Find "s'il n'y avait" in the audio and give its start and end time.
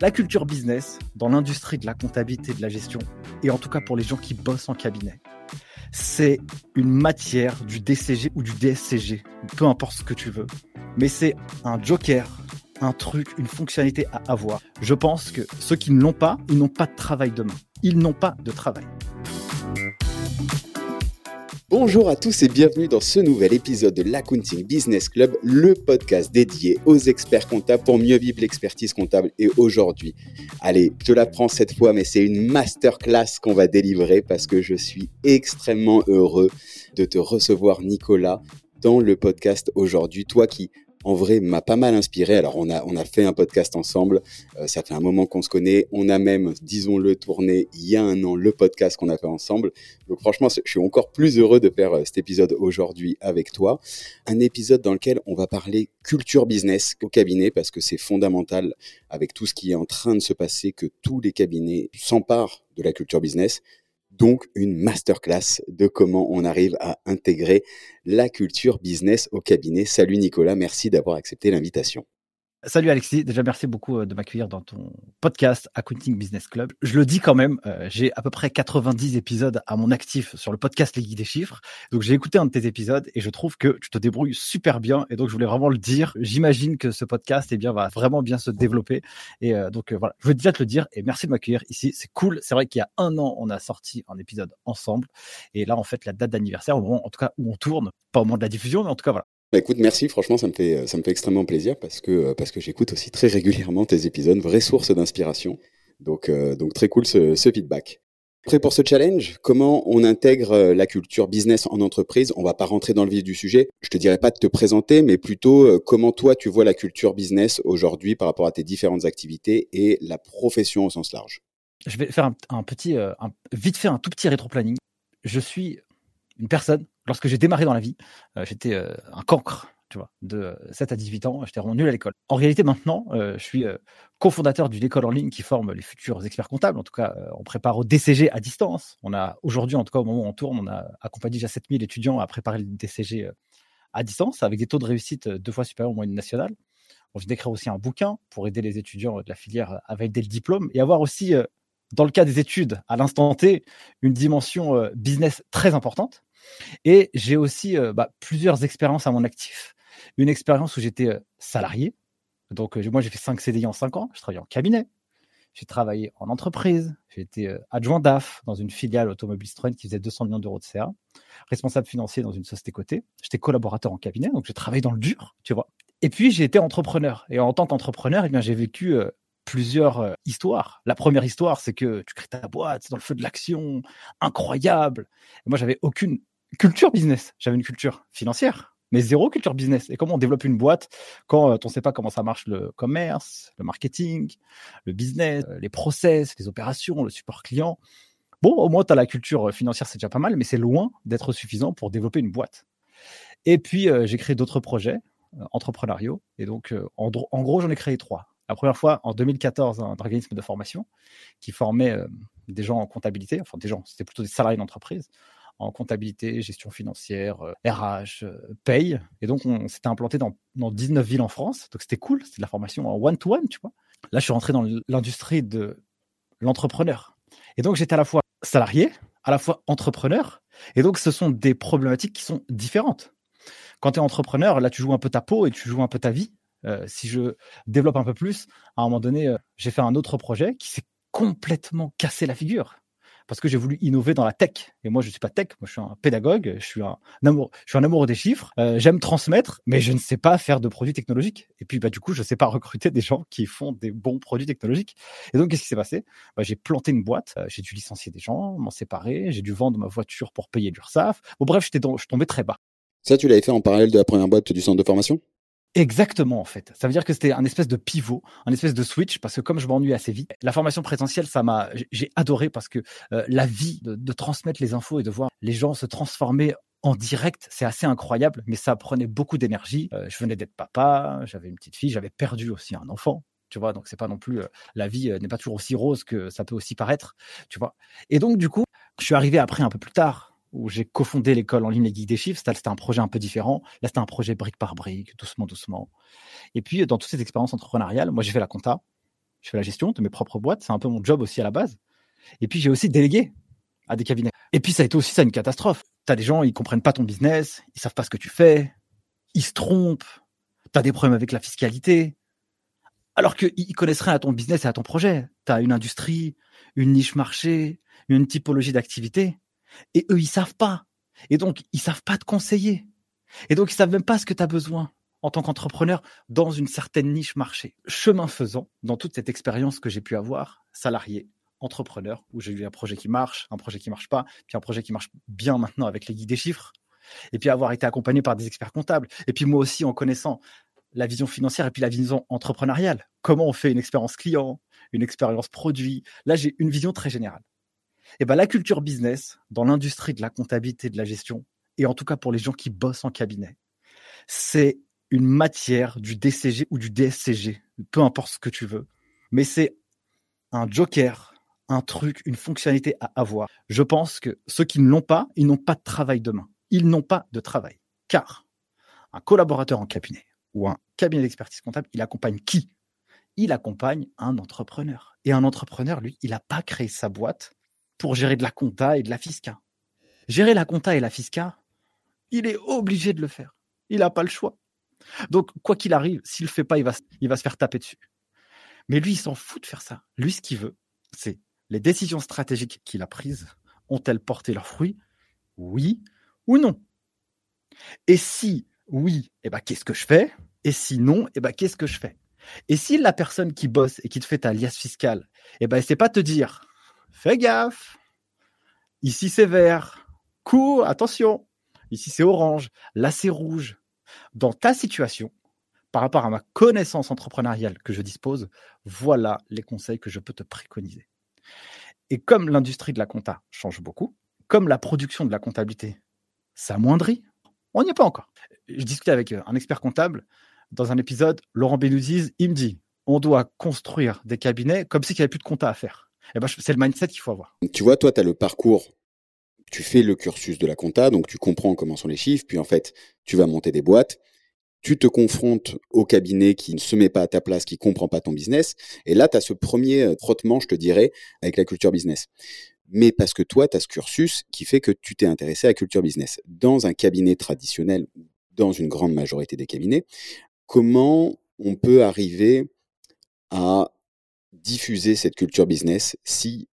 435.02-435.28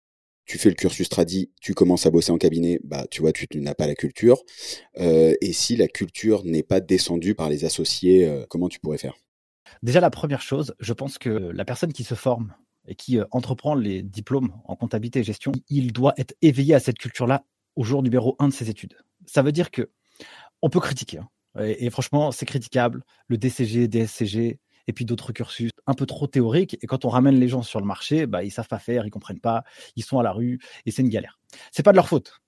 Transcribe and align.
tu 0.45 0.57
fais 0.57 0.69
le 0.69 0.75
cursus 0.75 1.09
tradi, 1.09 1.51
tu 1.59 1.73
commences 1.73 2.05
à 2.05 2.11
bosser 2.11 2.31
en 2.31 2.37
cabinet, 2.37 2.79
bah 2.83 3.05
tu 3.09 3.21
vois, 3.21 3.31
tu, 3.31 3.47
n'as 3.55 3.73
pas 3.73 3.87
la 3.87 3.95
culture. 3.95 4.43
Euh, 4.97 5.33
et 5.41 5.53
si 5.53 5.75
la 5.75 5.87
culture 5.87 6.43
n'est 6.45 6.63
pas 6.63 6.79
descendue 6.79 7.33
par 7.33 7.49
les 7.49 7.65
associés, 7.65 8.27
euh, 8.27 8.45
comment 8.47 8.69
tu 8.69 8.79
pourrais 8.79 8.99
faire? 8.99 9.15
Déjà, 9.81 9.99
la 9.99 10.11
première 10.11 10.41
chose, 10.41 10.75
je 10.79 10.93
pense 10.93 11.17
que 11.17 11.29
la 11.29 11.65
personne 11.65 11.93
qui 11.93 12.03
se 12.03 12.13
forme 12.13 12.53
et 12.87 12.95
qui 12.95 13.17
euh, 13.17 13.25
entreprend 13.31 13.73
les 13.73 14.03
diplômes 14.03 14.53
en 14.65 14.75
comptabilité 14.75 15.19
et 15.19 15.23
gestion, 15.23 15.51
il 15.69 15.91
doit 15.91 16.13
être 16.17 16.35
éveillé 16.43 16.75
à 16.75 16.79
cette 16.79 16.99
culture-là 16.99 17.43
au 17.75 17.83
jour 17.83 18.03
numéro 18.03 18.35
un 18.37 18.49
de 18.49 18.53
ses 18.53 18.69
études. 18.69 18.97
Ça 19.25 19.41
veut 19.41 19.51
dire 19.51 19.71
que 19.71 19.89
on 20.61 20.69
peut 20.69 20.79
critiquer. 20.79 21.17
Hein. 21.17 21.29
et, 21.65 21.89
franchement, 21.89 22.31
c'est 22.31 22.45
critiquable. 22.45 23.03
Le 23.27 23.37
DCG, 23.37 23.87
DSCG, 23.87 24.59
et 24.87 24.93
puis 24.93 25.05
d'autres 25.05 25.31
cursus 25.33 25.71
un 25.87 25.93
peu 25.93 26.05
trop 26.05 26.27
théoriques. 26.27 26.77
Et 26.81 26.87
quand 26.87 27.05
on 27.05 27.09
ramène 27.09 27.39
les 27.39 27.47
gens 27.47 27.61
sur 27.61 27.79
le 27.79 27.85
marché, 27.85 28.25
bah, 28.25 28.43
ils 28.43 28.51
savent 28.51 28.67
pas 28.67 28.79
faire, 28.79 29.05
ils 29.05 29.11
comprennent 29.11 29.39
pas, 29.39 29.63
ils 29.95 30.03
sont 30.03 30.19
à 30.19 30.23
la 30.23 30.31
rue, 30.31 30.59
et 30.85 30.91
c'est 30.91 31.01
une 31.01 31.09
galère. 31.09 31.39
C'est 31.71 31.83
pas 31.83 31.91
de 31.91 31.97
leur 31.97 32.07
faute. 32.07 32.41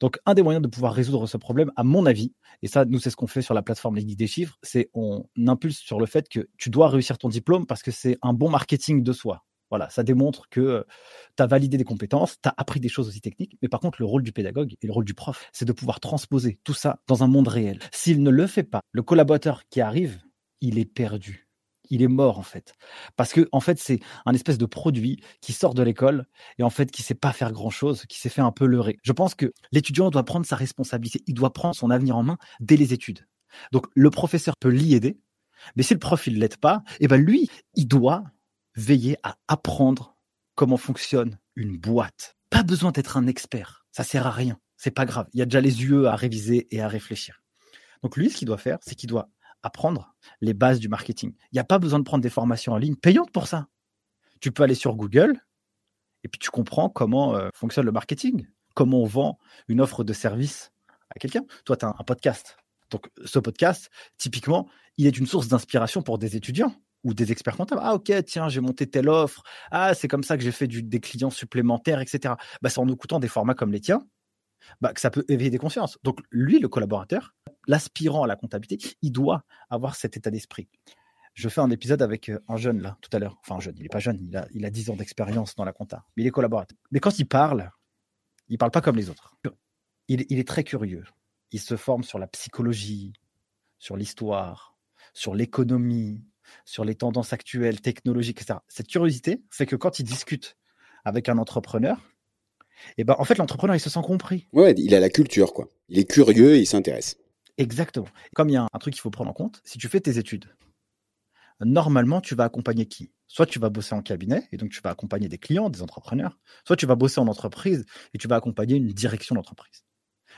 Donc, 0.00 0.18
un 0.24 0.34
des 0.34 0.42
moyens 0.42 0.62
de 0.62 0.68
pouvoir 0.68 0.94
résoudre 0.94 1.26
ce 1.26 1.36
problème, 1.36 1.70
à 1.76 1.84
mon 1.84 2.06
avis, 2.06 2.32
et 2.62 2.68
ça, 2.68 2.84
nous, 2.84 2.98
c'est 2.98 3.10
ce 3.10 3.16
qu'on 3.16 3.26
fait 3.26 3.42
sur 3.42 3.54
la 3.54 3.62
plateforme 3.62 3.96
Les 3.96 4.04
Guides 4.04 4.18
des 4.18 4.26
Chiffres, 4.26 4.56
c'est 4.62 4.90
on 4.94 5.26
impulse 5.46 5.78
sur 5.78 6.00
le 6.00 6.06
fait 6.06 6.28
que 6.28 6.48
tu 6.56 6.70
dois 6.70 6.88
réussir 6.88 7.18
ton 7.18 7.28
diplôme 7.28 7.66
parce 7.66 7.82
que 7.82 7.90
c'est 7.90 8.16
un 8.22 8.32
bon 8.32 8.48
marketing 8.48 9.02
de 9.02 9.12
soi. 9.12 9.44
Voilà, 9.70 9.90
ça 9.90 10.02
démontre 10.02 10.48
que 10.50 10.86
tu 11.36 11.42
as 11.42 11.46
validé 11.46 11.76
des 11.76 11.84
compétences, 11.84 12.36
tu 12.40 12.48
as 12.48 12.54
appris 12.56 12.80
des 12.80 12.88
choses 12.88 13.08
aussi 13.08 13.20
techniques, 13.20 13.56
mais 13.60 13.68
par 13.68 13.80
contre, 13.80 14.00
le 14.00 14.06
rôle 14.06 14.22
du 14.22 14.30
pédagogue 14.30 14.74
et 14.80 14.86
le 14.86 14.92
rôle 14.92 15.04
du 15.04 15.14
prof, 15.14 15.48
c'est 15.52 15.64
de 15.64 15.72
pouvoir 15.72 16.00
transposer 16.00 16.60
tout 16.64 16.74
ça 16.74 17.00
dans 17.08 17.24
un 17.24 17.26
monde 17.26 17.48
réel. 17.48 17.80
S'il 17.90 18.22
ne 18.22 18.30
le 18.30 18.46
fait 18.46 18.62
pas, 18.62 18.80
le 18.92 19.02
collaborateur 19.02 19.62
qui 19.70 19.80
arrive, 19.80 20.22
il 20.60 20.78
est 20.78 20.84
perdu. 20.84 21.43
Il 21.90 22.02
est 22.02 22.08
mort 22.08 22.38
en 22.38 22.42
fait. 22.42 22.74
Parce 23.16 23.32
que 23.32 23.48
en 23.52 23.60
fait, 23.60 23.78
c'est 23.78 24.00
un 24.26 24.34
espèce 24.34 24.58
de 24.58 24.66
produit 24.66 25.22
qui 25.40 25.52
sort 25.52 25.74
de 25.74 25.82
l'école 25.82 26.26
et 26.58 26.62
en 26.62 26.70
fait 26.70 26.90
qui 26.90 27.02
sait 27.02 27.14
pas 27.14 27.32
faire 27.32 27.52
grand-chose, 27.52 28.04
qui 28.06 28.18
s'est 28.18 28.28
fait 28.28 28.40
un 28.40 28.52
peu 28.52 28.66
leurrer. 28.66 28.98
Je 29.02 29.12
pense 29.12 29.34
que 29.34 29.52
l'étudiant 29.72 30.10
doit 30.10 30.24
prendre 30.24 30.46
sa 30.46 30.56
responsabilité, 30.56 31.22
il 31.26 31.34
doit 31.34 31.52
prendre 31.52 31.74
son 31.74 31.90
avenir 31.90 32.16
en 32.16 32.22
main 32.22 32.38
dès 32.60 32.76
les 32.76 32.92
études. 32.92 33.26
Donc 33.72 33.86
le 33.94 34.10
professeur 34.10 34.56
peut 34.56 34.68
l'y 34.68 34.94
aider, 34.94 35.18
mais 35.76 35.82
si 35.82 35.94
le 35.94 36.00
prof 36.00 36.26
il 36.26 36.38
l'aide 36.38 36.56
pas, 36.56 36.82
et 37.00 37.04
eh 37.04 37.08
ben 37.08 37.16
lui, 37.16 37.48
il 37.74 37.86
doit 37.86 38.24
veiller 38.76 39.16
à 39.22 39.36
apprendre 39.48 40.16
comment 40.54 40.76
fonctionne 40.76 41.38
une 41.56 41.76
boîte. 41.76 42.36
Pas 42.50 42.62
besoin 42.62 42.92
d'être 42.92 43.16
un 43.16 43.26
expert, 43.26 43.86
ça 43.92 44.04
sert 44.04 44.26
à 44.26 44.30
rien, 44.30 44.58
c'est 44.76 44.90
pas 44.90 45.06
grave. 45.06 45.28
Il 45.32 45.38
y 45.38 45.42
a 45.42 45.46
déjà 45.46 45.60
les 45.60 45.82
yeux 45.82 46.06
à 46.06 46.16
réviser 46.16 46.66
et 46.70 46.80
à 46.80 46.88
réfléchir. 46.88 47.42
Donc 48.02 48.16
lui, 48.16 48.30
ce 48.30 48.36
qu'il 48.36 48.46
doit 48.46 48.58
faire, 48.58 48.78
c'est 48.82 48.94
qu'il 48.94 49.08
doit 49.08 49.30
apprendre 49.64 50.14
les 50.40 50.54
bases 50.54 50.78
du 50.78 50.88
marketing. 50.88 51.32
Il 51.50 51.54
n'y 51.54 51.60
a 51.60 51.64
pas 51.64 51.78
besoin 51.78 51.98
de 51.98 52.04
prendre 52.04 52.22
des 52.22 52.30
formations 52.30 52.72
en 52.72 52.76
ligne 52.76 52.96
payantes 52.96 53.32
pour 53.32 53.48
ça. 53.48 53.66
Tu 54.40 54.52
peux 54.52 54.62
aller 54.62 54.74
sur 54.74 54.94
Google 54.94 55.40
et 56.22 56.28
puis 56.28 56.38
tu 56.38 56.50
comprends 56.50 56.88
comment 56.88 57.34
euh, 57.34 57.48
fonctionne 57.54 57.86
le 57.86 57.92
marketing, 57.92 58.46
comment 58.74 59.02
on 59.02 59.06
vend 59.06 59.38
une 59.68 59.80
offre 59.80 60.04
de 60.04 60.12
service 60.12 60.70
à 61.10 61.18
quelqu'un. 61.18 61.44
Toi, 61.64 61.76
tu 61.76 61.84
as 61.84 61.88
un 61.88 62.04
podcast. 62.04 62.56
Donc 62.90 63.08
ce 63.24 63.38
podcast, 63.38 63.90
typiquement, 64.18 64.68
il 64.98 65.06
est 65.06 65.18
une 65.18 65.26
source 65.26 65.48
d'inspiration 65.48 66.02
pour 66.02 66.18
des 66.18 66.36
étudiants 66.36 66.74
ou 67.02 67.14
des 67.14 67.32
experts 67.32 67.56
comptables. 67.56 67.80
Ah 67.84 67.94
ok, 67.94 68.12
tiens, 68.26 68.48
j'ai 68.48 68.60
monté 68.60 68.88
telle 68.88 69.08
offre. 69.08 69.42
Ah, 69.70 69.94
c'est 69.94 70.08
comme 70.08 70.22
ça 70.22 70.36
que 70.36 70.42
j'ai 70.42 70.52
fait 70.52 70.66
des 70.66 71.00
clients 71.00 71.30
supplémentaires, 71.30 72.00
etc. 72.00 72.34
Bah, 72.62 72.70
c'est 72.70 72.80
en 72.80 72.88
écoutant 72.88 73.18
des 73.18 73.28
formats 73.28 73.54
comme 73.54 73.72
les 73.72 73.80
tiens 73.80 74.06
bah, 74.80 74.92
que 74.92 75.00
ça 75.00 75.10
peut 75.10 75.24
éveiller 75.28 75.50
des 75.50 75.58
consciences. 75.58 75.98
Donc 76.02 76.20
lui, 76.30 76.58
le 76.58 76.68
collaborateur, 76.68 77.34
l'aspirant 77.66 78.22
à 78.22 78.26
la 78.26 78.36
comptabilité, 78.36 78.96
il 79.02 79.12
doit 79.12 79.44
avoir 79.70 79.96
cet 79.96 80.16
état 80.16 80.30
d'esprit. 80.30 80.68
Je 81.34 81.48
fais 81.48 81.60
un 81.60 81.70
épisode 81.70 82.00
avec 82.02 82.28
euh, 82.28 82.38
un 82.48 82.56
jeune 82.56 82.80
là 82.80 82.96
tout 83.00 83.10
à 83.12 83.18
l'heure. 83.18 83.36
Enfin 83.40 83.56
un 83.56 83.60
jeune, 83.60 83.74
il 83.76 83.82
n'est 83.82 83.88
pas 83.88 83.98
jeune, 83.98 84.18
il 84.22 84.36
a, 84.36 84.46
il 84.52 84.64
a 84.64 84.70
10 84.70 84.90
ans 84.90 84.96
d'expérience 84.96 85.56
dans 85.56 85.64
la 85.64 85.72
compta, 85.72 86.04
mais 86.16 86.22
il 86.22 86.26
est 86.26 86.30
collaborateur. 86.30 86.78
Mais 86.92 87.00
quand 87.00 87.18
il 87.18 87.26
parle, 87.26 87.70
il 88.48 88.58
parle 88.58 88.70
pas 88.70 88.80
comme 88.80 88.96
les 88.96 89.10
autres. 89.10 89.36
Il, 90.08 90.24
il 90.28 90.38
est 90.38 90.46
très 90.46 90.64
curieux. 90.64 91.04
Il 91.50 91.60
se 91.60 91.76
forme 91.76 92.04
sur 92.04 92.18
la 92.18 92.26
psychologie, 92.28 93.12
sur 93.78 93.96
l'histoire, 93.96 94.76
sur 95.12 95.34
l'économie, 95.34 96.24
sur 96.64 96.84
les 96.84 96.94
tendances 96.94 97.32
actuelles, 97.32 97.80
technologiques, 97.80 98.40
etc. 98.40 98.60
Cette 98.68 98.88
curiosité 98.88 99.42
fait 99.50 99.66
que 99.66 99.76
quand 99.76 99.98
il 99.98 100.04
discute 100.04 100.56
avec 101.04 101.28
un 101.28 101.38
entrepreneur, 101.38 102.00
et 102.98 103.04
ben, 103.04 103.16
en 103.18 103.24
fait, 103.24 103.38
l'entrepreneur, 103.38 103.76
il 103.76 103.80
se 103.80 103.90
sent 103.90 104.02
compris. 104.02 104.48
Ouais, 104.52 104.74
il 104.76 104.94
a 104.94 105.00
la 105.00 105.10
culture, 105.10 105.52
quoi. 105.52 105.68
Il 105.88 105.98
est 105.98 106.10
curieux 106.10 106.54
et 106.54 106.60
il 106.60 106.66
s'intéresse. 106.66 107.16
Exactement. 107.58 108.08
Comme 108.34 108.48
il 108.48 108.54
y 108.54 108.56
a 108.56 108.66
un, 108.72 108.78
truc 108.78 108.94
qu'il 108.94 109.00
faut 109.00 109.10
prendre 109.10 109.30
en 109.30 109.34
compte, 109.34 109.60
si 109.64 109.78
tu 109.78 109.88
fais 109.88 110.00
tes 110.00 110.18
études, 110.18 110.46
normalement, 111.60 112.20
tu 112.20 112.34
vas 112.34 112.44
accompagner 112.44 112.86
qui? 112.86 113.12
Soit 113.26 113.46
tu 113.46 113.58
vas 113.58 113.70
bosser 113.70 113.94
en 113.94 114.02
cabinet, 114.02 114.48
et 114.52 114.56
donc 114.56 114.70
tu 114.70 114.80
vas 114.82 114.90
accompagner 114.90 115.28
des 115.28 115.38
clients, 115.38 115.70
des 115.70 115.82
entrepreneurs, 115.82 116.38
soit 116.66 116.76
tu 116.76 116.86
vas 116.86 116.94
bosser 116.94 117.20
en 117.20 117.26
entreprise, 117.26 117.84
et 118.12 118.18
tu 118.18 118.28
vas 118.28 118.36
accompagner 118.36 118.76
une 118.76 118.88
direction 118.88 119.34
d'entreprise. 119.34 119.84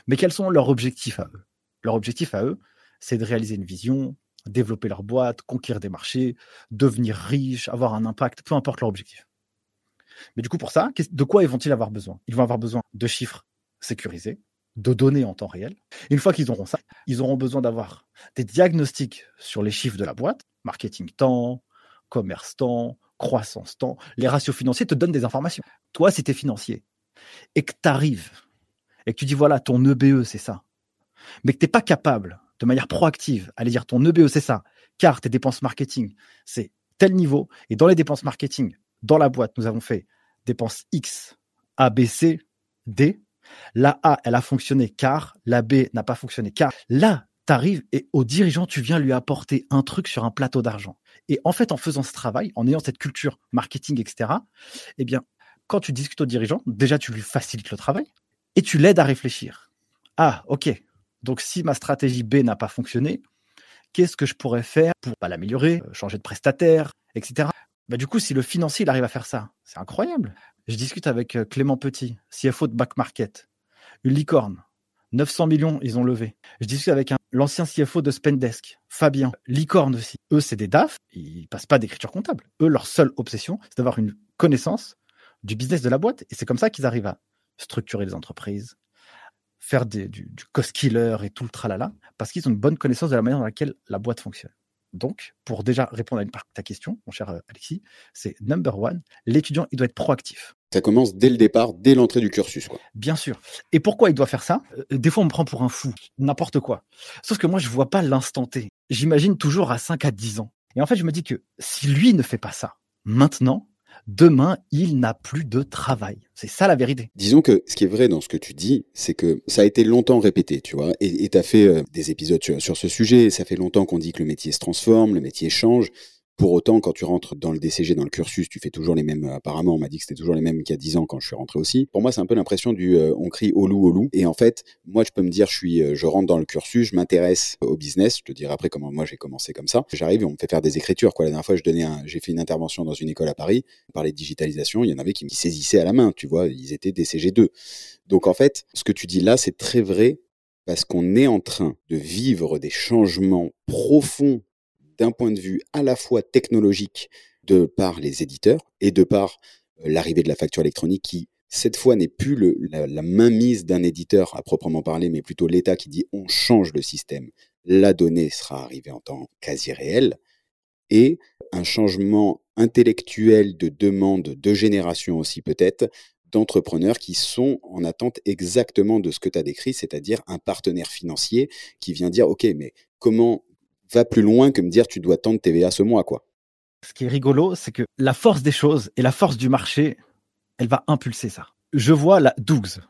Mais 0.06 0.16
quels 0.16 0.32
sont 0.32 0.50
leurs 0.50 0.68
objectifs 0.68 1.20
à 1.20 1.28
eux? 1.34 1.44
Leur 1.82 1.94
objectif 1.94 2.34
à 2.34 2.44
eux, 2.44 2.58
c'est 3.00 3.18
de 3.18 3.24
réaliser 3.24 3.54
une 3.54 3.64
vision, 3.64 4.16
développer 4.46 4.88
leur 4.88 5.02
boîte, 5.02 5.42
conquérir 5.42 5.80
des 5.80 5.88
marchés, 5.88 6.36
devenir 6.70 7.16
riche, 7.16 7.68
avoir 7.68 7.94
un 7.94 8.06
impact, 8.06 8.42
peu 8.42 8.54
importe 8.54 8.80
leur 8.80 8.88
objectif. 8.88 9.26
Mais 10.36 10.42
du 10.42 10.48
coup, 10.48 10.58
pour 10.58 10.70
ça, 10.70 10.90
de 11.10 11.24
quoi 11.24 11.44
vont-ils 11.46 11.72
avoir 11.72 11.90
besoin? 11.90 12.20
Ils 12.26 12.34
vont 12.34 12.42
avoir 12.42 12.58
besoin 12.58 12.82
de 12.94 13.06
chiffres 13.06 13.46
sécurisés, 13.80 14.40
de 14.76 14.92
données 14.92 15.24
en 15.24 15.34
temps 15.34 15.46
réel. 15.46 15.74
une 16.10 16.18
fois 16.18 16.32
qu'ils 16.32 16.50
auront 16.50 16.66
ça, 16.66 16.78
ils 17.06 17.20
auront 17.22 17.36
besoin 17.36 17.60
d'avoir 17.60 18.06
des 18.34 18.44
diagnostics 18.44 19.24
sur 19.38 19.62
les 19.62 19.70
chiffres 19.70 19.96
de 19.96 20.04
la 20.04 20.14
boîte, 20.14 20.42
marketing 20.64 21.10
temps, 21.10 21.62
commerce 22.08 22.56
temps, 22.56 22.98
croissance 23.18 23.78
temps. 23.78 23.96
Les 24.16 24.28
ratios 24.28 24.54
financiers 24.54 24.86
te 24.86 24.94
donnent 24.94 25.12
des 25.12 25.24
informations. 25.24 25.62
Toi, 25.92 26.10
si 26.10 26.22
tu 26.22 26.30
es 26.30 26.34
financier 26.34 26.84
et 27.54 27.62
que 27.62 27.72
tu 27.72 27.88
arrives 27.88 28.30
et 29.06 29.12
que 29.12 29.18
tu 29.18 29.24
dis 29.24 29.34
voilà, 29.34 29.60
ton 29.60 29.82
EBE, 29.84 30.24
c'est 30.24 30.38
ça, 30.38 30.62
mais 31.44 31.52
que 31.52 31.58
tu 31.58 31.64
n'es 31.64 31.70
pas 31.70 31.82
capable 31.82 32.40
de 32.58 32.66
manière 32.66 32.88
proactive 32.88 33.52
aller 33.56 33.70
dire 33.70 33.86
ton 33.86 34.04
EBE, 34.04 34.28
c'est 34.28 34.40
ça, 34.40 34.62
car 34.98 35.20
tes 35.20 35.28
dépenses 35.28 35.62
marketing, 35.62 36.14
c'est 36.44 36.70
tel 36.98 37.14
niveau. 37.14 37.48
Et 37.70 37.76
dans 37.76 37.86
les 37.86 37.94
dépenses 37.94 38.22
marketing, 38.22 38.74
dans 39.02 39.18
la 39.18 39.28
boîte, 39.28 39.56
nous 39.58 39.66
avons 39.66 39.80
fait 39.80 40.06
dépenses 40.44 40.84
X, 40.92 41.36
A, 41.76 41.90
B, 41.90 42.04
C, 42.04 42.40
D. 42.86 43.22
La 43.74 44.00
A, 44.02 44.18
elle 44.24 44.34
a 44.34 44.40
fonctionné 44.40 44.88
car 44.88 45.36
la 45.44 45.62
B 45.62 45.86
n'a 45.92 46.02
pas 46.02 46.14
fonctionné 46.14 46.50
car. 46.50 46.72
Là, 46.88 47.26
tu 47.46 47.52
arrives 47.52 47.82
et 47.92 48.08
au 48.12 48.24
dirigeant, 48.24 48.66
tu 48.66 48.80
viens 48.80 48.98
lui 48.98 49.12
apporter 49.12 49.66
un 49.70 49.82
truc 49.82 50.08
sur 50.08 50.24
un 50.24 50.30
plateau 50.30 50.62
d'argent. 50.62 50.98
Et 51.28 51.40
en 51.44 51.52
fait, 51.52 51.72
en 51.72 51.76
faisant 51.76 52.02
ce 52.02 52.12
travail, 52.12 52.52
en 52.56 52.66
ayant 52.66 52.80
cette 52.80 52.98
culture 52.98 53.38
marketing, 53.52 54.00
etc., 54.00 54.30
eh 54.98 55.04
bien, 55.04 55.22
quand 55.66 55.80
tu 55.80 55.92
discutes 55.92 56.20
au 56.20 56.26
dirigeant, 56.26 56.62
déjà, 56.66 56.98
tu 56.98 57.12
lui 57.12 57.20
facilites 57.20 57.70
le 57.70 57.76
travail 57.76 58.06
et 58.56 58.62
tu 58.62 58.78
l'aides 58.78 58.98
à 58.98 59.04
réfléchir. 59.04 59.70
Ah, 60.16 60.44
ok. 60.48 60.70
Donc, 61.22 61.40
si 61.40 61.62
ma 61.62 61.74
stratégie 61.74 62.22
B 62.22 62.36
n'a 62.36 62.56
pas 62.56 62.68
fonctionné, 62.68 63.22
qu'est-ce 63.92 64.16
que 64.16 64.26
je 64.26 64.34
pourrais 64.34 64.62
faire 64.62 64.92
pour 65.02 65.14
l'améliorer, 65.28 65.82
euh, 65.86 65.92
changer 65.92 66.18
de 66.18 66.22
prestataire, 66.22 66.92
etc. 67.14 67.48
Bah, 67.88 67.96
du 67.96 68.06
coup, 68.08 68.18
si 68.18 68.34
le 68.34 68.42
financier 68.42 68.88
arrive 68.88 69.04
à 69.04 69.08
faire 69.08 69.26
ça, 69.26 69.52
c'est 69.62 69.78
incroyable. 69.78 70.34
Je 70.66 70.74
discute 70.74 71.06
avec 71.06 71.36
euh, 71.36 71.44
Clément 71.44 71.76
Petit, 71.76 72.18
CFO 72.30 72.66
de 72.66 72.74
Back 72.74 72.96
Market, 72.96 73.48
une 74.02 74.14
licorne. 74.14 74.62
900 75.12 75.46
millions, 75.46 75.78
ils 75.82 75.96
ont 75.96 76.02
levé. 76.02 76.34
Je 76.60 76.66
discute 76.66 76.88
avec 76.88 77.12
l'ancien 77.30 77.64
CFO 77.64 78.02
de 78.02 78.10
Spendesk, 78.10 78.80
Fabien, 78.88 79.30
licorne 79.46 79.94
aussi. 79.94 80.16
Eux, 80.32 80.40
c'est 80.40 80.56
des 80.56 80.66
DAF, 80.66 80.96
ils 81.12 81.46
passent 81.46 81.66
pas 81.66 81.78
d'écriture 81.78 82.10
comptable. 82.10 82.44
Eux, 82.60 82.66
leur 82.66 82.88
seule 82.88 83.12
obsession, 83.16 83.60
c'est 83.62 83.78
d'avoir 83.78 84.00
une 84.00 84.16
connaissance 84.36 84.96
du 85.44 85.54
business 85.54 85.80
de 85.80 85.88
la 85.88 85.98
boîte. 85.98 86.24
Et 86.30 86.34
c'est 86.34 86.44
comme 86.44 86.58
ça 86.58 86.70
qu'ils 86.70 86.86
arrivent 86.86 87.06
à 87.06 87.20
structurer 87.56 88.04
les 88.04 88.14
entreprises, 88.14 88.74
faire 89.60 89.86
du, 89.86 90.08
du 90.08 90.44
cost 90.52 90.72
killer 90.72 91.18
et 91.22 91.30
tout 91.30 91.44
le 91.44 91.50
tralala, 91.50 91.92
parce 92.18 92.32
qu'ils 92.32 92.46
ont 92.48 92.50
une 92.50 92.58
bonne 92.58 92.76
connaissance 92.76 93.10
de 93.10 93.16
la 93.16 93.22
manière 93.22 93.38
dans 93.38 93.44
laquelle 93.44 93.74
la 93.88 94.00
boîte 94.00 94.20
fonctionne. 94.20 94.52
Donc, 94.96 95.34
pour 95.44 95.64
déjà 95.64 95.88
répondre 95.92 96.20
à 96.20 96.22
une 96.22 96.30
partie 96.30 96.48
de 96.50 96.54
ta 96.54 96.62
question, 96.62 96.98
mon 97.06 97.12
cher 97.12 97.28
euh, 97.28 97.38
Alexis, 97.48 97.82
c'est 98.12 98.34
number 98.40 98.78
one, 98.78 99.02
l'étudiant, 99.26 99.66
il 99.70 99.76
doit 99.76 99.86
être 99.86 99.94
proactif. 99.94 100.54
Ça 100.72 100.80
commence 100.80 101.14
dès 101.14 101.30
le 101.30 101.36
départ, 101.36 101.74
dès 101.74 101.94
l'entrée 101.94 102.20
du 102.20 102.30
cursus. 102.30 102.68
Quoi. 102.68 102.78
Bien 102.94 103.16
sûr. 103.16 103.40
Et 103.72 103.80
pourquoi 103.80 104.10
il 104.10 104.14
doit 104.14 104.26
faire 104.26 104.42
ça? 104.42 104.62
Euh, 104.78 104.98
Des 104.98 105.10
fois, 105.10 105.22
on 105.22 105.26
me 105.26 105.30
prend 105.30 105.44
pour 105.44 105.62
un 105.62 105.68
fou, 105.68 105.94
n'importe 106.18 106.60
quoi. 106.60 106.84
Sauf 107.22 107.38
que 107.38 107.46
moi, 107.46 107.58
je 107.58 107.68
vois 107.68 107.90
pas 107.90 108.02
l'instant 108.02 108.46
T. 108.46 108.68
J'imagine 108.90 109.36
toujours 109.36 109.70
à 109.70 109.78
5 109.78 110.04
à 110.04 110.10
10 110.10 110.40
ans. 110.40 110.52
Et 110.74 110.82
en 110.82 110.86
fait, 110.86 110.96
je 110.96 111.04
me 111.04 111.12
dis 111.12 111.22
que 111.22 111.42
si 111.58 111.86
lui 111.88 112.14
ne 112.14 112.22
fait 112.22 112.38
pas 112.38 112.52
ça 112.52 112.74
maintenant, 113.04 113.68
demain, 114.06 114.58
il 114.70 114.98
n'a 114.98 115.14
plus 115.14 115.44
de 115.44 115.62
travail. 115.62 116.18
C'est 116.34 116.48
ça 116.48 116.68
la 116.68 116.76
vérité. 116.76 117.10
Disons 117.16 117.42
que 117.42 117.62
ce 117.66 117.76
qui 117.76 117.84
est 117.84 117.88
vrai 117.88 118.08
dans 118.08 118.20
ce 118.20 118.28
que 118.28 118.36
tu 118.36 118.54
dis, 118.54 118.86
c'est 118.94 119.14
que 119.14 119.42
ça 119.46 119.62
a 119.62 119.64
été 119.64 119.84
longtemps 119.84 120.18
répété, 120.18 120.60
tu 120.60 120.76
vois, 120.76 120.92
et 121.00 121.28
tu 121.28 121.38
as 121.38 121.42
fait 121.42 121.66
euh, 121.66 121.82
des 121.92 122.10
épisodes 122.10 122.42
sur, 122.42 122.60
sur, 122.60 122.76
ce 122.76 122.88
sujet, 122.88 123.30
ça 123.30 123.44
fait 123.44 123.56
longtemps 123.56 123.86
qu'on 123.86 123.98
dit 123.98 124.12
que 124.12 124.22
le 124.22 124.28
métier 124.28 124.52
se 124.52 124.58
transforme, 124.58 125.14
le 125.14 125.20
métier 125.20 125.50
change, 125.50 125.90
pour 126.36 126.52
autant, 126.52 126.80
quand 126.80 126.92
tu 126.92 127.04
rentres 127.06 127.34
dans 127.34 127.50
le 127.50 127.58
DCG, 127.58 127.94
dans 127.94 128.04
le 128.04 128.10
cursus, 128.10 128.48
tu 128.48 128.58
fais 128.58 128.68
toujours 128.68 128.94
les 128.94 129.02
mêmes. 129.02 129.24
Apparemment, 129.24 129.74
on 129.74 129.78
m'a 129.78 129.88
dit 129.88 129.96
que 129.96 130.04
c'était 130.04 130.14
toujours 130.14 130.34
les 130.34 130.42
mêmes 130.42 130.62
qu'il 130.62 130.74
y 130.74 130.74
a 130.74 130.76
10 130.78 130.98
ans 130.98 131.06
quand 131.06 131.18
je 131.18 131.28
suis 131.28 131.36
rentré 131.36 131.58
aussi. 131.58 131.86
Pour 131.92 132.02
moi, 132.02 132.12
c'est 132.12 132.20
un 132.20 132.26
peu 132.26 132.34
l'impression 132.34 132.74
du 132.74 132.96
euh, 132.96 133.14
on 133.16 133.30
crie 133.30 133.52
au 133.54 133.66
loup, 133.66 133.86
au 133.86 133.90
loup. 133.90 134.08
Et 134.12 134.26
en 134.26 134.34
fait, 134.34 134.62
moi, 134.84 135.02
je 135.02 135.10
peux 135.14 135.22
me 135.22 135.30
dire, 135.30 135.46
je 135.46 135.56
suis, 135.56 135.82
euh, 135.82 135.94
je 135.94 136.06
rentre 136.06 136.26
dans 136.26 136.36
le 136.36 136.44
cursus, 136.44 136.88
je 136.88 136.96
m'intéresse 136.96 137.56
au 137.62 137.76
business. 137.76 138.18
Je 138.18 138.22
te 138.22 138.32
dirai 138.32 138.52
après 138.52 138.68
comment 138.68 138.92
moi 138.92 139.06
j'ai 139.06 139.16
commencé 139.16 139.54
comme 139.54 139.68
ça. 139.68 139.84
J'arrive 139.92 140.22
et 140.22 140.24
on 140.26 140.32
me 140.32 140.36
fait 140.38 140.50
faire 140.50 140.60
des 140.60 140.76
écritures. 140.76 141.14
Quoi. 141.14 141.24
La 141.24 141.30
dernière 141.30 141.46
fois, 141.46 141.56
je 141.56 141.62
donnais 141.62 141.86
j'ai 142.04 142.20
fait 142.20 142.32
une 142.32 142.40
intervention 142.40 142.84
dans 142.84 142.94
une 142.94 143.08
école 143.08 143.28
à 143.28 143.34
Paris. 143.34 143.64
On 143.88 143.92
parlait 143.92 144.12
de 144.12 144.16
digitalisation. 144.16 144.84
Il 144.84 144.90
y 144.90 144.94
en 144.94 144.98
avait 144.98 145.14
qui 145.14 145.24
me 145.24 145.30
saisissaient 145.30 145.80
à 145.80 145.84
la 145.84 145.94
main. 145.94 146.12
Tu 146.14 146.26
vois, 146.26 146.48
ils 146.48 146.74
étaient 146.74 146.92
DCG 146.92 147.30
2. 147.30 147.48
Donc 148.08 148.26
en 148.26 148.34
fait, 148.34 148.66
ce 148.74 148.84
que 148.84 148.92
tu 148.92 149.06
dis 149.06 149.20
là, 149.20 149.36
c'est 149.36 149.56
très 149.56 149.80
vrai 149.80 150.20
parce 150.66 150.84
qu'on 150.84 151.14
est 151.14 151.28
en 151.28 151.40
train 151.40 151.76
de 151.88 151.96
vivre 151.96 152.58
des 152.58 152.70
changements 152.70 153.50
profonds 153.66 154.42
d'un 154.98 155.10
point 155.10 155.30
de 155.30 155.40
vue 155.40 155.60
à 155.72 155.82
la 155.82 155.96
fois 155.96 156.22
technologique 156.22 157.10
de 157.44 157.66
par 157.66 158.00
les 158.00 158.22
éditeurs 158.22 158.60
et 158.80 158.90
de 158.90 159.04
par 159.04 159.38
euh, 159.80 159.88
l'arrivée 159.88 160.22
de 160.22 160.28
la 160.28 160.36
facture 160.36 160.62
électronique 160.62 161.02
qui, 161.02 161.28
cette 161.48 161.76
fois, 161.76 161.96
n'est 161.96 162.08
plus 162.08 162.36
la, 162.70 162.86
la 162.86 163.02
mainmise 163.02 163.64
d'un 163.64 163.82
éditeur 163.82 164.36
à 164.36 164.42
proprement 164.42 164.82
parler, 164.82 165.08
mais 165.08 165.22
plutôt 165.22 165.46
l'État 165.46 165.76
qui 165.76 165.88
dit 165.88 166.06
on 166.12 166.26
change 166.28 166.72
le 166.72 166.82
système, 166.82 167.30
la 167.64 167.92
donnée 167.92 168.30
sera 168.30 168.64
arrivée 168.64 168.90
en 168.90 169.00
temps 169.00 169.28
quasi 169.40 169.72
réel, 169.72 170.16
et 170.90 171.18
un 171.52 171.64
changement 171.64 172.42
intellectuel 172.56 173.56
de 173.56 173.68
demande 173.68 174.22
de 174.22 174.54
génération 174.54 175.18
aussi 175.18 175.42
peut-être 175.42 175.90
d'entrepreneurs 176.32 176.98
qui 176.98 177.14
sont 177.14 177.60
en 177.62 177.84
attente 177.84 178.20
exactement 178.24 179.00
de 179.00 179.10
ce 179.10 179.20
que 179.20 179.28
tu 179.28 179.38
as 179.38 179.42
décrit, 179.42 179.74
c'est-à-dire 179.74 180.22
un 180.26 180.38
partenaire 180.38 180.90
financier 180.90 181.48
qui 181.80 181.92
vient 181.92 182.10
dire, 182.10 182.28
OK, 182.28 182.44
mais 182.56 182.72
comment 182.98 183.44
va 183.92 184.04
plus 184.04 184.22
loin 184.22 184.50
que 184.52 184.60
me 184.60 184.70
dire 184.70 184.86
tu 184.86 185.00
dois 185.00 185.16
tendre 185.16 185.40
TVA 185.40 185.70
ce 185.70 185.82
mois, 185.82 186.04
quoi. 186.04 186.24
Ce 186.84 186.92
qui 186.92 187.04
est 187.04 187.08
rigolo, 187.08 187.54
c'est 187.54 187.72
que 187.72 187.84
la 187.98 188.14
force 188.14 188.42
des 188.42 188.52
choses 188.52 188.90
et 188.96 189.02
la 189.02 189.12
force 189.12 189.36
du 189.36 189.48
marché, 189.48 189.96
elle 190.58 190.68
va 190.68 190.84
impulser 190.86 191.28
ça. 191.28 191.48
Je 191.72 191.92
vois 191.92 192.20
la 192.20 192.34
12. 192.38 192.80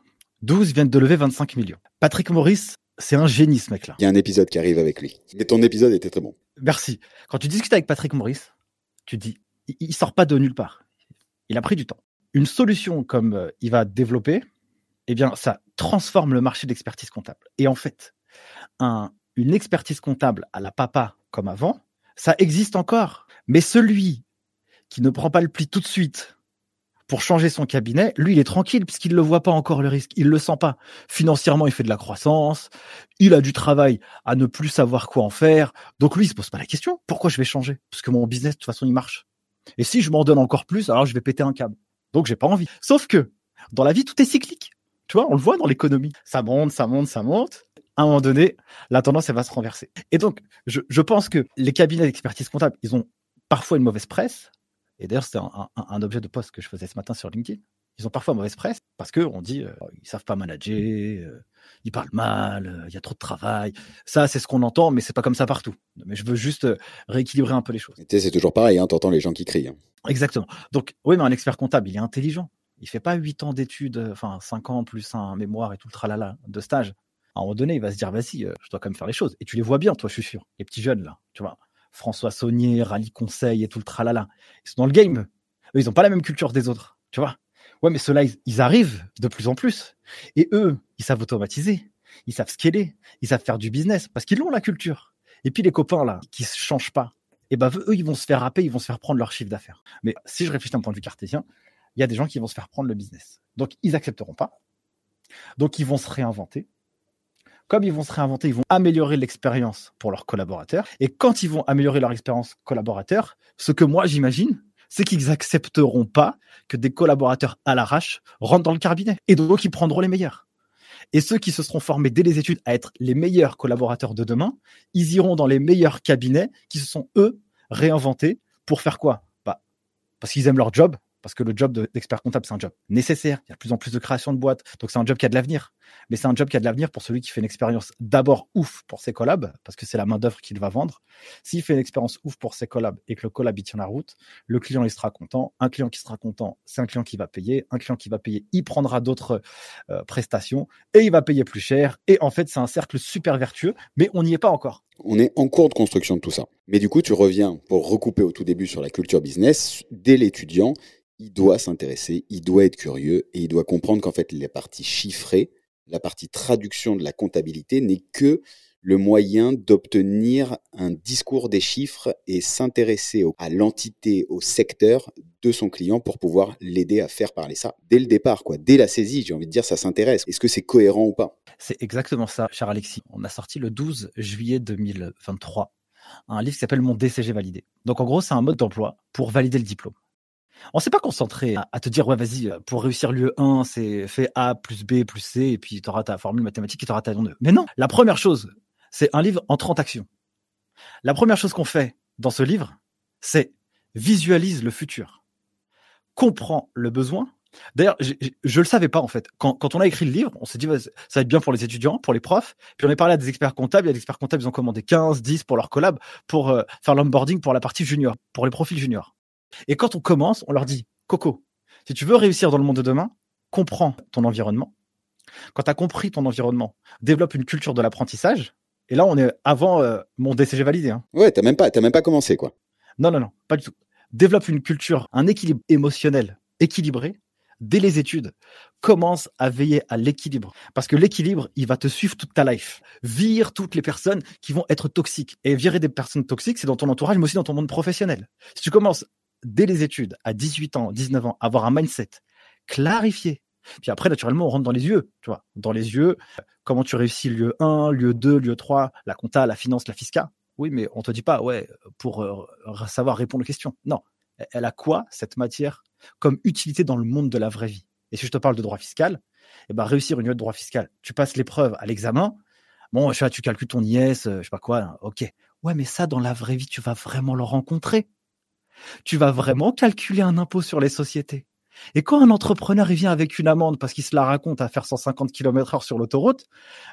12 0.43 0.73
vient 0.73 0.85
de 0.85 0.99
lever 0.99 1.15
25 1.15 1.55
millions. 1.55 1.77
Patrick 1.99 2.29
Maurice, 2.29 2.75
c'est 2.99 3.15
un 3.15 3.27
génie 3.27 3.59
ce 3.59 3.71
mec-là. 3.71 3.95
Il 3.99 4.03
y 4.03 4.05
a 4.05 4.09
un 4.09 4.15
épisode 4.15 4.49
qui 4.49 4.59
arrive 4.59 4.77
avec 4.77 5.01
lui. 5.01 5.21
Et 5.37 5.45
ton 5.45 5.61
épisode 5.61 5.93
était 5.93 6.09
très 6.09 6.21
bon. 6.21 6.35
Merci. 6.61 6.99
Quand 7.29 7.37
tu 7.37 7.47
discutes 7.47 7.73
avec 7.73 7.87
Patrick 7.87 8.13
Maurice, 8.13 8.53
tu 9.05 9.17
dis, 9.17 9.37
il 9.67 9.93
sort 9.93 10.13
pas 10.13 10.25
de 10.25 10.37
nulle 10.37 10.55
part. 10.55 10.83
Il 11.49 11.57
a 11.57 11.61
pris 11.61 11.75
du 11.75 11.85
temps. 11.85 11.99
Une 12.33 12.45
solution 12.45 13.03
comme 13.03 13.33
euh, 13.33 13.49
il 13.61 13.71
va 13.71 13.85
développer, 13.85 14.43
eh 15.07 15.15
bien, 15.15 15.33
ça 15.35 15.61
transforme 15.75 16.33
le 16.33 16.41
marché 16.41 16.67
d'expertise 16.67 17.09
comptable. 17.09 17.39
Et 17.57 17.67
en 17.67 17.75
fait, 17.75 18.13
un, 18.79 19.11
une 19.37 19.53
expertise 19.53 20.01
comptable 20.01 20.45
à 20.51 20.59
la 20.59 20.71
papa 20.71 21.15
comme 21.31 21.47
avant, 21.47 21.79
ça 22.15 22.35
existe 22.39 22.75
encore. 22.75 23.27
Mais 23.47 23.61
celui 23.61 24.23
qui 24.89 25.01
ne 25.01 25.09
prend 25.09 25.29
pas 25.29 25.41
le 25.41 25.47
pli 25.47 25.67
tout 25.67 25.79
de 25.79 25.87
suite 25.87 26.37
pour 27.07 27.21
changer 27.21 27.49
son 27.49 27.65
cabinet, 27.65 28.13
lui, 28.17 28.33
il 28.33 28.39
est 28.39 28.43
tranquille 28.43 28.85
puisqu'il 28.85 29.11
ne 29.11 29.15
le 29.15 29.21
voit 29.21 29.43
pas 29.43 29.51
encore 29.51 29.81
le 29.81 29.87
risque. 29.87 30.11
Il 30.17 30.27
le 30.27 30.39
sent 30.39 30.57
pas. 30.59 30.77
Financièrement, 31.07 31.67
il 31.67 31.71
fait 31.71 31.83
de 31.83 31.89
la 31.89 31.95
croissance. 31.95 32.69
Il 33.19 33.33
a 33.33 33.39
du 33.39 33.53
travail 33.53 33.99
à 34.25 34.35
ne 34.35 34.45
plus 34.45 34.67
savoir 34.67 35.07
quoi 35.07 35.23
en 35.23 35.29
faire. 35.29 35.71
Donc 35.99 36.17
lui, 36.17 36.25
il 36.25 36.29
se 36.29 36.33
pose 36.33 36.49
pas 36.49 36.57
la 36.57 36.65
question. 36.65 36.99
Pourquoi 37.07 37.29
je 37.29 37.37
vais 37.37 37.45
changer? 37.45 37.77
Parce 37.91 38.01
que 38.01 38.11
mon 38.11 38.27
business, 38.27 38.55
de 38.55 38.59
toute 38.59 38.65
façon, 38.65 38.85
il 38.85 38.91
marche. 38.91 39.25
Et 39.77 39.83
si 39.83 40.01
je 40.01 40.09
m'en 40.11 40.23
donne 40.23 40.39
encore 40.39 40.65
plus, 40.65 40.89
alors 40.89 41.05
je 41.05 41.13
vais 41.13 41.21
péter 41.21 41.43
un 41.43 41.53
câble. 41.53 41.75
Donc 42.11 42.25
j'ai 42.25 42.35
pas 42.35 42.47
envie. 42.47 42.67
Sauf 42.81 43.07
que 43.07 43.31
dans 43.71 43.83
la 43.83 43.93
vie, 43.93 44.03
tout 44.03 44.19
est 44.21 44.25
cyclique. 44.25 44.71
Tu 45.07 45.17
vois, 45.17 45.29
on 45.29 45.35
le 45.35 45.41
voit 45.41 45.57
dans 45.57 45.67
l'économie. 45.67 46.11
Ça 46.25 46.41
monte, 46.41 46.71
ça 46.71 46.87
monte, 46.87 47.07
ça 47.07 47.23
monte 47.23 47.66
à 47.97 48.03
un 48.03 48.05
moment 48.05 48.21
donné, 48.21 48.55
la 48.89 49.01
tendance, 49.01 49.27
elle 49.29 49.35
va 49.35 49.43
se 49.43 49.51
renverser. 49.51 49.91
Et 50.11 50.19
donc, 50.19 50.39
je, 50.67 50.81
je 50.87 51.01
pense 51.01 51.29
que 51.29 51.45
les 51.57 51.73
cabinets 51.73 52.03
d'expertise 52.03 52.47
comptable, 52.47 52.77
ils 52.83 52.95
ont 52.95 53.07
parfois 53.49 53.77
une 53.77 53.83
mauvaise 53.83 54.05
presse. 54.05 54.51
Et 54.99 55.07
d'ailleurs, 55.07 55.23
c'était 55.23 55.39
un, 55.39 55.51
un, 55.53 55.85
un, 55.89 56.01
objet 56.01 56.21
de 56.21 56.27
poste 56.27 56.51
que 56.51 56.61
je 56.61 56.69
faisais 56.69 56.87
ce 56.87 56.95
matin 56.95 57.13
sur 57.13 57.29
LinkedIn. 57.29 57.59
Ils 57.99 58.05
ont 58.05 58.11
parfois 58.11 58.35
mauvaise 58.35 58.55
presse 58.55 58.77
parce 58.97 59.09
que 59.09 59.21
on 59.21 59.41
dit 59.41 59.63
euh, 59.63 59.71
ils 59.99 60.07
savent 60.07 60.23
pas 60.23 60.35
manager, 60.35 60.75
euh, 60.77 61.43
ils 61.83 61.91
parlent 61.91 62.09
mal, 62.11 62.67
euh, 62.67 62.87
il 62.87 62.93
y 62.93 62.97
a 62.97 63.01
trop 63.01 63.13
de 63.13 63.19
travail. 63.19 63.73
Ça, 64.05 64.27
c'est 64.27 64.37
ce 64.37 64.45
qu'on 64.45 64.61
entend, 64.61 64.91
mais 64.91 65.01
c'est 65.01 65.13
pas 65.13 65.23
comme 65.23 65.33
ça 65.33 65.47
partout. 65.47 65.73
Mais 66.05 66.15
je 66.15 66.23
veux 66.23 66.35
juste 66.35 66.65
euh, 66.65 66.77
rééquilibrer 67.07 67.53
un 67.53 67.63
peu 67.63 67.73
les 67.73 67.79
choses. 67.79 67.95
C'est 68.07 68.31
toujours 68.31 68.53
pareil, 68.53 68.77
hein, 68.77 68.85
t'entends 68.85 69.09
les 69.09 69.19
gens 69.19 69.33
qui 69.33 69.45
crient. 69.45 69.69
Hein. 69.69 69.75
Exactement. 70.07 70.45
Donc, 70.71 70.93
oui, 71.05 71.17
mais 71.17 71.23
un 71.23 71.31
expert 71.31 71.57
comptable, 71.57 71.89
il 71.89 71.95
est 71.95 71.99
intelligent. 71.99 72.51
Il 72.79 72.87
fait 72.87 72.99
pas 72.99 73.15
huit 73.15 73.41
ans 73.41 73.53
d'études, 73.53 74.09
enfin 74.11 74.37
cinq 74.41 74.69
ans 74.69 74.83
plus 74.83 75.15
un 75.15 75.35
mémoire 75.35 75.73
et 75.73 75.77
tout 75.77 75.87
le 75.87 75.93
tralala 75.93 76.37
de 76.47 76.59
stage 76.61 76.93
à 77.37 77.41
un 77.41 77.43
moment 77.43 77.55
donné, 77.55 77.75
il 77.75 77.81
va 77.81 77.91
se 77.91 77.97
dire, 77.97 78.11
vas-y, 78.11 78.45
euh, 78.45 78.53
je 78.61 78.69
dois 78.69 78.79
quand 78.79 78.89
même 78.89 78.95
faire 78.95 79.07
les 79.07 79.13
choses. 79.13 79.35
Et 79.39 79.45
tu 79.45 79.55
les 79.55 79.61
vois 79.61 79.77
bien, 79.77 79.93
toi, 79.93 80.09
je 80.09 80.13
suis 80.13 80.23
sûr. 80.23 80.45
Les 80.59 80.65
petits 80.65 80.81
jeunes, 80.81 81.03
là, 81.03 81.19
tu 81.33 81.43
vois, 81.43 81.57
François 81.91 82.31
Saunier, 82.31 82.83
Rallye 82.83 83.11
Conseil 83.11 83.63
et 83.63 83.67
tout 83.67 83.79
le 83.79 83.83
tralala. 83.83 84.27
Ils 84.65 84.69
sont 84.69 84.81
dans 84.81 84.85
le 84.87 84.91
game. 84.91 85.27
Eux, 85.75 85.79
ils 85.79 85.85
n'ont 85.85 85.93
pas 85.93 86.03
la 86.03 86.09
même 86.09 86.21
culture 86.21 86.51
des 86.51 86.67
autres. 86.67 86.97
Tu 87.11 87.19
vois 87.19 87.37
Ouais, 87.83 87.91
mais 87.91 87.99
ceux-là, 87.99 88.23
ils, 88.45 88.61
arrivent 88.61 89.05
de 89.19 89.27
plus 89.27 89.47
en 89.47 89.53
plus. 89.53 89.95
Et 90.35 90.49
eux, 90.51 90.77
ils 90.97 91.05
savent 91.05 91.21
automatiser. 91.21 91.91
Ils 92.25 92.33
savent 92.33 92.49
scaler. 92.49 92.95
Ils 93.21 93.27
savent 93.27 93.43
faire 93.43 93.59
du 93.59 93.69
business 93.69 94.07
parce 94.07 94.25
qu'ils 94.25 94.41
ont 94.41 94.49
la 94.49 94.61
culture. 94.61 95.13
Et 95.43 95.51
puis 95.51 95.61
les 95.61 95.71
copains, 95.71 96.03
là, 96.03 96.19
qui 96.31 96.43
ne 96.43 96.47
changent 96.47 96.91
pas, 96.91 97.13
et 97.49 97.53
eh 97.53 97.57
ben, 97.57 97.69
eux, 97.73 97.95
ils 97.95 98.03
vont 98.03 98.15
se 98.15 98.25
faire 98.25 98.41
râper, 98.41 98.63
ils 98.63 98.71
vont 98.71 98.79
se 98.79 98.85
faire 98.85 98.99
prendre 98.99 99.19
leur 99.19 99.31
chiffre 99.31 99.49
d'affaires. 99.49 99.81
Mais 100.03 100.13
si 100.25 100.45
je 100.45 100.51
réfléchis 100.51 100.73
d'un 100.73 100.81
point 100.81 100.91
de 100.91 100.97
vue 100.97 101.01
cartésien, 101.01 101.45
il 101.95 102.01
y 102.01 102.03
a 102.03 102.07
des 102.07 102.15
gens 102.15 102.27
qui 102.27 102.39
vont 102.39 102.47
se 102.47 102.53
faire 102.53 102.67
prendre 102.67 102.89
le 102.89 102.93
business. 102.93 103.39
Donc, 103.55 103.75
ils 103.83 103.95
accepteront 103.95 104.33
pas. 104.33 104.59
Donc, 105.57 105.79
ils 105.79 105.85
vont 105.85 105.95
se 105.95 106.09
réinventer. 106.09 106.67
Comme 107.67 107.83
ils 107.83 107.91
vont 107.91 108.03
se 108.03 108.13
réinventer, 108.13 108.47
ils 108.47 108.53
vont 108.53 108.63
améliorer 108.69 109.17
l'expérience 109.17 109.91
pour 109.99 110.11
leurs 110.11 110.25
collaborateurs. 110.25 110.87
Et 111.01 111.09
quand 111.09 111.43
ils 111.43 111.49
vont 111.49 111.63
améliorer 111.63 111.99
leur 111.99 112.11
expérience 112.11 112.55
collaborateur, 112.63 113.35
ce 113.57 113.73
que 113.73 113.83
moi 113.83 114.05
j'imagine, 114.05 114.63
c'est 114.89 115.03
qu'ils 115.03 115.29
accepteront 115.29 116.05
pas 116.05 116.37
que 116.69 116.77
des 116.77 116.91
collaborateurs 116.91 117.59
à 117.65 117.75
l'arrache 117.75 118.21
rentrent 118.39 118.63
dans 118.63 118.71
le 118.71 118.79
cabinet. 118.79 119.17
Et 119.27 119.35
donc, 119.35 119.65
ils 119.65 119.69
prendront 119.69 119.99
les 119.99 120.07
meilleurs. 120.07 120.47
Et 121.11 121.19
ceux 121.19 121.37
qui 121.37 121.51
se 121.51 121.61
seront 121.61 121.81
formés 121.81 122.09
dès 122.09 122.23
les 122.23 122.39
études 122.39 122.59
à 122.65 122.73
être 122.73 122.91
les 122.99 123.15
meilleurs 123.15 123.57
collaborateurs 123.57 124.13
de 124.13 124.23
demain, 124.23 124.53
ils 124.93 125.13
iront 125.13 125.35
dans 125.35 125.47
les 125.47 125.59
meilleurs 125.59 126.01
cabinets 126.01 126.49
qui 126.69 126.79
se 126.79 126.85
sont, 126.85 127.09
eux, 127.17 127.41
réinventés 127.69 128.39
pour 128.65 128.81
faire 128.81 128.97
quoi? 128.97 129.23
Bah, 129.45 129.61
Parce 130.21 130.31
qu'ils 130.31 130.47
aiment 130.47 130.57
leur 130.57 130.73
job, 130.73 130.95
parce 131.27 131.33
que 131.33 131.43
le 131.43 131.51
job 131.53 131.73
d'expert 131.93 132.21
comptable, 132.21 132.45
c'est 132.45 132.53
un 132.53 132.57
job 132.57 132.71
nécessaire. 132.87 133.39
Il 133.43 133.49
y 133.49 133.51
a 133.51 133.55
de 133.55 133.59
plus 133.59 133.73
en 133.73 133.77
plus 133.77 133.91
de 133.91 133.99
création 133.99 134.31
de 134.31 134.37
boîtes. 134.37 134.63
Donc, 134.79 134.91
c'est 134.91 134.97
un 134.97 135.05
job 135.05 135.17
qui 135.17 135.25
a 135.25 135.29
de 135.29 135.35
l'avenir. 135.35 135.73
Mais 136.09 136.15
c'est 136.15 136.27
un 136.27 136.33
job 136.33 136.47
qui 136.47 136.55
a 136.55 136.61
de 136.61 136.63
l'avenir 136.63 136.89
pour 136.89 137.01
celui 137.01 137.19
qui 137.19 137.31
fait 137.31 137.41
une 137.41 137.45
expérience 137.45 137.91
d'abord 137.99 138.47
ouf 138.55 138.83
pour 138.87 139.01
ses 139.01 139.11
collabs, 139.11 139.51
parce 139.65 139.75
que 139.75 139.85
c'est 139.85 139.97
la 139.97 140.05
main-d'œuvre 140.05 140.39
qu'il 140.39 140.57
va 140.57 140.69
vendre. 140.69 141.01
S'il 141.43 141.61
fait 141.63 141.73
une 141.73 141.79
expérience 141.79 142.17
ouf 142.23 142.37
pour 142.37 142.53
ses 142.53 142.65
collabs 142.65 142.97
et 143.09 143.15
que 143.15 143.23
le 143.23 143.29
collab 143.29 143.59
il 143.59 143.63
tient 143.63 143.77
la 143.77 143.87
route, 143.87 144.15
le 144.45 144.59
client 144.61 144.85
il 144.85 144.89
sera 144.89 145.11
content. 145.11 145.53
Un 145.59 145.67
client 145.67 145.89
qui 145.89 145.99
sera 145.99 146.15
content, 146.15 146.57
c'est 146.63 146.79
un 146.79 146.85
client 146.85 147.03
qui 147.03 147.17
va 147.17 147.27
payer. 147.27 147.65
Un 147.71 147.77
client 147.77 147.97
qui 147.97 148.07
va 148.07 148.19
payer, 148.19 148.45
il 148.53 148.63
prendra 148.63 149.01
d'autres 149.01 149.41
euh, 149.89 150.03
prestations 150.05 150.69
et 150.93 150.99
il 150.99 151.11
va 151.11 151.21
payer 151.21 151.43
plus 151.43 151.59
cher. 151.59 151.97
Et 152.07 152.17
en 152.21 152.29
fait, 152.29 152.47
c'est 152.47 152.61
un 152.61 152.67
cercle 152.67 152.99
super 152.99 153.37
vertueux, 153.37 153.73
mais 153.97 154.09
on 154.13 154.23
n'y 154.23 154.33
est 154.33 154.37
pas 154.37 154.49
encore. 154.49 154.85
On 155.03 155.19
est 155.19 155.31
en 155.35 155.47
cours 155.47 155.69
de 155.69 155.73
construction 155.73 156.15
de 156.15 156.21
tout 156.21 156.31
ça. 156.31 156.45
Mais 156.67 156.79
du 156.79 156.89
coup, 156.89 157.01
tu 157.01 157.13
reviens 157.13 157.59
pour 157.67 157.89
recouper 157.89 158.23
au 158.23 158.31
tout 158.31 158.43
début 158.43 158.67
sur 158.67 158.81
la 158.81 158.89
culture 158.89 159.21
business. 159.21 159.83
Dès 159.91 160.17
l'étudiant, 160.17 160.73
il 161.19 161.33
doit 161.33 161.59
s'intéresser, 161.59 162.25
il 162.29 162.41
doit 162.41 162.65
être 162.65 162.75
curieux 162.75 163.29
et 163.33 163.41
il 163.41 163.47
doit 163.47 163.63
comprendre 163.63 164.01
qu'en 164.01 164.11
fait, 164.11 164.31
la 164.31 164.49
partie 164.49 164.83
chiffrée, 164.83 165.51
la 165.87 165.99
partie 165.99 166.29
traduction 166.29 166.95
de 166.95 167.03
la 167.03 167.13
comptabilité 167.13 167.81
n'est 167.81 168.03
que 168.13 168.41
le 168.81 168.97
moyen 168.97 169.51
d'obtenir 169.51 170.57
un 170.71 170.91
discours 170.91 171.49
des 171.49 171.59
chiffres 171.59 172.15
et 172.27 172.41
s'intéresser 172.41 173.25
à 173.37 173.49
l'entité, 173.49 174.25
au 174.29 174.39
secteur 174.39 175.11
de 175.41 175.51
son 175.51 175.69
client 175.69 175.99
pour 175.99 176.19
pouvoir 176.19 176.55
l'aider 176.61 177.01
à 177.01 177.07
faire 177.07 177.33
parler 177.33 177.55
ça 177.55 177.75
dès 177.89 177.99
le 177.99 178.05
départ, 178.05 178.43
quoi, 178.43 178.57
dès 178.57 178.77
la 178.77 178.87
saisie. 178.87 179.23
J'ai 179.23 179.33
envie 179.33 179.47
de 179.47 179.51
dire, 179.51 179.65
ça 179.65 179.77
s'intéresse. 179.77 180.23
Est-ce 180.27 180.39
que 180.39 180.47
c'est 180.47 180.61
cohérent 180.61 181.05
ou 181.05 181.13
pas? 181.13 181.37
C'est 181.57 181.81
exactement 181.81 182.27
ça, 182.27 182.47
cher 182.51 182.69
Alexis. 182.69 183.01
On 183.09 183.23
a 183.23 183.29
sorti 183.29 183.59
le 183.59 183.71
12 183.71 184.11
juillet 184.15 184.59
2023 184.59 185.73
un 186.27 186.41
livre 186.41 186.53
qui 186.53 186.59
s'appelle 186.59 186.81
Mon 186.81 186.95
DCG 186.95 187.33
validé. 187.33 187.65
Donc 187.85 187.99
en 187.99 188.05
gros, 188.05 188.21
c'est 188.21 188.33
un 188.33 188.41
mode 188.41 188.57
d'emploi 188.57 188.97
pour 189.13 189.31
valider 189.31 189.57
le 189.57 189.63
diplôme. 189.63 189.93
On 190.73 190.79
s'est 190.79 190.89
pas 190.89 190.99
concentré 190.99 191.55
à, 191.71 191.79
te 191.79 191.89
dire, 191.89 192.07
ouais, 192.07 192.15
vas-y, 192.15 192.49
euh, 192.49 192.59
pour 192.65 192.83
réussir 192.83 193.11
l'UE 193.11 193.31
1, 193.37 193.63
c'est 193.63 194.07
fait 194.07 194.29
A 194.35 194.55
plus 194.55 194.83
B 194.83 195.03
plus 195.03 195.21
C, 195.21 195.41
et 195.41 195.57
puis 195.57 195.81
tu 195.81 195.89
auras 195.89 196.03
ta 196.03 196.17
formule 196.17 196.43
mathématique 196.43 196.83
et 196.83 196.85
tu 196.85 196.91
auras 196.91 197.01
ta 197.01 197.13
nom 197.13 197.23
Mais 197.41 197.51
non, 197.51 197.65
la 197.77 197.87
première 197.87 198.17
chose, 198.17 198.51
c'est 198.91 199.09
un 199.13 199.21
livre 199.21 199.43
en 199.47 199.57
30 199.57 199.79
actions. 199.79 200.07
La 201.03 201.13
première 201.13 201.37
chose 201.37 201.53
qu'on 201.53 201.65
fait 201.65 201.95
dans 202.19 202.29
ce 202.29 202.43
livre, 202.43 202.75
c'est 203.21 203.53
visualise 203.95 204.63
le 204.63 204.71
futur. 204.71 205.23
Comprends 206.15 206.69
le 206.73 206.89
besoin. 206.89 207.29
D'ailleurs, 207.75 207.95
je, 207.99 208.13
ne 208.13 208.57
le 208.57 208.63
savais 208.65 208.89
pas 208.89 208.99
en 208.99 209.07
fait. 209.07 209.27
Quand, 209.37 209.75
on 209.75 209.79
a 209.79 209.87
écrit 209.87 210.05
le 210.05 210.11
livre, 210.11 210.31
on 210.39 210.45
s'est 210.45 210.57
dit 210.57 210.67
ça 210.67 210.89
va 211.15 211.21
être 211.21 211.27
bien 211.27 211.39
pour 211.39 211.53
les 211.53 211.63
étudiants, 211.63 211.97
pour 211.97 212.13
les 212.13 212.19
profs. 212.19 212.55
Puis 212.77 212.87
on 212.87 212.89
est 212.89 212.95
parlé 212.95 213.13
à 213.13 213.17
des 213.17 213.29
experts 213.29 213.55
comptables. 213.55 213.87
A 213.89 213.93
des 213.93 213.97
experts 213.97 214.19
comptables, 214.19 214.43
ils 214.43 214.47
ont 214.47 214.51
commandé 214.51 214.83
15, 214.83 215.21
10 215.21 215.43
pour 215.43 215.57
leur 215.57 215.69
collab 215.69 215.99
pour 216.27 216.49
euh, 216.49 216.63
faire 216.81 216.95
l'onboarding 216.95 217.39
pour 217.39 217.53
la 217.53 217.59
partie 217.59 217.85
junior, 217.85 218.15
pour 218.33 218.45
les 218.45 218.51
profils 218.51 218.77
juniors. 218.77 219.16
Et 219.67 219.75
quand 219.75 219.95
on 219.95 219.99
commence, 219.99 220.43
on 220.47 220.53
leur 220.53 220.65
dit, 220.65 220.85
Coco, 221.07 221.43
si 221.87 221.93
tu 221.93 222.05
veux 222.05 222.15
réussir 222.15 222.51
dans 222.51 222.57
le 222.57 222.63
monde 222.63 222.77
de 222.77 222.81
demain, 222.81 223.11
comprends 223.49 223.95
ton 224.11 224.23
environnement. 224.23 224.73
Quand 225.53 225.63
tu 225.63 225.71
as 225.71 225.73
compris 225.73 226.11
ton 226.11 226.25
environnement, 226.25 226.75
développe 227.01 227.33
une 227.33 227.45
culture 227.45 227.73
de 227.73 227.81
l'apprentissage. 227.81 228.53
Et 228.89 228.95
là, 228.95 229.05
on 229.05 229.17
est 229.17 229.31
avant 229.43 229.81
euh, 229.81 229.99
mon 230.17 230.33
DCG 230.33 230.63
validé. 230.63 230.91
Hein. 230.91 231.03
Ouais, 231.13 231.31
t'as 231.31 231.41
même 231.41 231.55
pas, 231.55 231.69
même 231.81 231.91
pas 231.91 232.01
commencé, 232.01 232.37
quoi. 232.37 232.55
Non, 232.97 233.11
non, 233.11 233.19
non, 233.19 233.31
pas 233.47 233.57
du 233.57 233.63
tout. 233.63 233.73
Développe 234.11 234.47
une 234.47 234.61
culture, 234.61 235.07
un 235.11 235.27
équilibre 235.27 235.59
émotionnel 235.67 236.39
équilibré 236.59 237.19
dès 237.59 237.79
les 237.79 237.99
études. 237.99 238.31
Commence 238.81 239.29
à 239.37 239.49
veiller 239.49 239.81
à 239.89 239.97
l'équilibre. 239.97 240.53
Parce 240.73 240.87
que 240.87 240.95
l'équilibre, 240.95 241.49
il 241.55 241.67
va 241.67 241.77
te 241.77 241.87
suivre 241.87 242.15
toute 242.15 242.33
ta 242.33 242.43
life. 242.43 242.81
Vire 243.03 243.53
toutes 243.53 243.75
les 243.75 243.81
personnes 243.81 244.21
qui 244.41 244.53
vont 244.53 244.65
être 244.69 244.87
toxiques. 244.87 245.37
Et 245.43 245.55
virer 245.55 245.79
des 245.79 245.89
personnes 245.89 246.25
toxiques, 246.25 246.57
c'est 246.57 246.67
dans 246.67 246.75
ton 246.75 246.89
entourage, 246.89 247.17
mais 247.17 247.23
aussi 247.23 247.35
dans 247.35 247.43
ton 247.43 247.53
monde 247.53 247.67
professionnel. 247.67 248.27
Si 248.55 248.61
tu 248.61 248.71
commences 248.71 249.05
dès 249.43 249.65
les 249.65 249.83
études, 249.83 250.15
à 250.23 250.33
18 250.33 250.75
ans, 250.75 250.91
19 250.91 251.25
ans, 251.25 251.37
avoir 251.39 251.65
un 251.65 251.71
mindset 251.71 252.09
clarifié. 252.65 253.41
Puis 253.81 253.91
après, 253.91 254.09
naturellement, 254.09 254.47
on 254.47 254.49
rentre 254.49 254.63
dans 254.63 254.71
les 254.71 254.87
yeux, 254.87 255.11
tu 255.21 255.29
vois, 255.29 255.45
dans 255.55 255.71
les 255.71 255.95
yeux, 255.95 256.17
comment 256.63 256.83
tu 256.83 256.95
réussis 256.95 257.29
lieu 257.29 257.55
1, 257.59 257.91
lieu 257.91 258.13
2, 258.13 258.39
lieu 258.39 258.55
3, 258.55 258.91
la 259.05 259.13
compta, 259.13 259.45
la 259.45 259.55
finance, 259.55 259.87
la 259.87 259.93
fisca. 259.93 260.31
Oui, 260.57 260.69
mais 260.71 260.87
on 260.93 261.01
te 261.01 261.11
dit 261.11 261.21
pas, 261.21 261.41
ouais, 261.41 261.67
pour 261.97 262.23
euh, 262.23 262.45
savoir 262.87 263.17
répondre 263.17 263.43
aux 263.43 263.45
questions. 263.45 263.75
Non. 263.85 264.01
Elle 264.51 264.65
a 264.65 264.71
quoi, 264.71 265.05
cette 265.09 265.37
matière, 265.37 265.83
comme 266.19 266.39
utilité 266.43 266.83
dans 266.83 266.95
le 266.95 267.03
monde 267.03 267.29
de 267.29 267.37
la 267.37 267.49
vraie 267.49 267.67
vie? 267.67 267.85
Et 268.11 268.17
si 268.17 268.25
je 268.25 268.31
te 268.31 268.37
parle 268.37 268.55
de 268.55 268.61
droit 268.61 268.77
fiscal, 268.77 269.21
eh 269.69 269.73
ben, 269.73 269.83
réussir 269.83 270.19
une 270.19 270.27
de 270.27 270.33
droit 270.33 270.53
fiscal, 270.53 270.89
tu 271.01 271.13
passes 271.13 271.35
l'épreuve 271.35 271.75
à 271.79 271.85
l'examen, 271.85 272.35
bon, 272.93 273.11
tu 273.11 273.41
calcules 273.41 273.67
ton 273.67 273.81
IS, 273.81 274.27
euh, 274.27 274.39
je 274.39 274.43
sais 274.43 274.49
pas 274.49 274.59
quoi, 274.59 274.97
ok. 275.01 275.25
Ouais, 275.63 275.73
mais 275.73 275.85
ça, 275.85 276.07
dans 276.07 276.19
la 276.19 276.33
vraie 276.33 276.55
vie, 276.55 276.67
tu 276.67 276.81
vas 276.81 276.93
vraiment 276.93 277.35
le 277.35 277.43
rencontrer 277.43 278.07
tu 279.03 279.17
vas 279.17 279.31
vraiment 279.31 279.71
calculer 279.71 280.21
un 280.21 280.37
impôt 280.37 280.61
sur 280.61 280.79
les 280.79 280.89
sociétés. 280.89 281.45
Et 281.95 282.03
quand 282.03 282.21
un 282.21 282.29
entrepreneur 282.29 282.89
il 282.91 282.95
vient 282.95 283.11
avec 283.11 283.39
une 283.39 283.47
amende 283.47 283.79
parce 283.79 283.93
qu'il 283.93 284.03
se 284.03 284.15
la 284.15 284.23
raconte 284.23 284.61
à 284.61 284.67
faire 284.67 284.85
150 284.85 285.31
km 285.31 285.75
heure 285.75 285.83
sur 285.83 285.97
l'autoroute, 285.97 286.45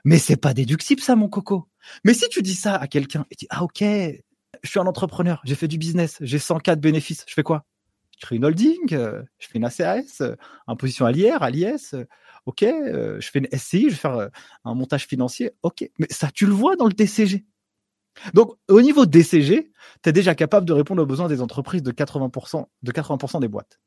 mais 0.04 0.18
c'est 0.18 0.36
pas 0.36 0.54
déductible 0.54 1.00
ça, 1.00 1.16
mon 1.16 1.28
coco. 1.28 1.68
Mais 2.04 2.14
si 2.14 2.28
tu 2.28 2.42
dis 2.42 2.54
ça 2.54 2.76
à 2.76 2.86
quelqu'un 2.86 3.24
et 3.30 3.36
tu 3.36 3.44
dis, 3.44 3.48
ah 3.50 3.64
ok, 3.64 3.82
je 3.82 4.68
suis 4.68 4.78
un 4.78 4.86
entrepreneur, 4.86 5.40
j'ai 5.44 5.54
fait 5.54 5.68
du 5.68 5.78
business, 5.78 6.18
j'ai 6.20 6.38
104 6.38 6.76
de 6.76 6.80
bénéfices, 6.80 7.24
je 7.26 7.34
fais 7.34 7.42
quoi? 7.42 7.64
Je 8.18 8.26
crée 8.26 8.36
une 8.36 8.44
holding, 8.44 8.94
euh, 8.94 9.22
je 9.38 9.48
fais 9.48 9.58
une 9.58 9.64
ACAS, 9.64 10.20
euh, 10.20 10.36
imposition 10.66 11.04
à 11.04 11.12
l'IR, 11.12 11.42
à 11.42 11.50
l'IS, 11.50 11.94
euh, 11.94 12.04
ok, 12.46 12.60
je 12.62 13.28
fais 13.32 13.40
une 13.40 13.48
SCI, 13.58 13.84
je 13.84 13.88
vais 13.88 13.94
faire 13.94 14.28
un 14.64 14.74
montage 14.74 15.06
financier, 15.06 15.50
ok. 15.62 15.90
Mais 15.98 16.06
ça, 16.10 16.30
tu 16.32 16.46
le 16.46 16.52
vois 16.52 16.76
dans 16.76 16.86
le 16.86 16.92
TCG. 16.92 17.44
Donc, 18.32 18.52
au 18.68 18.80
niveau 18.80 19.06
DCG, 19.06 19.72
tu 20.02 20.08
es 20.08 20.12
déjà 20.12 20.34
capable 20.34 20.66
de 20.66 20.72
répondre 20.72 21.02
aux 21.02 21.06
besoins 21.06 21.28
des 21.28 21.40
entreprises 21.40 21.82
de 21.82 21.92
80%, 21.92 22.66
de 22.82 22.92
80% 22.92 23.40
des 23.40 23.48
boîtes. 23.48 23.80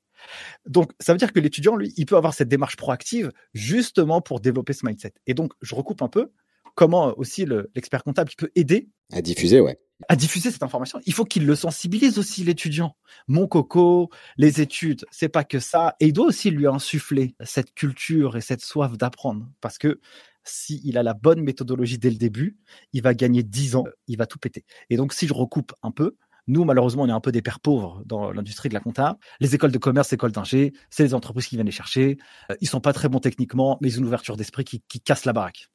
Donc, 0.65 0.91
ça 0.99 1.13
veut 1.13 1.19
dire 1.19 1.31
que 1.31 1.39
l'étudiant, 1.39 1.75
lui, 1.75 1.93
il 1.95 2.05
peut 2.05 2.17
avoir 2.17 2.33
cette 2.33 2.49
démarche 2.49 2.75
proactive 2.75 3.31
justement 3.53 4.21
pour 4.21 4.39
développer 4.39 4.73
ce 4.73 4.85
mindset. 4.85 5.13
Et 5.27 5.33
donc, 5.33 5.53
je 5.61 5.75
recoupe 5.75 6.01
un 6.01 6.09
peu 6.09 6.31
comment 6.75 7.13
aussi 7.17 7.45
l'expert 7.45 8.03
comptable 8.03 8.31
peut 8.37 8.51
aider 8.55 8.89
à 9.11 9.21
diffuser, 9.21 9.61
ouais. 9.61 9.79
À 10.09 10.15
diffuser 10.15 10.51
cette 10.51 10.61
information. 10.61 10.99
Il 11.07 11.13
faut 11.13 11.25
qu'il 11.25 11.47
le 11.47 11.55
sensibilise 11.55 12.19
aussi, 12.19 12.43
l'étudiant. 12.43 12.95
Mon 13.27 13.47
coco, 13.47 14.11
les 14.37 14.61
études, 14.61 15.05
c'est 15.09 15.29
pas 15.29 15.43
que 15.43 15.59
ça. 15.59 15.95
Et 15.99 16.07
il 16.07 16.13
doit 16.13 16.27
aussi 16.27 16.51
lui 16.51 16.67
insuffler 16.67 17.35
cette 17.43 17.73
culture 17.73 18.37
et 18.37 18.41
cette 18.41 18.61
soif 18.61 18.95
d'apprendre. 18.95 19.47
Parce 19.59 19.79
que 19.79 19.99
s'il 20.47 20.97
a 20.97 21.03
la 21.03 21.13
bonne 21.13 21.41
méthodologie 21.41 21.97
dès 21.97 22.09
le 22.09 22.17
début, 22.17 22.57
il 22.93 23.01
va 23.01 23.13
gagner 23.13 23.43
10 23.43 23.75
ans, 23.75 23.85
il 24.07 24.17
va 24.17 24.25
tout 24.25 24.39
péter. 24.39 24.65
Et 24.89 24.97
donc, 24.97 25.13
si 25.13 25.27
je 25.27 25.33
recoupe 25.33 25.73
un 25.83 25.91
peu, 25.91 26.15
nous, 26.47 26.63
malheureusement, 26.63 27.03
on 27.03 27.09
est 27.09 27.13
un 27.13 27.19
peu 27.19 27.31
des 27.31 27.41
pères 27.41 27.59
pauvres 27.59 28.01
dans 28.05 28.31
l'industrie 28.31 28.69
de 28.69 28.73
la 28.73 28.79
compta. 28.79 29.17
Les 29.41 29.53
écoles 29.53 29.71
de 29.71 29.77
commerce, 29.77 30.13
écoles 30.13 30.31
d'ingé, 30.31 30.73
c'est 30.89 31.03
les 31.03 31.13
entreprises 31.13 31.47
qui 31.47 31.55
viennent 31.55 31.65
les 31.65 31.71
chercher. 31.71 32.17
Euh, 32.49 32.55
ils 32.61 32.69
sont 32.69 32.79
pas 32.79 32.93
très 32.93 33.09
bons 33.09 33.19
techniquement, 33.19 33.77
mais 33.81 33.89
ils 33.89 33.95
ont 33.97 33.99
une 33.99 34.07
ouverture 34.07 34.37
d'esprit 34.37 34.63
qui, 34.63 34.81
qui 34.87 35.01
casse 35.01 35.25
la 35.25 35.33
baraque 35.33 35.69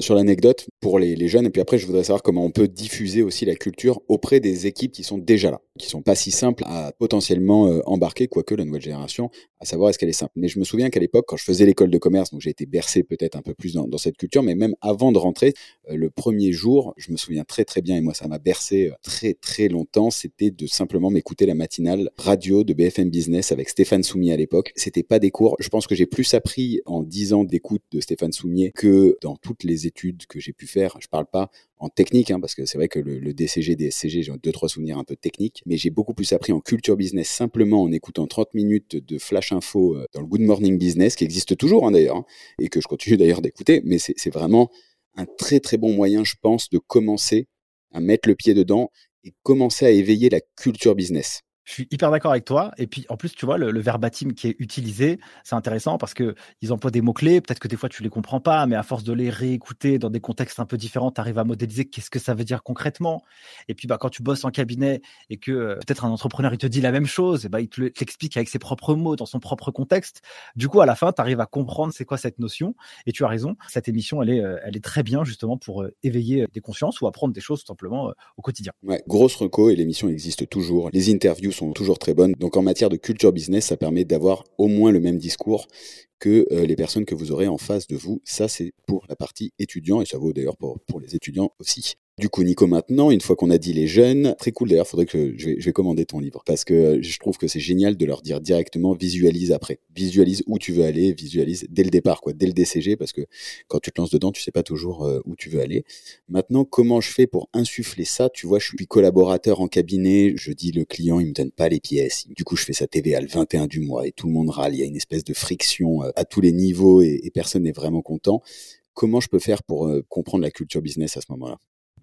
sur 0.00 0.14
l'anecdote 0.14 0.66
pour 0.80 0.98
les, 0.98 1.28
jeunes. 1.28 1.46
Et 1.46 1.50
puis 1.50 1.60
après, 1.60 1.78
je 1.78 1.86
voudrais 1.86 2.04
savoir 2.04 2.22
comment 2.22 2.44
on 2.44 2.50
peut 2.50 2.68
diffuser 2.68 3.22
aussi 3.22 3.44
la 3.44 3.54
culture 3.54 4.00
auprès 4.08 4.40
des 4.40 4.66
équipes 4.66 4.92
qui 4.92 5.04
sont 5.04 5.18
déjà 5.18 5.50
là, 5.50 5.60
qui 5.78 5.88
sont 5.88 6.02
pas 6.02 6.14
si 6.14 6.30
simples 6.30 6.64
à 6.66 6.92
potentiellement 6.98 7.68
euh, 7.68 7.80
embarquer, 7.86 8.26
quoique 8.26 8.54
la 8.54 8.64
nouvelle 8.64 8.82
génération, 8.82 9.30
à 9.60 9.64
savoir 9.64 9.90
est-ce 9.90 9.98
qu'elle 9.98 10.08
est 10.08 10.12
simple. 10.12 10.32
Mais 10.34 10.48
je 10.48 10.58
me 10.58 10.64
souviens 10.64 10.90
qu'à 10.90 11.00
l'époque, 11.00 11.26
quand 11.28 11.36
je 11.36 11.44
faisais 11.44 11.64
l'école 11.64 11.90
de 11.90 11.98
commerce, 11.98 12.30
donc 12.30 12.40
j'ai 12.40 12.50
été 12.50 12.66
bercé 12.66 13.04
peut-être 13.04 13.36
un 13.36 13.42
peu 13.42 13.54
plus 13.54 13.74
dans, 13.74 13.86
cette 13.98 14.16
culture, 14.16 14.42
mais 14.42 14.56
même 14.56 14.74
avant 14.80 15.12
de 15.12 15.18
rentrer, 15.18 15.54
euh, 15.88 15.96
le 15.96 16.10
premier 16.10 16.52
jour, 16.52 16.94
je 16.96 17.12
me 17.12 17.16
souviens 17.16 17.44
très 17.44 17.64
très 17.64 17.80
bien, 17.80 17.96
et 17.96 18.00
moi 18.00 18.14
ça 18.14 18.26
m'a 18.26 18.38
bercé 18.38 18.88
euh, 18.88 18.94
très 19.02 19.34
très 19.34 19.68
longtemps, 19.68 20.10
c'était 20.10 20.50
de 20.50 20.66
simplement 20.66 21.10
m'écouter 21.10 21.46
la 21.46 21.54
matinale 21.54 22.10
radio 22.16 22.64
de 22.64 22.72
BFM 22.72 23.10
Business 23.10 23.52
avec 23.52 23.68
Stéphane 23.68 24.02
Soumier 24.02 24.32
à 24.32 24.36
l'époque. 24.36 24.72
C'était 24.74 25.04
pas 25.04 25.18
des 25.18 25.30
cours. 25.30 25.56
Je 25.60 25.68
pense 25.68 25.86
que 25.86 25.94
j'ai 25.94 26.06
plus 26.06 26.34
appris 26.34 26.80
en 26.86 27.02
10 27.02 27.32
ans 27.32 27.44
d'écoute 27.44 27.82
de 27.92 28.00
Stéphane 28.00 28.32
Soumier 28.32 28.72
que 28.74 29.16
dans 29.22 29.36
toutes 29.36 29.62
les 29.62 29.81
études 29.86 30.26
que 30.26 30.40
j'ai 30.40 30.52
pu 30.52 30.66
faire. 30.66 30.96
Je 31.00 31.08
parle 31.08 31.26
pas 31.26 31.50
en 31.78 31.88
technique, 31.88 32.30
hein, 32.30 32.40
parce 32.40 32.54
que 32.54 32.66
c'est 32.66 32.78
vrai 32.78 32.88
que 32.88 32.98
le, 32.98 33.18
le 33.18 33.34
DCG, 33.34 33.76
DSCG, 33.76 34.22
j'ai 34.22 34.32
deux, 34.42 34.52
trois 34.52 34.68
souvenirs 34.68 34.98
un 34.98 35.04
peu 35.04 35.16
techniques, 35.16 35.62
mais 35.66 35.76
j'ai 35.76 35.90
beaucoup 35.90 36.14
plus 36.14 36.32
appris 36.32 36.52
en 36.52 36.60
culture 36.60 36.96
business 36.96 37.28
simplement 37.28 37.82
en 37.82 37.92
écoutant 37.92 38.26
30 38.26 38.54
minutes 38.54 38.96
de 38.96 39.18
flash 39.18 39.52
info 39.52 39.96
euh, 39.96 40.06
dans 40.12 40.20
le 40.20 40.26
Good 40.26 40.42
Morning 40.42 40.78
Business, 40.78 41.16
qui 41.16 41.24
existe 41.24 41.56
toujours 41.56 41.86
hein, 41.86 41.90
d'ailleurs, 41.90 42.16
hein, 42.16 42.24
et 42.58 42.68
que 42.68 42.80
je 42.80 42.86
continue 42.86 43.16
d'ailleurs 43.16 43.42
d'écouter, 43.42 43.82
mais 43.84 43.98
c'est 43.98 44.30
vraiment 44.30 44.70
un 45.16 45.26
très 45.26 45.60
très 45.60 45.76
bon 45.76 45.92
moyen, 45.92 46.24
je 46.24 46.34
pense, 46.40 46.70
de 46.70 46.78
commencer 46.78 47.48
à 47.92 48.00
mettre 48.00 48.28
le 48.28 48.34
pied 48.34 48.54
dedans 48.54 48.90
et 49.24 49.34
commencer 49.42 49.86
à 49.86 49.90
éveiller 49.90 50.30
la 50.30 50.40
culture 50.56 50.94
business. 50.94 51.42
Je 51.64 51.72
suis 51.72 51.88
hyper 51.92 52.10
d'accord 52.10 52.32
avec 52.32 52.44
toi. 52.44 52.72
Et 52.76 52.86
puis, 52.86 53.06
en 53.08 53.16
plus, 53.16 53.34
tu 53.34 53.46
vois, 53.46 53.56
le, 53.56 53.80
verbatim 53.80 54.32
qui 54.32 54.48
est 54.48 54.56
utilisé, 54.58 55.18
c'est 55.44 55.54
intéressant 55.54 55.96
parce 55.96 56.12
que 56.12 56.34
ils 56.60 56.72
emploient 56.72 56.90
des 56.90 57.00
mots-clés. 57.00 57.40
Peut-être 57.40 57.60
que 57.60 57.68
des 57.68 57.76
fois, 57.76 57.88
tu 57.88 58.02
les 58.02 58.08
comprends 58.08 58.40
pas, 58.40 58.66
mais 58.66 58.74
à 58.74 58.82
force 58.82 59.04
de 59.04 59.12
les 59.12 59.30
réécouter 59.30 59.98
dans 59.98 60.10
des 60.10 60.20
contextes 60.20 60.58
un 60.58 60.66
peu 60.66 60.76
différents, 60.76 61.12
tu 61.12 61.20
arrives 61.20 61.38
à 61.38 61.44
modéliser 61.44 61.84
qu'est-ce 61.84 62.10
que 62.10 62.18
ça 62.18 62.34
veut 62.34 62.44
dire 62.44 62.62
concrètement. 62.62 63.22
Et 63.68 63.74
puis, 63.74 63.86
bah, 63.86 63.96
quand 63.98 64.08
tu 64.08 64.22
bosses 64.22 64.44
en 64.44 64.50
cabinet 64.50 65.02
et 65.30 65.36
que 65.36 65.52
euh, 65.52 65.74
peut-être 65.76 66.04
un 66.04 66.10
entrepreneur, 66.10 66.52
il 66.52 66.58
te 66.58 66.66
dit 66.66 66.80
la 66.80 66.90
même 66.90 67.06
chose, 67.06 67.46
et 67.46 67.48
bah, 67.48 67.60
il 67.60 67.68
te 67.68 67.80
l'explique 67.80 68.36
avec 68.36 68.48
ses 68.48 68.58
propres 68.58 68.94
mots, 68.94 69.14
dans 69.14 69.26
son 69.26 69.38
propre 69.38 69.70
contexte. 69.70 70.22
Du 70.56 70.68
coup, 70.68 70.80
à 70.80 70.86
la 70.86 70.96
fin, 70.96 71.12
tu 71.12 71.20
arrives 71.20 71.40
à 71.40 71.46
comprendre 71.46 71.92
c'est 71.92 72.04
quoi 72.04 72.18
cette 72.18 72.40
notion. 72.40 72.74
Et 73.06 73.12
tu 73.12 73.24
as 73.24 73.28
raison. 73.28 73.56
Cette 73.68 73.88
émission, 73.88 74.20
elle 74.22 74.30
est, 74.30 74.40
euh, 74.40 74.58
elle 74.64 74.76
est 74.76 74.84
très 74.84 75.04
bien, 75.04 75.22
justement, 75.22 75.56
pour 75.56 75.82
euh, 75.82 75.94
éveiller 76.02 76.46
des 76.52 76.60
consciences 76.60 77.00
ou 77.00 77.06
apprendre 77.06 77.32
des 77.32 77.40
choses, 77.40 77.60
tout 77.60 77.66
simplement, 77.68 78.12
au 78.36 78.42
quotidien. 78.42 78.72
Ouais, 78.82 79.02
grosse 79.06 79.36
reco 79.36 79.70
et 79.70 79.76
l'émission 79.76 80.08
existe 80.08 80.48
toujours. 80.48 80.90
Les 80.92 81.12
interviews 81.12 81.51
sont 81.52 81.72
toujours 81.72 81.98
très 81.98 82.14
bonnes. 82.14 82.34
Donc 82.38 82.56
en 82.56 82.62
matière 82.62 82.88
de 82.88 82.96
culture 82.96 83.32
business, 83.32 83.66
ça 83.66 83.76
permet 83.76 84.04
d'avoir 84.04 84.44
au 84.58 84.68
moins 84.68 84.92
le 84.92 85.00
même 85.00 85.18
discours 85.18 85.66
que 86.18 86.46
euh, 86.52 86.66
les 86.66 86.76
personnes 86.76 87.04
que 87.04 87.14
vous 87.14 87.32
aurez 87.32 87.48
en 87.48 87.58
face 87.58 87.86
de 87.86 87.96
vous. 87.96 88.20
Ça, 88.24 88.48
c'est 88.48 88.72
pour 88.86 89.04
la 89.08 89.16
partie 89.16 89.52
étudiant 89.58 90.00
et 90.00 90.06
ça 90.06 90.18
vaut 90.18 90.32
d'ailleurs 90.32 90.56
pour, 90.56 90.78
pour 90.80 91.00
les 91.00 91.16
étudiants 91.16 91.50
aussi. 91.58 91.96
Du 92.18 92.28
coup, 92.28 92.42
Nico, 92.42 92.66
maintenant, 92.66 93.10
une 93.10 93.22
fois 93.22 93.36
qu'on 93.36 93.48
a 93.48 93.56
dit 93.56 93.72
les 93.72 93.86
jeunes, 93.86 94.34
très 94.38 94.52
cool 94.52 94.68
d'ailleurs, 94.68 94.86
faudrait 94.86 95.06
que 95.06 95.32
je 95.38 95.48
vais, 95.48 95.72
commander 95.72 96.04
ton 96.04 96.20
livre 96.20 96.42
parce 96.44 96.62
que 96.62 97.00
je 97.00 97.18
trouve 97.18 97.38
que 97.38 97.48
c'est 97.48 97.58
génial 97.58 97.96
de 97.96 98.04
leur 98.04 98.20
dire 98.20 98.42
directement 98.42 98.92
visualise 98.92 99.50
après, 99.50 99.80
visualise 99.96 100.42
où 100.46 100.58
tu 100.58 100.72
veux 100.72 100.84
aller, 100.84 101.14
visualise 101.14 101.66
dès 101.70 101.82
le 101.82 101.88
départ, 101.88 102.20
quoi, 102.20 102.34
dès 102.34 102.44
le 102.44 102.52
DCG, 102.52 102.96
parce 102.96 103.12
que 103.12 103.22
quand 103.66 103.80
tu 103.80 103.90
te 103.90 103.98
lances 103.98 104.10
dedans, 104.10 104.30
tu 104.30 104.42
sais 104.42 104.50
pas 104.50 104.62
toujours 104.62 105.06
euh, 105.06 105.20
où 105.24 105.36
tu 105.36 105.48
veux 105.48 105.62
aller. 105.62 105.84
Maintenant, 106.28 106.66
comment 106.66 107.00
je 107.00 107.10
fais 107.10 107.26
pour 107.26 107.48
insuffler 107.54 108.04
ça? 108.04 108.28
Tu 108.28 108.46
vois, 108.46 108.58
je 108.58 108.66
suis 108.66 108.86
collaborateur 108.86 109.62
en 109.62 109.66
cabinet, 109.66 110.34
je 110.36 110.52
dis 110.52 110.70
le 110.70 110.84
client, 110.84 111.18
il 111.18 111.28
me 111.28 111.32
donne 111.32 111.50
pas 111.50 111.70
les 111.70 111.80
pièces. 111.80 112.26
Du 112.28 112.44
coup, 112.44 112.56
je 112.56 112.64
fais 112.64 112.74
sa 112.74 112.86
TVA 112.86 113.22
le 113.22 113.26
21 113.26 113.66
du 113.66 113.80
mois 113.80 114.06
et 114.06 114.12
tout 114.12 114.26
le 114.26 114.34
monde 114.34 114.50
râle. 114.50 114.74
Il 114.74 114.80
y 114.80 114.82
a 114.82 114.86
une 114.86 114.96
espèce 114.96 115.24
de 115.24 115.32
friction 115.32 116.02
euh, 116.02 116.10
à 116.14 116.26
tous 116.26 116.42
les 116.42 116.52
niveaux 116.52 117.00
et, 117.00 117.30
personne 117.32 117.62
n'est 117.62 117.72
vraiment 117.72 118.02
content. 118.02 118.42
Comment 118.92 119.20
je 119.20 119.28
peux 119.28 119.38
faire 119.38 119.62
pour 119.62 119.86
euh, 119.86 120.04
comprendre 120.10 120.42
la 120.42 120.50
culture 120.50 120.82
business 120.82 121.16
à 121.16 121.22
ce 121.22 121.26
moment-là? 121.30 121.58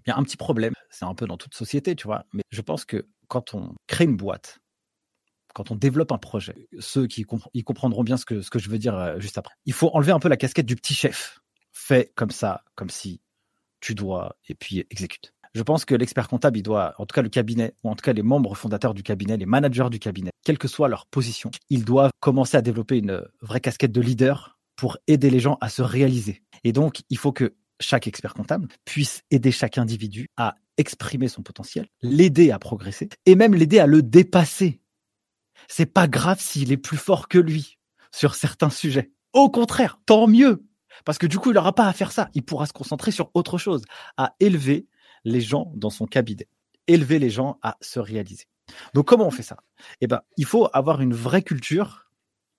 Il 0.10 0.14
y 0.14 0.16
a 0.16 0.18
un 0.18 0.24
petit 0.24 0.38
problème, 0.38 0.74
c'est 0.90 1.06
un 1.06 1.14
peu 1.14 1.28
dans 1.28 1.38
toute 1.38 1.54
société, 1.54 1.96
tu 1.96 2.08
vois, 2.08 2.26
mais 2.34 2.42
je 2.50 2.62
pense 2.62 2.84
que 2.84 3.08
quand 3.28 3.54
on 3.54 3.76
crée 3.86 4.06
une 4.06 4.18
boîte, 4.18 4.58
quand 5.54 5.70
on 5.70 5.76
développe 5.76 6.12
un 6.12 6.18
projet, 6.18 6.68
ceux 6.80 7.06
qui 7.06 7.26
ils 7.54 7.64
comprendront 7.64 8.04
bien 8.04 8.18
ce 8.18 8.26
que, 8.26 8.42
ce 8.42 8.50
que 8.50 8.58
je 8.58 8.70
veux 8.70 8.80
dire 8.80 8.96
euh, 8.96 9.20
juste 9.20 9.38
après. 9.38 9.54
Il 9.66 9.74
faut 9.74 9.90
enlever 9.94 10.12
un 10.12 10.20
peu 10.20 10.28
la 10.30 10.38
casquette 10.38 10.66
du 10.66 10.76
petit 10.76 10.96
chef. 10.96 11.42
Fais 11.72 12.12
comme 12.16 12.32
ça, 12.32 12.64
comme 12.74 12.90
si 12.90 13.22
tu 13.82 13.94
dois, 13.94 14.36
et 14.48 14.56
puis 14.56 14.80
exécute. 14.90 15.32
Je 15.54 15.62
pense 15.62 15.86
que 15.86 15.94
l'expert 15.94 16.28
comptable, 16.28 16.58
il 16.58 16.64
doit, 16.64 16.96
en 16.98 17.06
tout 17.06 17.14
cas 17.14 17.22
le 17.22 17.30
cabinet, 17.30 17.76
ou 17.84 17.92
en 17.92 17.96
tout 17.96 18.04
cas 18.04 18.14
les 18.14 18.24
membres 18.24 18.56
fondateurs 18.56 18.96
du 18.96 19.04
cabinet, 19.04 19.38
les 19.38 19.46
managers 19.46 19.90
du 19.92 20.00
cabinet, 20.00 20.32
quelle 20.44 20.58
que 20.58 20.68
soit 20.68 20.88
leur 20.88 21.06
position, 21.06 21.52
ils 21.70 21.86
doivent 21.86 22.12
commencer 22.20 22.58
à 22.58 22.62
développer 22.62 22.98
une 22.98 23.24
vraie 23.42 23.62
casquette 23.62 23.92
de 23.92 24.02
leader 24.02 24.58
pour 24.76 24.98
aider 25.08 25.30
les 25.30 25.40
gens 25.40 25.58
à 25.62 25.70
se 25.70 25.84
réaliser. 25.84 26.42
Et 26.64 26.72
donc, 26.72 27.02
il 27.10 27.18
faut 27.18 27.32
que 27.32 27.56
chaque 27.80 28.08
expert 28.08 28.34
comptable 28.34 28.68
puisse 28.86 29.24
aider 29.32 29.52
chaque 29.52 29.78
individu 29.78 30.30
à 30.38 30.56
exprimer 30.78 31.28
son 31.28 31.42
potentiel, 31.42 31.88
l'aider 32.02 32.52
à 32.52 32.60
progresser 32.60 33.10
et 33.26 33.36
même 33.36 33.54
l'aider 33.54 33.80
à 33.80 33.88
le 33.88 34.02
dépasser. 34.02 34.82
C'est 35.68 35.86
pas 35.86 36.08
grave 36.08 36.40
s'il 36.40 36.72
est 36.72 36.78
plus 36.78 36.98
fort 36.98 37.28
que 37.28 37.38
lui 37.38 37.80
sur 38.12 38.36
certains 38.36 38.70
sujets. 38.70 39.12
Au 39.34 39.50
contraire, 39.50 40.00
tant 40.06 40.28
mieux. 40.28 40.66
Parce 41.06 41.18
que 41.18 41.28
du 41.28 41.38
coup, 41.38 41.52
il 41.52 41.54
n'aura 41.54 41.74
pas 41.74 41.88
à 41.88 41.94
faire 41.94 42.12
ça. 42.12 42.30
Il 42.34 42.44
pourra 42.44 42.66
se 42.66 42.74
concentrer 42.74 43.12
sur 43.12 43.30
autre 43.34 43.58
chose, 43.58 43.84
à 44.18 44.36
élever 44.40 44.88
les 45.24 45.42
gens 45.42 45.72
dans 45.76 45.90
son 45.90 46.06
cabinet, 46.06 46.48
élever 46.88 47.20
les 47.20 47.30
gens 47.30 47.60
à 47.62 47.78
se 47.82 48.00
réaliser. 48.00 48.46
Donc, 48.94 49.08
comment 49.08 49.28
on 49.28 49.32
fait 49.32 49.44
ça? 49.44 49.58
Eh 50.02 50.08
ben, 50.08 50.22
il 50.38 50.46
faut 50.46 50.70
avoir 50.74 51.02
une 51.02 51.14
vraie 51.14 51.42
culture 51.42 52.12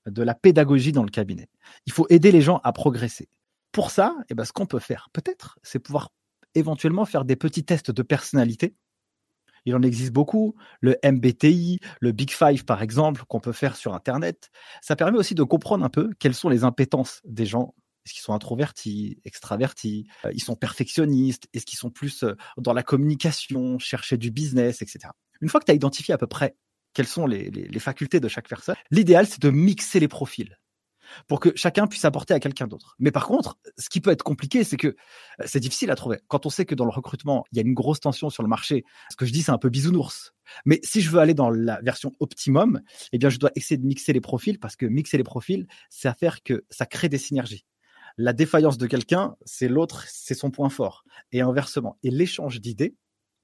de 0.06 0.22
la 0.22 0.34
pédagogie 0.34 0.92
dans 0.92 1.02
le 1.02 1.10
cabinet. 1.10 1.48
Il 1.86 1.92
faut 1.92 2.06
aider 2.08 2.32
les 2.32 2.40
gens 2.40 2.60
à 2.64 2.72
progresser. 2.72 3.28
Pour 3.72 3.90
ça, 3.90 4.16
eh 4.28 4.34
ben, 4.34 4.44
ce 4.44 4.52
qu'on 4.52 4.66
peut 4.66 4.80
faire, 4.80 5.08
peut-être, 5.12 5.58
c'est 5.62 5.78
pouvoir 5.78 6.10
éventuellement 6.54 7.04
faire 7.04 7.24
des 7.24 7.36
petits 7.36 7.64
tests 7.64 7.90
de 7.90 8.02
personnalité. 8.02 8.74
Il 9.66 9.74
en 9.74 9.82
existe 9.82 10.12
beaucoup, 10.12 10.56
le 10.80 10.96
MBTI, 11.04 11.80
le 12.00 12.12
Big 12.12 12.30
Five 12.30 12.64
par 12.64 12.82
exemple, 12.82 13.24
qu'on 13.28 13.40
peut 13.40 13.52
faire 13.52 13.76
sur 13.76 13.94
Internet. 13.94 14.50
Ça 14.80 14.96
permet 14.96 15.18
aussi 15.18 15.34
de 15.34 15.42
comprendre 15.42 15.84
un 15.84 15.90
peu 15.90 16.10
quelles 16.18 16.34
sont 16.34 16.48
les 16.48 16.64
impétences 16.64 17.20
des 17.24 17.46
gens. 17.46 17.74
Est-ce 18.04 18.14
qu'ils 18.14 18.22
sont 18.22 18.32
introvertis, 18.32 19.20
extravertis, 19.24 20.06
euh, 20.24 20.32
ils 20.32 20.42
sont 20.42 20.56
perfectionnistes, 20.56 21.48
est-ce 21.52 21.66
qu'ils 21.66 21.78
sont 21.78 21.90
plus 21.90 22.24
euh, 22.24 22.34
dans 22.56 22.72
la 22.72 22.82
communication, 22.82 23.78
chercher 23.78 24.16
du 24.16 24.30
business, 24.30 24.80
etc. 24.80 25.10
Une 25.42 25.50
fois 25.50 25.60
que 25.60 25.66
tu 25.66 25.72
as 25.72 25.74
identifié 25.74 26.14
à 26.14 26.18
peu 26.18 26.26
près 26.26 26.56
quelles 26.94 27.06
sont 27.06 27.26
les 27.26 27.78
facultés 27.78 28.18
de 28.18 28.26
chaque 28.26 28.48
personne, 28.48 28.74
l'idéal 28.90 29.26
c'est 29.26 29.40
de 29.40 29.50
mixer 29.50 30.00
les 30.00 30.08
profils 30.08 30.58
pour 31.26 31.40
que 31.40 31.50
chacun 31.54 31.86
puisse 31.86 32.04
apporter 32.04 32.34
à 32.34 32.40
quelqu'un 32.40 32.66
d'autre. 32.66 32.94
Mais 32.98 33.10
par 33.10 33.26
contre, 33.26 33.58
ce 33.78 33.88
qui 33.88 34.00
peut 34.00 34.10
être 34.10 34.22
compliqué, 34.22 34.64
c'est 34.64 34.76
que 34.76 34.88
euh, 34.88 35.44
c'est 35.46 35.60
difficile 35.60 35.90
à 35.90 35.94
trouver. 35.94 36.18
Quand 36.28 36.46
on 36.46 36.50
sait 36.50 36.64
que 36.64 36.74
dans 36.74 36.84
le 36.84 36.90
recrutement, 36.90 37.44
il 37.52 37.56
y 37.56 37.58
a 37.60 37.62
une 37.62 37.74
grosse 37.74 38.00
tension 38.00 38.30
sur 38.30 38.42
le 38.42 38.48
marché, 38.48 38.84
ce 39.10 39.16
que 39.16 39.26
je 39.26 39.32
dis, 39.32 39.42
c'est 39.42 39.52
un 39.52 39.58
peu 39.58 39.68
bisounours. 39.68 40.32
Mais 40.64 40.80
si 40.82 41.00
je 41.00 41.10
veux 41.10 41.20
aller 41.20 41.34
dans 41.34 41.50
la 41.50 41.80
version 41.82 42.12
optimum, 42.20 42.80
eh 43.12 43.18
bien, 43.18 43.28
je 43.28 43.38
dois 43.38 43.50
essayer 43.54 43.78
de 43.78 43.86
mixer 43.86 44.12
les 44.12 44.20
profils 44.20 44.58
parce 44.58 44.76
que 44.76 44.86
mixer 44.86 45.16
les 45.16 45.24
profils, 45.24 45.66
c'est 45.88 46.08
à 46.08 46.14
faire 46.14 46.42
que 46.42 46.64
ça 46.70 46.86
crée 46.86 47.08
des 47.08 47.18
synergies. 47.18 47.64
La 48.16 48.32
défaillance 48.32 48.76
de 48.76 48.86
quelqu'un, 48.86 49.36
c'est 49.44 49.68
l'autre, 49.68 50.04
c'est 50.08 50.34
son 50.34 50.50
point 50.50 50.68
fort. 50.68 51.04
Et 51.32 51.40
inversement. 51.40 51.96
Et 52.02 52.10
l'échange 52.10 52.60
d'idées, 52.60 52.96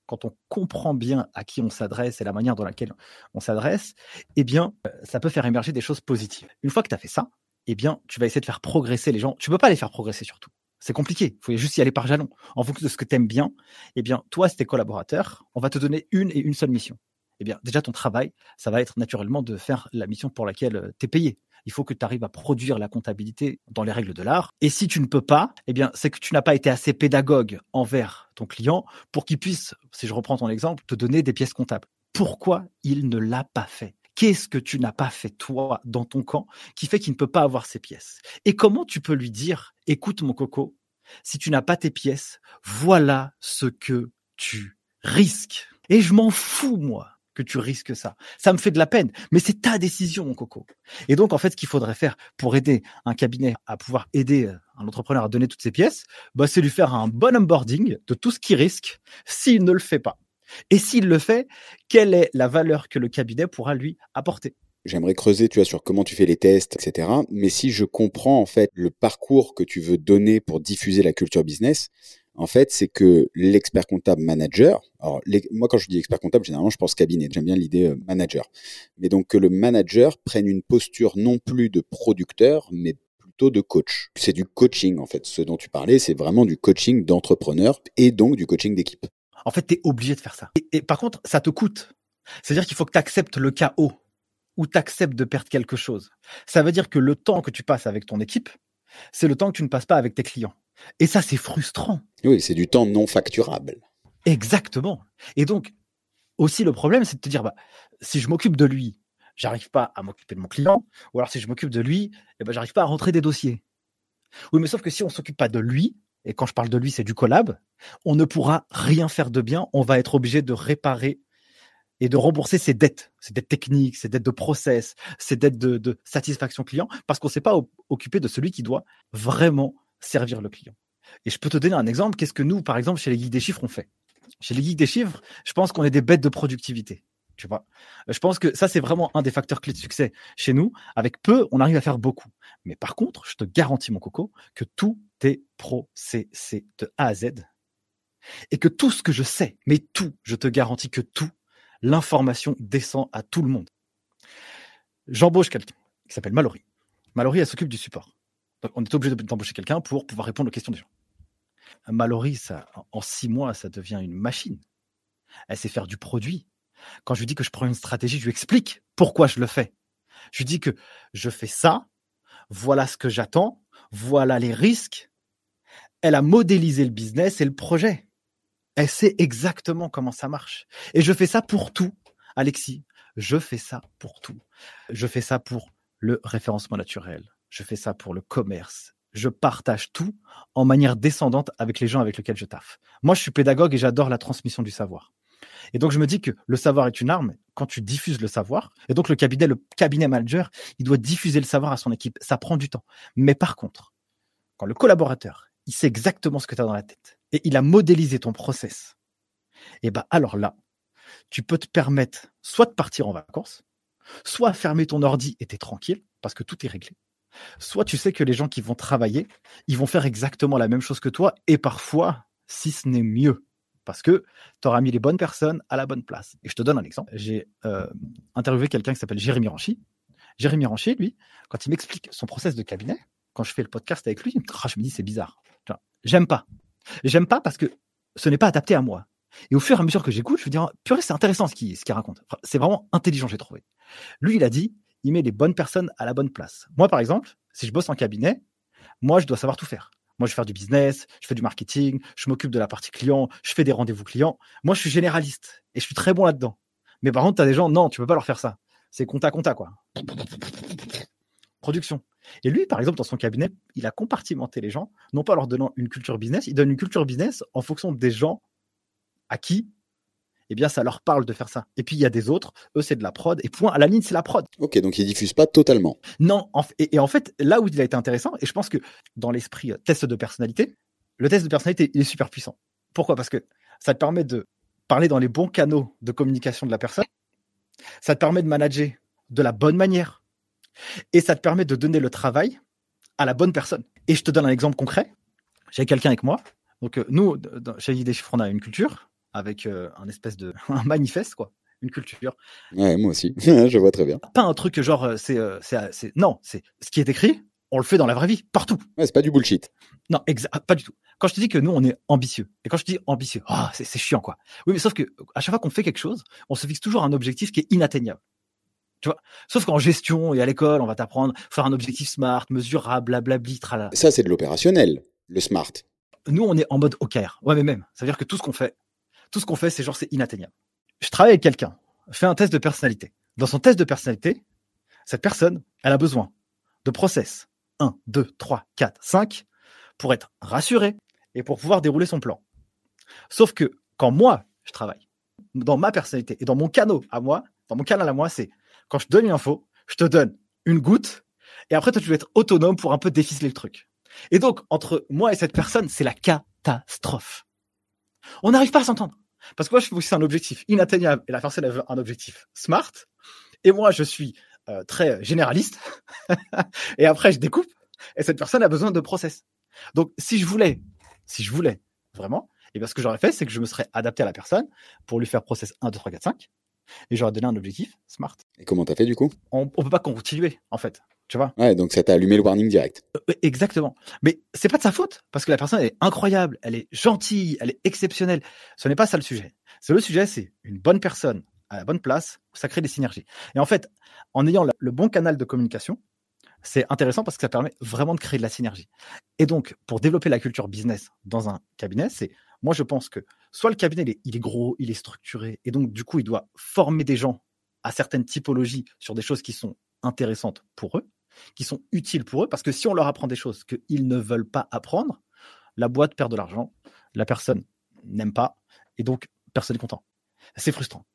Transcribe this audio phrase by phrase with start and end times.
[0.06, 2.92] quand on comprend bien à qui on s'adresse et la manière dans laquelle
[3.34, 3.94] on s'adresse,
[4.36, 6.48] eh bien, euh, ça peut faire émerger des choses positives.
[6.62, 7.28] Une fois que tu as fait ça,
[7.66, 9.36] eh bien, tu vas essayer de faire progresser les gens.
[9.38, 10.50] Tu peux pas les faire progresser surtout.
[10.78, 11.36] C'est compliqué.
[11.36, 12.28] Il faut juste y aller par jalon.
[12.54, 13.50] En fonction de ce que tu aimes bien,
[13.96, 16.98] eh bien, toi, c'est tes collaborateurs, on va te donner une et une seule mission.
[17.40, 20.76] Eh bien, déjà, ton travail, ça va être naturellement de faire la mission pour laquelle
[20.76, 21.38] euh, tu es payé.
[21.66, 24.52] Il faut que tu arrives à produire la comptabilité dans les règles de l'art.
[24.60, 26.92] Et si tu ne peux pas, eh bien, c'est que tu n'as pas été assez
[26.92, 31.32] pédagogue envers ton client pour qu'il puisse, si je reprends ton exemple, te donner des
[31.32, 31.88] pièces comptables.
[32.12, 33.96] Pourquoi il ne l'a pas fait?
[34.16, 37.26] Qu'est-ce que tu n'as pas fait toi dans ton camp qui fait qu'il ne peut
[37.26, 38.22] pas avoir ses pièces?
[38.44, 40.74] Et comment tu peux lui dire, écoute mon coco,
[41.22, 45.68] si tu n'as pas tes pièces, voilà ce que tu risques.
[45.90, 48.16] Et je m'en fous, moi que tu risques ça.
[48.38, 50.66] Ça me fait de la peine, mais c'est ta décision, mon coco.
[51.06, 54.46] Et donc, en fait, ce qu'il faudrait faire pour aider un cabinet à pouvoir aider
[54.46, 57.98] euh, un entrepreneur à donner toutes ses pièces, bah, c'est lui faire un bon onboarding
[58.04, 60.18] de tout ce qu'il risque s'il ne le fait pas.
[60.70, 61.46] Et s'il le fait,
[61.88, 64.54] quelle est la valeur que le cabinet pourra lui apporter?
[64.84, 67.08] J'aimerais creuser, tu vois, sur comment tu fais les tests, etc.
[67.30, 71.12] Mais si je comprends en fait le parcours que tu veux donner pour diffuser la
[71.12, 71.88] culture business,
[72.36, 76.70] en fait, c'est que l'expert comptable manager, alors moi quand je dis expert comptable, généralement
[76.70, 78.44] je pense cabinet, j'aime bien l'idée euh, manager,
[78.98, 83.60] mais donc que le manager prenne une posture non plus de producteur, mais plutôt de
[83.60, 84.10] coach.
[84.16, 85.26] C'est du coaching en fait.
[85.26, 89.06] Ce dont tu parlais, c'est vraiment du coaching d'entrepreneur et donc du coaching d'équipe.
[89.46, 90.50] En fait, tu es obligé de faire ça.
[90.72, 91.92] Et, par contre, ça te coûte.
[92.42, 93.92] C'est-à-dire qu'il faut que tu acceptes le chaos
[94.56, 96.10] ou tu acceptes de perdre quelque chose.
[96.46, 98.48] Ça veut dire que le temps que tu passes avec ton équipe,
[99.12, 100.54] c'est le temps que tu ne passes pas avec tes clients.
[100.98, 102.00] Et ça, c'est frustrant.
[102.24, 103.76] Oui, c'est du temps non facturable.
[104.24, 105.04] Exactement.
[105.36, 105.72] Et donc,
[106.38, 107.54] aussi, le problème, c'est de te dire, bah,
[108.00, 108.98] si je m'occupe de lui,
[109.36, 112.44] j'arrive pas à m'occuper de mon client, ou alors si je m'occupe de lui, eh
[112.44, 113.62] ben, j'arrive pas à rentrer des dossiers.
[114.52, 116.76] Oui, mais sauf que si on s'occupe pas de lui, et quand je parle de
[116.76, 117.58] lui, c'est du collab,
[118.04, 121.20] on ne pourra rien faire de bien, on va être obligé de réparer
[122.00, 126.00] et de rembourser ses dettes, ses dettes techniques, ses dettes de process, ses dettes de,
[126.04, 127.58] satisfaction client, parce qu'on ne s'est pas
[127.88, 130.74] occupé de celui qui doit vraiment servir le client.
[131.24, 132.16] Et je peux te donner un exemple.
[132.16, 133.88] Qu'est-ce que nous, par exemple, chez les guides des chiffres, on fait?
[134.40, 137.04] Chez les guides des chiffres, je pense qu'on est des bêtes de productivité.
[137.44, 137.66] Vois
[138.08, 140.72] je pense que ça, c'est vraiment un des facteurs clés de succès chez nous.
[140.94, 142.30] Avec peu, on arrive à faire beaucoup.
[142.64, 147.14] Mais par contre, je te garantis, mon coco, que tout est processé de A à
[147.14, 147.32] Z.
[148.50, 151.30] Et que tout ce que je sais, mais tout, je te garantis que tout,
[151.82, 153.70] l'information descend à tout le monde.
[155.06, 155.74] J'embauche quelqu'un
[156.08, 156.64] qui s'appelle Mallory.
[157.14, 158.10] Mallory, elle s'occupe du support.
[158.74, 160.90] On est obligé d'embaucher quelqu'un pour pouvoir répondre aux questions des gens.
[161.88, 164.58] Mallory, ça, en six mois, ça devient une machine.
[165.48, 166.46] Elle sait faire du produit.
[167.04, 169.46] Quand je lui dis que je prends une stratégie, je lui explique pourquoi je le
[169.46, 169.74] fais.
[170.32, 170.74] Je lui dis que
[171.12, 171.86] je fais ça,
[172.50, 175.10] voilà ce que j'attends, voilà les risques.
[176.02, 178.06] Elle a modélisé le business et le projet.
[178.74, 180.66] Elle sait exactement comment ça marche.
[180.94, 181.92] Et je fais ça pour tout,
[182.36, 182.84] Alexis.
[183.16, 184.38] Je fais ça pour tout.
[184.90, 187.24] Je fais ça pour le référencement naturel.
[187.48, 188.92] Je fais ça pour le commerce.
[189.12, 190.14] Je partage tout
[190.54, 192.78] en manière descendante avec les gens avec lesquels je taffe.
[193.02, 195.14] Moi, je suis pédagogue et j'adore la transmission du savoir.
[195.72, 198.28] Et donc, je me dis que le savoir est une arme quand tu diffuses le
[198.28, 198.70] savoir.
[198.88, 202.18] Et donc, le cabinet, le cabinet manager, il doit diffuser le savoir à son équipe.
[202.20, 202.84] Ça prend du temps.
[203.16, 203.94] Mais par contre,
[204.56, 207.56] quand le collaborateur, il sait exactement ce que tu as dans la tête et il
[207.56, 208.96] a modélisé ton process,
[209.82, 210.56] et ben alors là,
[211.30, 213.62] tu peux te permettre soit de partir en vacances,
[214.24, 216.90] soit fermer ton ordi et t'es tranquille parce que tout est réglé.
[217.58, 219.28] Soit tu sais que les gens qui vont travailler,
[219.66, 223.44] ils vont faire exactement la même chose que toi et parfois, si ce n'est mieux,
[223.86, 224.24] parce que
[224.60, 226.36] tu auras mis les bonnes personnes à la bonne place.
[226.42, 227.10] Et je te donne un exemple.
[227.14, 227.86] J'ai euh,
[228.34, 229.80] interviewé quelqu'un qui s'appelle Jérémy Ranchy.
[230.36, 231.16] Jérémy Ranchy, lui,
[231.48, 232.98] quand il m'explique son process de cabinet,
[233.32, 235.38] quand je fais le podcast avec lui, ah, je me dis c'est bizarre.
[236.04, 236.46] J'aime pas.
[237.02, 237.66] J'aime pas parce que
[238.14, 239.06] ce n'est pas adapté à moi.
[239.50, 241.54] Et au fur et à mesure que j'écoute, je me dis, purée, c'est intéressant ce
[241.54, 242.22] qu'il raconte.
[242.44, 243.64] C'est vraiment intelligent, j'ai trouvé.
[244.20, 246.68] Lui, il a dit, il met les bonnes personnes à la bonne place.
[246.76, 248.42] Moi, par exemple, si je bosse en cabinet,
[249.02, 249.90] moi, je dois savoir tout faire.
[250.18, 253.28] Moi, je fais du business, je fais du marketing, je m'occupe de la partie client,
[253.42, 254.38] je fais des rendez-vous clients.
[254.64, 256.58] Moi, je suis généraliste et je suis très bon là-dedans.
[257.02, 258.58] Mais par contre, tu as des gens, non, tu peux pas leur faire ça.
[258.90, 259.72] C'est compta, compta, quoi.
[261.60, 262.02] Production.
[262.44, 265.36] Et lui, par exemple, dans son cabinet, il a compartimenté les gens, non pas en
[265.36, 268.42] leur donnant une culture business, il donne une culture business en fonction des gens
[269.28, 269.68] à qui
[270.50, 271.66] eh bien, ça leur parle de faire ça.
[271.76, 273.78] Et puis, il y a des autres, eux, c'est de la prod, et point, à
[273.78, 274.44] la ligne, c'est la prod.
[274.58, 275.98] Ok, donc il diffuse pas totalement.
[276.20, 278.78] Non, et, en fait, là où il a été intéressant, et je pense que
[279.16, 280.76] dans l'esprit euh, test de personnalité,
[281.18, 282.56] le test de personnalité, il est super puissant.
[282.94, 283.16] Pourquoi?
[283.16, 283.44] Parce que
[283.80, 284.46] ça te permet de
[284.88, 287.04] parler dans les bons canaux de communication de la personne,
[288.00, 288.90] ça te permet de manager
[289.30, 290.22] de la bonne manière,
[291.12, 292.60] et ça te permet de donner le travail
[293.18, 293.82] à la bonne personne.
[294.08, 295.12] Et je te donne un exemple concret.
[295.72, 296.40] J'ai quelqu'un avec moi.
[296.82, 297.36] Donc, euh, nous,
[297.78, 301.52] chez Idée Chiffres, on a une culture avec euh, un espèce de un manifeste, quoi.
[301.82, 302.36] Une culture.
[302.72, 303.34] Ouais, moi aussi.
[303.38, 304.18] je vois très bien.
[304.32, 307.84] Pas un truc genre, euh, c'est, c'est, non, c'est ce qui est écrit, on le
[307.84, 308.78] fait dans la vraie vie, partout.
[308.96, 309.70] Ouais, c'est pas du bullshit.
[310.08, 310.20] Non,
[310.52, 310.94] ah, pas du tout.
[311.18, 313.54] Quand je te dis que nous, on est ambitieux, et quand je dis ambitieux, oh,
[313.72, 314.36] c'est, chiant, quoi.
[314.66, 315.02] Oui, mais sauf que
[315.34, 317.72] à chaque fois qu'on fait quelque chose, on se fixe toujours un objectif qui est
[317.72, 318.20] inatteignable.
[319.00, 319.18] Tu vois?
[319.48, 323.58] Sauf qu'en gestion et à l'école, on va t'apprendre faire un objectif smart, mesurable, blablabli,
[323.58, 323.90] tralala.
[323.92, 325.72] Ça, c'est de l'opérationnel, le smart.
[326.28, 327.38] Nous, on est en mode OKR.
[327.42, 327.84] Ouais, mais même.
[327.94, 328.76] Ça veut dire que tout ce qu'on fait,
[329.30, 330.52] tout ce qu'on fait, c'est genre, c'est inatteignable.
[331.00, 331.78] Je travaille avec quelqu'un,
[332.10, 333.12] fais un test de personnalité.
[333.36, 334.44] Dans son test de personnalité,
[335.04, 336.32] cette personne, elle a besoin
[336.84, 337.48] de process
[337.80, 339.44] 1, 2, 3, 4, 5
[339.98, 340.96] pour être rassurée
[341.34, 342.42] et pour pouvoir dérouler son plan.
[343.28, 345.08] Sauf que quand moi, je travaille,
[345.54, 348.50] dans ma personnalité et dans mon canal à moi, dans mon canal à moi, c'est
[348.88, 351.24] quand je donne une info, je te donne une goutte,
[351.70, 353.88] et après, toi, tu dois être autonome pour un peu déficeler le truc.
[354.30, 357.45] Et donc, entre moi et cette personne, c'est la catastrophe.
[358.42, 359.14] On n'arrive pas à s'entendre.
[359.56, 361.98] Parce que moi, je que c'est un objectif inatteignable, et la personne, elle veut un
[361.98, 362.92] objectif smart.
[363.64, 364.34] Et moi, je suis
[364.68, 365.78] euh, très généraliste.
[366.98, 367.72] et après, je découpe,
[368.16, 369.44] et cette personne a besoin de process.
[369.94, 370.80] Donc, si je voulais,
[371.26, 371.80] si je voulais,
[372.14, 374.32] vraiment, et bien, ce que j'aurais fait, c'est que je me serais adapté à la
[374.32, 374.68] personne
[375.06, 376.50] pour lui faire process 1, 2, 3, 4, 5
[377.10, 378.36] et j'aurais donné un objectif smart.
[378.58, 379.32] Et comment t'as fait du coup?
[379.50, 381.00] On ne peut pas continuer en fait.
[381.28, 383.02] Tu vois Ouais, donc ça t'a allumé le warning direct.
[383.16, 383.94] Euh, exactement.
[384.22, 387.56] Mais c'est pas de sa faute parce que la personne est incroyable, elle est gentille,
[387.60, 388.42] elle est exceptionnelle.
[388.76, 389.54] Ce n'est pas ça le sujet.
[389.80, 393.24] C'est le sujet, c'est une bonne personne à la bonne place, ça crée des synergies.
[393.54, 393.88] Et en fait,
[394.34, 395.98] en ayant le bon canal de communication,
[396.62, 398.88] c'est intéressant parce que ça permet vraiment de créer de la synergie.
[399.38, 402.30] Et donc, pour développer la culture business dans un cabinet, c'est
[402.62, 405.92] moi je pense que soit le cabinet il est, gros, il est structuré, et donc
[405.92, 407.42] du coup il doit former des gens
[407.82, 411.08] à certaines typologies sur des choses qui sont intéressantes pour eux,
[411.54, 414.16] qui sont utiles pour eux, parce que si on leur apprend des choses qu'ils ne
[414.16, 415.20] veulent pas apprendre,
[415.76, 416.72] la boîte perd de l'argent,
[417.14, 417.64] la personne
[418.04, 418.58] n'aime pas,
[418.98, 420.04] et donc personne n'est content.
[420.56, 421.06] C'est frustrant.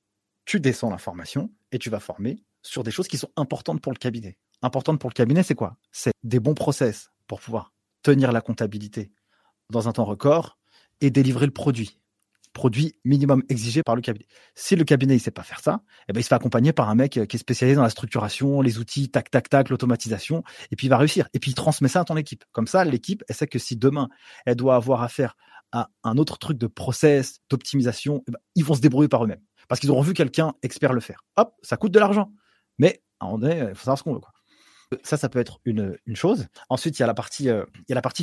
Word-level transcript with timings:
Tu 0.45 0.59
descends 0.59 0.89
l'information 0.89 1.51
et 1.71 1.79
tu 1.79 1.89
vas 1.89 1.99
former 1.99 2.43
sur 2.61 2.83
des 2.83 2.91
choses 2.91 3.07
qui 3.07 3.17
sont 3.17 3.31
importantes 3.35 3.81
pour 3.81 3.91
le 3.91 3.97
cabinet. 3.97 4.37
Importantes 4.61 4.99
pour 4.99 5.09
le 5.09 5.15
cabinet, 5.15 5.43
c'est 5.43 5.55
quoi? 5.55 5.77
C'est 5.91 6.11
des 6.23 6.39
bons 6.39 6.53
process 6.53 7.11
pour 7.27 7.39
pouvoir 7.39 7.73
tenir 8.03 8.31
la 8.31 8.41
comptabilité 8.41 9.11
dans 9.69 9.87
un 9.87 9.93
temps 9.93 10.05
record 10.05 10.59
et 10.99 11.09
délivrer 11.09 11.45
le 11.45 11.53
produit. 11.53 12.00
Produit 12.53 12.95
minimum 13.05 13.43
exigé 13.47 13.81
par 13.81 13.95
le 13.95 14.01
cabinet. 14.01 14.25
Si 14.55 14.75
le 14.75 14.83
cabinet 14.83 15.13
ne 15.13 15.19
sait 15.19 15.31
pas 15.31 15.43
faire 15.43 15.61
ça, 15.61 15.81
eh 16.09 16.13
ben, 16.13 16.19
il 16.19 16.23
se 16.23 16.27
fait 16.27 16.35
accompagner 16.35 16.73
par 16.73 16.89
un 16.89 16.95
mec 16.95 17.11
qui 17.11 17.19
est 17.19 17.37
spécialisé 17.37 17.75
dans 17.75 17.83
la 17.83 17.89
structuration, 17.89 18.61
les 18.61 18.77
outils, 18.77 19.09
tac, 19.09 19.31
tac, 19.31 19.47
tac, 19.47 19.69
l'automatisation, 19.69 20.43
et 20.69 20.75
puis 20.75 20.87
il 20.87 20.89
va 20.89 20.97
réussir. 20.97 21.29
Et 21.33 21.39
puis 21.39 21.51
il 21.51 21.53
transmet 21.53 21.87
ça 21.87 22.01
à 22.01 22.03
ton 22.03 22.17
équipe. 22.17 22.43
Comme 22.51 22.67
ça, 22.67 22.83
l'équipe, 22.83 23.23
elle 23.29 23.35
sait 23.35 23.47
que 23.47 23.59
si 23.59 23.77
demain, 23.77 24.09
elle 24.45 24.55
doit 24.55 24.75
avoir 24.75 25.01
affaire 25.01 25.35
à 25.71 25.89
un 26.03 26.17
autre 26.17 26.37
truc 26.37 26.57
de 26.57 26.67
process, 26.67 27.39
d'optimisation, 27.49 28.23
eh 28.27 28.31
ben, 28.31 28.39
ils 28.55 28.65
vont 28.65 28.73
se 28.73 28.81
débrouiller 28.81 29.07
par 29.07 29.23
eux-mêmes. 29.23 29.41
Parce 29.67 29.79
qu'ils 29.79 29.91
auront 29.91 30.01
vu 30.01 30.13
quelqu'un 30.13 30.53
expert 30.63 30.91
le 30.91 30.99
faire. 30.99 31.23
Hop, 31.37 31.53
ça 31.61 31.77
coûte 31.77 31.93
de 31.93 31.99
l'argent. 31.99 32.31
Mais 32.77 33.01
à 33.19 33.27
un 33.27 33.39
il 33.41 33.75
faut 33.75 33.85
savoir 33.85 33.97
ce 33.97 34.03
qu'on 34.03 34.13
veut. 34.13 34.21
Ça, 35.03 35.15
ça 35.15 35.29
peut 35.29 35.39
être 35.39 35.59
une, 35.63 35.97
chose. 36.15 36.47
Ensuite, 36.69 36.99
il 36.99 37.01
y 37.01 37.03
a 37.03 37.07
la 37.07 37.13
partie, 37.13 37.49
euh, 37.49 37.65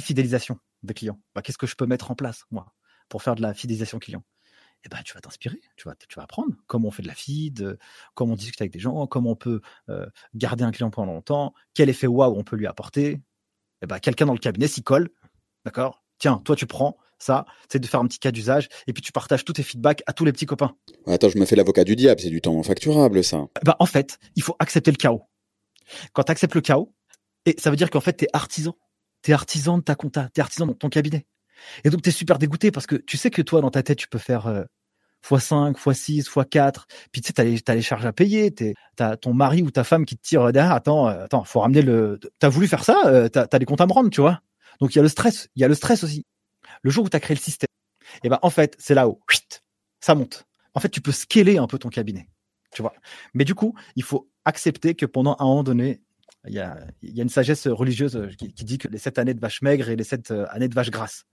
fidélisation 0.03 0.59
des 0.83 0.93
clients. 0.93 1.19
Bah, 1.35 1.41
Qu'est-ce 1.41 1.57
que 1.57 1.67
je 1.67 1.77
peux 1.77 1.87
mettre 1.87 2.11
en 2.11 2.15
place, 2.15 2.45
moi, 2.51 2.67
pour 3.09 3.23
faire 3.23 3.35
de 3.35 3.43
la 3.43 3.55
fidélisation 3.55 3.99
client 3.99 4.23
eh 4.85 4.89
ben, 4.89 4.99
tu 5.05 5.15
vas 5.15 5.21
t'inspirer, 5.21 5.61
tu 5.77 5.89
vas, 5.89 5.95
tu 5.97 6.15
vas 6.17 6.23
apprendre 6.23 6.55
comment 6.67 6.89
on 6.89 6.91
fait 6.91 7.03
de 7.03 7.09
la 7.09 7.15
feed, 7.15 7.79
comment 8.15 8.35
on 8.35 8.37
discute 8.37 8.61
avec 8.61 8.73
des 8.73 8.79
gens, 8.79 9.07
comment 9.07 9.33
on 9.33 9.37
peut 9.37 9.61
euh, 9.89 10.07
garder 10.35 10.65
un 10.65 10.71
client 10.71 10.91
pendant 10.91 11.13
longtemps, 11.13 11.55
quel 11.75 11.89
effet 11.89 12.07
waouh 12.07 12.37
on 12.37 12.45
peut 12.45 12.57
lui 12.57 12.67
apporter. 12.67 13.21
Eh 13.83 13.87
ben, 13.87 13.99
quelqu'un 13.99 14.27
dans 14.27 14.33
le 14.33 14.39
cabinet 14.39 14.69
s'y 14.69 14.83
colle, 14.83 15.11
d'accord? 15.65 16.05
Tiens, 16.19 16.41
toi 16.45 16.57
tu 16.57 16.67
prends 16.67 16.97
ça, 17.19 17.47
c'est 17.69 17.81
de 17.81 17.87
faire 17.87 18.01
un 18.01 18.07
petit 18.07 18.21
cas 18.21 18.31
d'usage 18.31 18.69
et 18.87 18.93
puis 18.93 19.03
tu 19.03 19.11
partages 19.11 19.45
tous 19.45 19.55
tes 19.55 19.65
feedbacks 19.65 20.03
à 20.07 20.13
tous 20.13 20.25
les 20.25 20.33
petits 20.33 20.47
copains. 20.47 20.77
Attends, 21.07 21.29
je 21.29 21.39
me 21.39 21.45
fais 21.45 21.57
l'avocat 21.57 21.85
du 21.85 21.97
diable, 21.97 22.21
c'est 22.21 22.31
du 22.31 22.41
temps 22.41 22.63
facturable 22.63 23.25
ça. 23.25 23.47
Eh 23.61 23.65
ben, 23.65 23.75
en 23.79 23.87
fait, 23.87 24.19
il 24.37 24.43
faut 24.43 24.55
accepter 24.61 24.93
le 24.93 24.97
chaos. 24.97 25.23
Quand 26.13 26.23
tu 26.23 26.33
acceptes 26.33 26.55
le 26.55 26.61
chaos, 26.61 26.95
et 27.47 27.57
ça 27.59 27.71
veut 27.71 27.77
dire 27.77 27.91
qu'en 27.91 28.01
fait, 28.01 28.17
tu 28.17 28.25
es 28.25 28.29
artisan. 28.33 28.77
Tu 29.23 29.31
es 29.33 29.35
artisan 29.35 29.79
de 29.79 29.83
ta 29.83 29.97
compta, 29.97 30.29
tu 30.33 30.41
es 30.41 30.43
artisan 30.43 30.67
de 30.67 30.75
ton 30.75 30.89
cabinet. 30.89 31.27
Et 31.85 31.91
donc, 31.91 32.03
tu 32.03 32.11
super 32.13 32.39
dégoûté 32.39 32.71
parce 32.71 32.87
que 32.87 32.97
tu 32.97 33.17
sais 33.17 33.31
que 33.31 33.43
toi, 33.43 33.61
dans 33.61 33.71
ta 33.71 33.83
tête, 33.83 33.99
tu 33.99 34.09
peux 34.09 34.19
faire 34.19 34.67
x5, 35.25 35.75
x6, 35.75 36.29
x4. 36.29 36.85
Puis 37.13 37.21
tu 37.21 37.29
sais, 37.29 37.33
tu 37.33 37.71
as, 37.71 37.75
les 37.75 37.83
charges 37.83 38.07
à 38.07 38.13
payer. 38.13 38.53
Tu 38.55 38.75
as 38.99 39.17
ton 39.17 39.35
mari 39.35 39.63
ou 39.63 39.71
ta 39.71 39.85
femme 39.85 40.05
qui 40.05 40.17
te 40.17 40.23
tire 40.23 40.53
derrière. 40.53 40.73
Attends, 40.73 41.09
euh, 41.09 41.25
attends, 41.25 41.45
faut 41.45 41.61
ramener 41.61 41.83
le. 41.83 42.19
Tu 42.21 42.47
as 42.47 42.49
voulu 42.49 42.69
faire 42.69 42.85
ça, 42.85 43.03
euh, 43.07 43.29
tu 43.29 43.39
as, 43.39 43.59
des 43.59 43.65
comptes 43.65 43.81
à 43.81 43.87
me 43.87 43.93
rendre, 43.93 44.11
tu 44.11 44.21
vois. 44.21 44.41
Donc, 44.81 44.95
il 44.95 44.99
y 44.99 45.01
a 45.01 45.03
le 45.03 45.09
stress. 45.09 45.49
Il 45.57 45.63
y 45.63 45.65
a 45.65 45.69
le 45.69 45.75
stress 45.75 46.05
aussi. 46.05 46.25
Le 46.83 46.91
jour 46.91 47.05
où 47.05 47.09
tu 47.09 47.17
as 47.17 47.21
créé 47.21 47.35
le 47.35 47.41
système, 47.41 47.69
et 48.17 48.21
eh 48.25 48.29
ben 48.29 48.39
en 48.43 48.51
fait, 48.51 48.77
c'est 48.79 48.95
là 48.95 49.09
où 49.09 49.21
ça 50.01 50.15
monte. 50.15 50.47
En 50.75 50.81
fait, 50.81 50.89
tu 50.89 51.01
peux 51.01 51.13
scaler 51.13 51.59
un 51.59 51.67
peu 51.67 51.79
ton 51.79 51.89
cabinet. 51.89 52.29
Tu 52.73 52.83
vois. 52.83 52.95
Mais 53.35 53.45
du 53.45 53.55
coup, 53.55 53.75
il 53.97 54.03
faut 54.03 54.31
accepter 54.45 54.95
que 54.95 55.07
pendant 55.07 55.37
un 55.39 55.45
moment 55.45 55.63
donné, 55.63 56.03
il 56.47 56.55
y 56.55 56.61
a, 56.61 56.79
une 57.03 57.29
sagesse 57.29 57.67
religieuse 57.67 58.17
euh, 58.17 58.29
qui, 58.39 58.65
dit 58.65 58.79
que 58.79 58.89
les 58.89 58.99
sept 58.99 59.19
années 59.19 59.35
de 59.35 59.41
vache 59.41 59.63
maigre 59.63 59.89
et 59.89 59.97
les 59.97 60.05
sept 60.05 60.31
euh, 60.31 60.47
années 60.51 60.69
de 60.69 60.75
vache 60.75 60.91
grasse. 60.91 61.25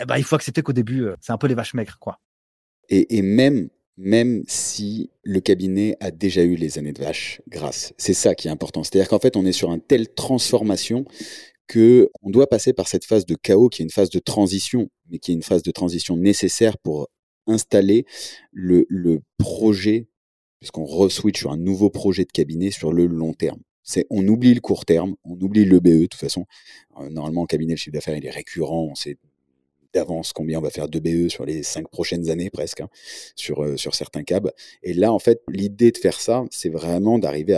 Eh 0.00 0.04
ben, 0.04 0.16
il 0.16 0.24
faut 0.24 0.36
accepter 0.36 0.62
qu'au 0.62 0.72
début, 0.72 1.04
euh, 1.04 1.16
c'est 1.20 1.32
un 1.32 1.38
peu 1.38 1.46
les 1.46 1.54
vaches 1.54 1.74
maigres, 1.74 1.98
quoi. 1.98 2.20
Et, 2.90 3.20
même, 3.20 3.68
même 3.98 4.44
si 4.46 5.10
le 5.22 5.40
cabinet 5.40 5.98
a 6.00 6.10
déjà 6.10 6.42
eu 6.42 6.54
les 6.54 6.78
années 6.78 6.94
de 6.94 7.02
vache 7.02 7.42
grasse, 7.48 7.92
c'est 7.98 8.14
ça 8.14 8.34
qui 8.34 8.48
est 8.48 8.50
important. 8.50 8.82
C'est-à-dire 8.82 9.08
qu'en 9.08 9.18
fait, 9.18 9.36
on 9.36 9.44
est 9.44 9.52
sur 9.52 9.70
une 9.70 9.82
telle 9.82 10.14
transformation 10.14 11.04
que 11.66 12.08
on 12.22 12.30
doit 12.30 12.46
passer 12.46 12.72
par 12.72 12.88
cette 12.88 13.04
phase 13.04 13.26
de 13.26 13.34
chaos 13.34 13.68
qui 13.68 13.82
est 13.82 13.84
une 13.84 13.90
phase 13.90 14.08
de 14.08 14.20
transition, 14.20 14.88
mais 15.10 15.18
qui 15.18 15.32
est 15.32 15.34
une 15.34 15.42
phase 15.42 15.62
de 15.62 15.70
transition 15.70 16.16
nécessaire 16.16 16.78
pour 16.78 17.08
installer 17.46 18.06
le, 18.52 18.86
le 18.88 19.20
projet 19.36 20.08
puisqu'on 20.60 20.84
re-switch 20.84 21.38
sur 21.38 21.52
un 21.52 21.56
nouveau 21.56 21.90
projet 21.90 22.24
de 22.24 22.32
cabinet 22.32 22.70
sur 22.70 22.92
le 22.92 23.06
long 23.06 23.32
terme. 23.32 23.60
C'est, 23.88 24.06
on 24.10 24.28
oublie 24.28 24.52
le 24.52 24.60
court 24.60 24.84
terme, 24.84 25.16
on 25.24 25.40
oublie 25.40 25.64
le 25.64 25.80
BE 25.80 26.02
de 26.02 26.06
toute 26.06 26.20
façon. 26.20 26.44
Euh, 27.00 27.08
normalement, 27.08 27.42
en 27.42 27.46
cabinet, 27.46 27.72
le 27.72 27.78
chiffre 27.78 27.94
d'affaires, 27.94 28.18
il 28.18 28.26
est 28.26 28.30
récurrent, 28.30 28.86
on 28.90 28.94
sait 28.94 29.16
d'avance 29.94 30.34
combien 30.34 30.58
on 30.58 30.62
va 30.62 30.68
faire 30.68 30.90
de 30.90 30.98
BE 30.98 31.30
sur 31.30 31.46
les 31.46 31.62
cinq 31.62 31.88
prochaines 31.88 32.28
années 32.28 32.50
presque, 32.50 32.82
hein, 32.82 32.90
sur, 33.34 33.64
euh, 33.64 33.78
sur 33.78 33.94
certains 33.94 34.24
cabs. 34.24 34.52
Et 34.82 34.92
là, 34.92 35.10
en 35.10 35.18
fait, 35.18 35.40
l'idée 35.48 35.90
de 35.90 35.96
faire 35.96 36.20
ça, 36.20 36.44
c'est 36.50 36.68
vraiment 36.68 37.18
d'arriver 37.18 37.54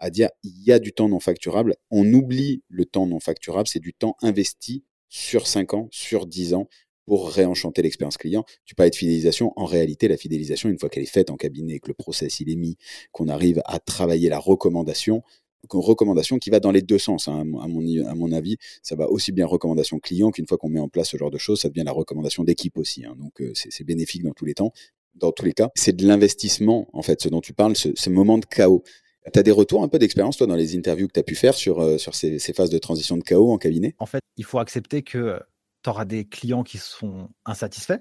à, 0.00 0.10
dire, 0.10 0.30
il 0.42 0.64
y 0.64 0.72
a 0.72 0.80
du 0.80 0.92
temps 0.92 1.08
non 1.08 1.20
facturable, 1.20 1.76
on 1.92 2.12
oublie 2.12 2.64
le 2.68 2.84
temps 2.84 3.06
non 3.06 3.20
facturable, 3.20 3.68
c'est 3.68 3.78
du 3.78 3.94
temps 3.94 4.16
investi 4.20 4.82
sur 5.08 5.46
5 5.46 5.74
ans, 5.74 5.88
sur 5.92 6.26
10 6.26 6.54
ans, 6.54 6.68
pour 7.06 7.30
réenchanter 7.30 7.82
l'expérience 7.82 8.16
client. 8.16 8.44
Tu 8.64 8.74
parlais 8.74 8.90
de 8.90 8.96
fidélisation. 8.96 9.52
En 9.54 9.64
réalité, 9.64 10.08
la 10.08 10.16
fidélisation, 10.16 10.68
une 10.68 10.78
fois 10.78 10.88
qu'elle 10.88 11.04
est 11.04 11.06
faite 11.06 11.30
en 11.30 11.36
cabinet, 11.36 11.78
que 11.78 11.88
le 11.88 11.94
process 11.94 12.40
il 12.40 12.50
est 12.50 12.56
mis, 12.56 12.76
qu'on 13.12 13.28
arrive 13.28 13.62
à 13.64 13.78
travailler 13.78 14.28
la 14.28 14.38
recommandation, 14.38 15.22
recommandation 15.70 16.38
qui 16.38 16.50
va 16.50 16.60
dans 16.60 16.70
les 16.70 16.82
deux 16.82 16.98
sens, 16.98 17.28
hein, 17.28 17.44
à, 17.60 17.68
mon, 17.68 18.32
avis. 18.32 18.56
Ça 18.82 18.96
va 18.96 19.08
aussi 19.08 19.32
bien 19.32 19.46
recommandation 19.46 19.98
client 19.98 20.30
qu'une 20.30 20.46
fois 20.46 20.58
qu'on 20.58 20.68
met 20.68 20.80
en 20.80 20.88
place 20.88 21.10
ce 21.10 21.16
genre 21.16 21.30
de 21.30 21.38
choses, 21.38 21.60
ça 21.60 21.68
devient 21.68 21.84
la 21.84 21.92
recommandation 21.92 22.44
d'équipe 22.44 22.76
aussi. 22.76 23.04
Hein. 23.04 23.14
donc, 23.18 23.40
euh, 23.40 23.52
c'est 23.54 23.84
bénéfique 23.84 24.22
dans 24.22 24.32
tous 24.32 24.44
les 24.44 24.54
temps. 24.54 24.72
Dans 25.14 25.32
tous 25.32 25.44
les 25.44 25.52
cas, 25.52 25.70
c'est 25.74 25.96
de 25.96 26.06
l'investissement, 26.06 26.88
en 26.92 27.02
fait, 27.02 27.20
ce 27.20 27.28
dont 27.28 27.40
tu 27.40 27.52
parles, 27.52 27.76
ce, 27.76 27.88
ce 27.94 28.10
moment 28.10 28.38
de 28.38 28.46
chaos. 28.46 28.84
Tu 29.32 29.38
as 29.38 29.42
des 29.42 29.50
retours 29.50 29.82
un 29.82 29.88
peu 29.88 29.98
d'expérience, 29.98 30.36
toi, 30.36 30.46
dans 30.46 30.54
les 30.54 30.76
interviews 30.76 31.08
que 31.08 31.12
tu 31.12 31.20
as 31.20 31.24
pu 31.24 31.34
faire 31.34 31.54
sur, 31.54 31.80
euh, 31.80 31.98
sur 31.98 32.14
ces, 32.14 32.38
ces, 32.38 32.52
phases 32.52 32.70
de 32.70 32.78
transition 32.78 33.16
de 33.16 33.22
chaos 33.22 33.52
en 33.52 33.58
cabinet? 33.58 33.94
En 33.98 34.06
fait, 34.06 34.22
il 34.36 34.44
faut 34.44 34.58
accepter 34.58 35.02
que 35.02 35.40
tu 35.82 35.90
auras 35.90 36.04
des 36.04 36.24
clients 36.24 36.62
qui 36.62 36.78
sont 36.78 37.28
insatisfaits. 37.44 38.00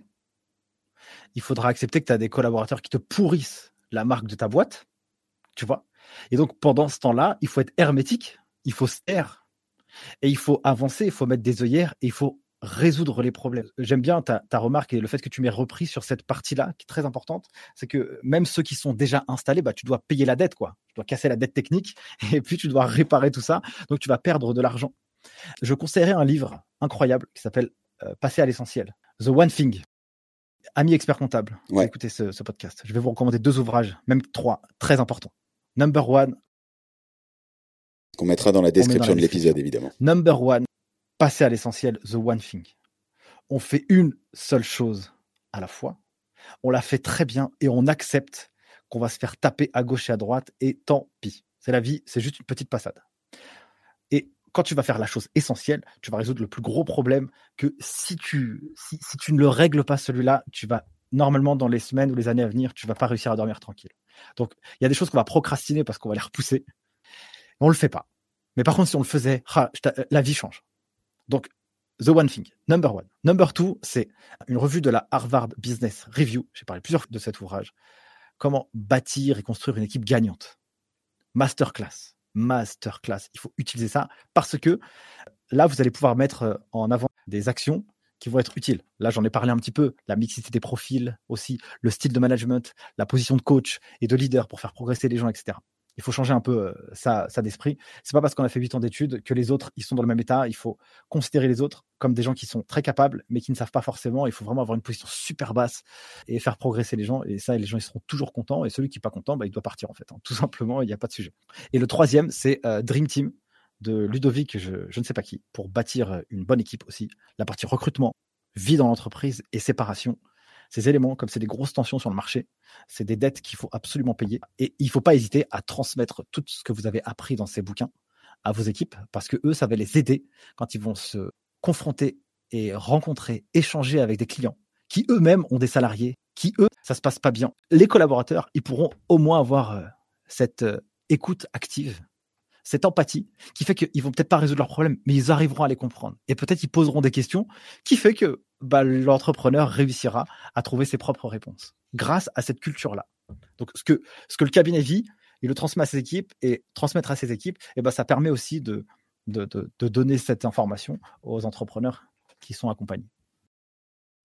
Il 1.35 1.41
faudra 1.41 1.69
accepter 1.69 2.01
que 2.01 2.05
tu 2.05 2.13
as 2.13 2.17
des 2.17 2.29
collaborateurs 2.29 2.81
qui 2.81 2.89
te 2.89 2.97
pourrissent 2.97 3.73
la 3.91 4.05
marque 4.05 4.27
de 4.27 4.35
ta 4.35 4.47
boîte. 4.47 4.85
Tu 5.55 5.65
vois? 5.65 5.85
Et 6.31 6.37
donc, 6.37 6.59
pendant 6.59 6.87
ce 6.87 6.99
temps-là, 6.99 7.37
il 7.41 7.47
faut 7.47 7.61
être 7.61 7.73
hermétique, 7.77 8.39
il 8.65 8.73
faut 8.73 8.87
se 8.87 8.99
taire. 9.05 9.45
Et 10.21 10.29
il 10.29 10.37
faut 10.37 10.61
avancer, 10.63 11.05
il 11.05 11.11
faut 11.11 11.25
mettre 11.25 11.43
des 11.43 11.63
œillères 11.63 11.95
et 12.01 12.07
il 12.07 12.11
faut 12.11 12.39
résoudre 12.61 13.21
les 13.21 13.31
problèmes. 13.31 13.67
J'aime 13.77 14.01
bien 14.01 14.21
ta, 14.21 14.41
remarque 14.53 14.93
et 14.93 14.99
le 14.99 15.07
fait 15.07 15.19
que 15.19 15.29
tu 15.29 15.41
m'aies 15.41 15.49
repris 15.49 15.85
sur 15.85 16.03
cette 16.03 16.23
partie-là, 16.23 16.73
qui 16.77 16.83
est 16.83 16.87
très 16.87 17.05
importante, 17.05 17.47
c'est 17.75 17.87
que 17.87 18.19
même 18.23 18.45
ceux 18.45 18.63
qui 18.63 18.75
sont 18.75 18.93
déjà 18.93 19.23
installés, 19.27 19.61
bah, 19.61 19.73
tu 19.73 19.85
dois 19.85 19.99
payer 20.07 20.25
la 20.25 20.35
dette, 20.35 20.55
quoi. 20.55 20.75
Tu 20.87 20.95
dois 20.95 21.05
casser 21.05 21.29
la 21.29 21.35
dette 21.35 21.53
technique 21.53 21.95
et 22.33 22.41
puis 22.41 22.57
tu 22.57 22.67
dois 22.67 22.85
réparer 22.85 23.31
tout 23.31 23.41
ça. 23.41 23.61
Donc 23.89 23.99
tu 23.99 24.09
vas 24.09 24.17
perdre 24.17 24.53
de 24.53 24.61
l'argent. 24.61 24.93
Je 25.61 25.73
conseillerais 25.73 26.13
un 26.13 26.25
livre 26.25 26.61
incroyable 26.81 27.27
qui 27.33 27.41
s'appelle 27.41 27.69
euh, 28.03 28.13
Passer 28.19 28.41
à 28.41 28.45
l'essentiel. 28.45 28.95
The 29.19 29.27
One 29.27 29.49
Thing. 29.49 29.81
Ami 30.75 30.93
expert 30.93 31.17
comptable, 31.17 31.57
écoutez 31.81 32.09
ce, 32.09 32.43
podcast. 32.43 32.81
Je 32.83 32.93
vais 32.93 32.99
vous 32.99 33.09
recommander 33.09 33.39
deux 33.39 33.57
ouvrages, 33.57 33.97
même 34.05 34.21
trois, 34.21 34.61
très 34.79 34.99
importants. 34.99 35.31
Number 35.77 36.09
one. 36.09 36.35
Qu'on 38.17 38.25
mettra 38.25 38.51
dans 38.51 38.63
la 38.63 38.71
description 38.71 39.15
de 39.15 39.21
l'épisode, 39.21 39.57
évidemment. 39.59 39.91
Number 39.99 40.41
one, 40.41 40.65
passer 41.19 41.43
à 41.43 41.49
l'essentiel, 41.49 41.99
The 41.99 42.15
One 42.15 42.39
Thing. 42.39 42.65
On 43.51 43.59
fait 43.59 43.85
une 43.87 44.17
seule 44.33 44.63
chose 44.63 45.13
à 45.53 45.61
la 45.61 45.67
fois. 45.67 45.99
On 46.63 46.71
la 46.71 46.81
fait 46.81 46.97
très 46.97 47.25
bien 47.25 47.51
et 47.61 47.69
on 47.69 47.85
accepte 47.85 48.51
qu'on 48.89 48.99
va 48.99 49.07
se 49.07 49.19
faire 49.19 49.37
taper 49.37 49.69
à 49.73 49.83
gauche 49.83 50.09
et 50.09 50.13
à 50.13 50.17
droite 50.17 50.51
et 50.61 50.79
tant 50.79 51.09
pis. 51.21 51.45
C'est 51.59 51.71
la 51.71 51.79
vie, 51.79 52.01
c'est 52.07 52.21
juste 52.21 52.39
une 52.39 52.45
petite 52.45 52.69
passade. 52.69 52.99
Et 54.09 54.31
quand 54.53 54.63
tu 54.63 54.73
vas 54.73 54.83
faire 54.83 54.97
la 54.97 55.05
chose 55.05 55.27
essentielle, 55.35 55.83
tu 56.01 56.09
vas 56.09 56.17
résoudre 56.17 56.41
le 56.41 56.47
plus 56.47 56.61
gros 56.61 56.85
problème 56.85 57.29
que 57.55 57.75
si 57.79 58.15
tu, 58.15 58.71
si, 58.75 58.97
tu 59.19 59.33
ne 59.33 59.37
le 59.37 59.47
règles 59.47 59.83
pas 59.83 59.97
celui-là, 59.97 60.43
tu 60.51 60.65
vas 60.65 60.87
normalement 61.11 61.55
dans 61.55 61.67
les 61.67 61.79
semaines 61.79 62.11
ou 62.11 62.15
les 62.15 62.27
années 62.27 62.43
à 62.43 62.47
venir, 62.47 62.73
tu 62.73 62.87
vas 62.87 62.95
pas 62.95 63.07
réussir 63.07 63.31
à 63.31 63.35
dormir 63.35 63.59
tranquille. 63.59 63.91
Donc 64.35 64.53
il 64.79 64.83
y 64.83 64.85
a 64.85 64.89
des 64.89 64.95
choses 64.95 65.09
qu'on 65.09 65.17
va 65.17 65.23
procrastiner 65.23 65.83
parce 65.83 65.97
qu'on 65.97 66.09
va 66.09 66.15
les 66.15 66.21
repousser. 66.21 66.65
Mais 67.59 67.67
on 67.67 67.69
le 67.69 67.75
fait 67.75 67.89
pas. 67.89 68.07
Mais 68.55 68.63
par 68.63 68.75
contre, 68.75 68.89
si 68.89 68.95
on 68.95 69.01
le 69.01 69.05
faisait, 69.05 69.43
ah, 69.53 69.71
la 70.11 70.21
vie 70.21 70.33
change. 70.33 70.63
Donc 71.27 71.47
The 72.03 72.09
One 72.09 72.29
Thing, 72.29 72.47
number 72.67 72.93
one. 72.93 73.07
Number 73.23 73.53
two, 73.53 73.79
c'est 73.81 74.07
une 74.47 74.57
revue 74.57 74.81
de 74.81 74.89
la 74.89 75.07
Harvard 75.11 75.49
Business 75.57 76.07
Review. 76.11 76.47
J'ai 76.53 76.65
parlé 76.65 76.81
plusieurs 76.81 77.05
de 77.09 77.19
cet 77.19 77.41
ouvrage. 77.41 77.73
Comment 78.37 78.69
bâtir 78.73 79.39
et 79.39 79.43
construire 79.43 79.77
une 79.77 79.83
équipe 79.83 80.05
gagnante. 80.05 80.59
Masterclass 81.33 82.17
masterclass. 82.37 83.29
Il 83.33 83.39
faut 83.39 83.53
utiliser 83.57 83.89
ça 83.89 84.07
parce 84.33 84.57
que 84.57 84.79
là, 85.51 85.67
vous 85.67 85.81
allez 85.81 85.91
pouvoir 85.91 86.15
mettre 86.15 86.43
euh, 86.43 86.53
en 86.71 86.91
avant 86.91 87.09
des 87.25 87.49
actions 87.49 87.85
qui 88.19 88.29
vont 88.29 88.39
être 88.39 88.57
utiles. 88.57 88.81
Là, 88.99 89.09
j'en 89.09 89.23
ai 89.23 89.29
parlé 89.29 89.51
un 89.51 89.57
petit 89.57 89.71
peu, 89.71 89.95
la 90.07 90.15
mixité 90.15 90.49
des 90.49 90.59
profils 90.59 91.17
aussi, 91.29 91.59
le 91.81 91.89
style 91.89 92.13
de 92.13 92.19
management, 92.19 92.73
la 92.97 93.05
position 93.05 93.35
de 93.35 93.41
coach 93.41 93.79
et 94.01 94.07
de 94.07 94.15
leader 94.15 94.47
pour 94.47 94.59
faire 94.59 94.73
progresser 94.73 95.07
les 95.07 95.17
gens, 95.17 95.29
etc. 95.29 95.57
Il 95.97 96.03
faut 96.03 96.11
changer 96.11 96.33
un 96.33 96.41
peu 96.41 96.75
ça, 96.93 97.25
ça 97.29 97.41
d'esprit. 97.41 97.77
C'est 98.03 98.13
pas 98.13 98.21
parce 98.21 98.35
qu'on 98.35 98.43
a 98.43 98.49
fait 98.49 98.59
8 98.59 98.75
ans 98.75 98.79
d'études 98.79 99.23
que 99.23 99.33
les 99.33 99.49
autres 99.49 99.71
ils 99.75 99.83
sont 99.83 99.95
dans 99.95 100.03
le 100.03 100.07
même 100.07 100.19
état. 100.19 100.47
Il 100.47 100.55
faut 100.55 100.77
considérer 101.09 101.47
les 101.47 101.59
autres 101.59 101.85
comme 101.97 102.13
des 102.13 102.21
gens 102.21 102.35
qui 102.35 102.45
sont 102.45 102.61
très 102.61 102.83
capables, 102.83 103.23
mais 103.29 103.41
qui 103.41 103.51
ne 103.51 103.57
savent 103.57 103.71
pas 103.71 103.81
forcément. 103.81 104.27
Il 104.27 104.31
faut 104.31 104.45
vraiment 104.45 104.61
avoir 104.61 104.75
une 104.75 104.83
position 104.83 105.07
super 105.09 105.55
basse 105.55 105.83
et 106.27 106.39
faire 106.39 106.57
progresser 106.57 106.95
les 106.95 107.03
gens. 107.03 107.23
Et 107.23 107.39
ça, 107.39 107.57
les 107.57 107.65
gens 107.65 107.77
ils 107.77 107.81
seront 107.81 108.01
toujours 108.05 108.31
contents. 108.31 108.63
Et 108.63 108.69
celui 108.69 108.89
qui 108.89 108.99
n'est 108.99 109.01
pas 109.01 109.09
content, 109.09 109.37
bah, 109.37 109.47
il 109.47 109.51
doit 109.51 109.63
partir 109.63 109.89
en 109.89 109.95
fait. 109.95 110.11
Hein. 110.11 110.17
Tout 110.23 110.35
simplement, 110.35 110.83
il 110.83 110.85
n'y 110.85 110.93
a 110.93 110.97
pas 110.97 111.07
de 111.07 111.13
sujet. 111.13 111.33
Et 111.73 111.79
le 111.79 111.87
troisième, 111.87 112.29
c'est 112.29 112.61
Dream 112.83 113.07
Team 113.07 113.31
de 113.81 114.05
Ludovic, 114.05 114.57
je, 114.57 114.99
ne 114.99 115.03
sais 115.03 115.13
pas 115.13 115.21
qui, 115.21 115.41
pour 115.53 115.69
bâtir 115.69 116.21
une 116.29 116.43
bonne 116.43 116.59
équipe 116.59 116.83
aussi. 116.87 117.09
La 117.37 117.45
partie 117.45 117.65
recrutement, 117.65 118.13
vie 118.55 118.77
dans 118.77 118.87
l'entreprise 118.87 119.43
et 119.51 119.59
séparation 119.59 120.17
ces 120.69 120.89
éléments, 120.89 121.15
comme 121.15 121.29
c'est 121.29 121.39
des 121.39 121.47
grosses 121.47 121.73
tensions 121.73 121.99
sur 121.99 122.09
le 122.09 122.15
marché, 122.15 122.47
c'est 122.87 123.05
des 123.05 123.15
dettes 123.15 123.41
qu'il 123.41 123.57
faut 123.57 123.69
absolument 123.71 124.13
payer. 124.13 124.39
Et 124.59 124.75
il 124.79 124.87
ne 124.87 124.91
faut 124.91 125.01
pas 125.01 125.15
hésiter 125.15 125.45
à 125.51 125.61
transmettre 125.61 126.23
tout 126.31 126.43
ce 126.45 126.63
que 126.63 126.73
vous 126.73 126.87
avez 126.87 127.01
appris 127.03 127.35
dans 127.35 127.45
ces 127.45 127.61
bouquins 127.61 127.89
à 128.43 128.51
vos 128.51 128.63
équipes, 128.63 128.95
parce 129.11 129.27
que 129.27 129.37
eux, 129.43 129.53
ça 129.53 129.67
va 129.67 129.75
les 129.75 129.97
aider 129.97 130.25
quand 130.55 130.75
ils 130.75 130.81
vont 130.81 130.95
se 130.95 131.31
confronter 131.61 132.19
et 132.51 132.73
rencontrer, 132.73 133.45
échanger 133.53 133.99
avec 133.99 134.17
des 134.17 134.25
clients 134.25 134.57
qui 134.89 135.05
eux-mêmes 135.09 135.43
ont 135.49 135.57
des 135.57 135.67
salariés, 135.67 136.15
qui 136.35 136.53
eux, 136.59 136.69
ça 136.81 136.95
se 136.95 137.01
passe 137.01 137.19
pas 137.19 137.31
bien. 137.31 137.51
Les 137.71 137.87
collaborateurs, 137.87 138.49
ils 138.53 138.61
pourront 138.61 138.89
au 139.09 139.17
moins 139.17 139.39
avoir 139.39 139.71
euh, 139.71 139.85
cette 140.27 140.63
euh, 140.63 140.79
écoute 141.09 141.45
active 141.51 141.99
cette 142.67 142.83
empathie 142.83 143.29
qui 143.55 143.63
fait 143.63 143.75
qu'ils 143.75 144.03
vont 144.03 144.11
peut-être 144.11 144.27
pas 144.27 144.37
résoudre 144.37 144.59
leurs 144.59 144.67
problèmes, 144.67 144.97
mais 145.05 145.15
ils 145.15 145.31
arriveront 145.31 145.63
à 145.63 145.69
les 145.69 145.77
comprendre. 145.77 146.17
Et 146.27 146.35
peut-être 146.35 146.63
ils 146.63 146.67
poseront 146.67 146.99
des 146.99 147.11
questions 147.11 147.47
qui 147.85 147.95
fait 147.95 148.13
que 148.13 148.43
bah, 148.59 148.83
l'entrepreneur 148.83 149.69
réussira 149.69 150.25
à 150.53 150.61
trouver 150.61 150.83
ses 150.83 150.97
propres 150.97 151.29
réponses 151.29 151.75
grâce 151.93 152.29
à 152.35 152.41
cette 152.41 152.59
culture-là. 152.59 153.07
Donc 153.57 153.71
ce 153.73 153.85
que, 153.85 154.01
le 154.41 154.49
cabinet 154.49 154.81
vit, 154.81 155.05
il 155.41 155.47
le 155.47 155.55
transmet 155.55 155.83
à 155.83 155.85
ses 155.85 155.97
équipes 155.97 156.33
et 156.41 156.65
transmettre 156.73 157.09
à 157.09 157.15
ses 157.15 157.31
équipes, 157.31 157.57
et 157.77 157.81
ben 157.81 157.91
ça 157.91 158.03
permet 158.03 158.29
aussi 158.29 158.59
de, 158.59 158.85
donner 159.27 160.17
cette 160.17 160.43
information 160.43 160.99
aux 161.23 161.45
entrepreneurs 161.45 162.03
qui 162.41 162.53
sont 162.53 162.69
accompagnés. 162.69 163.07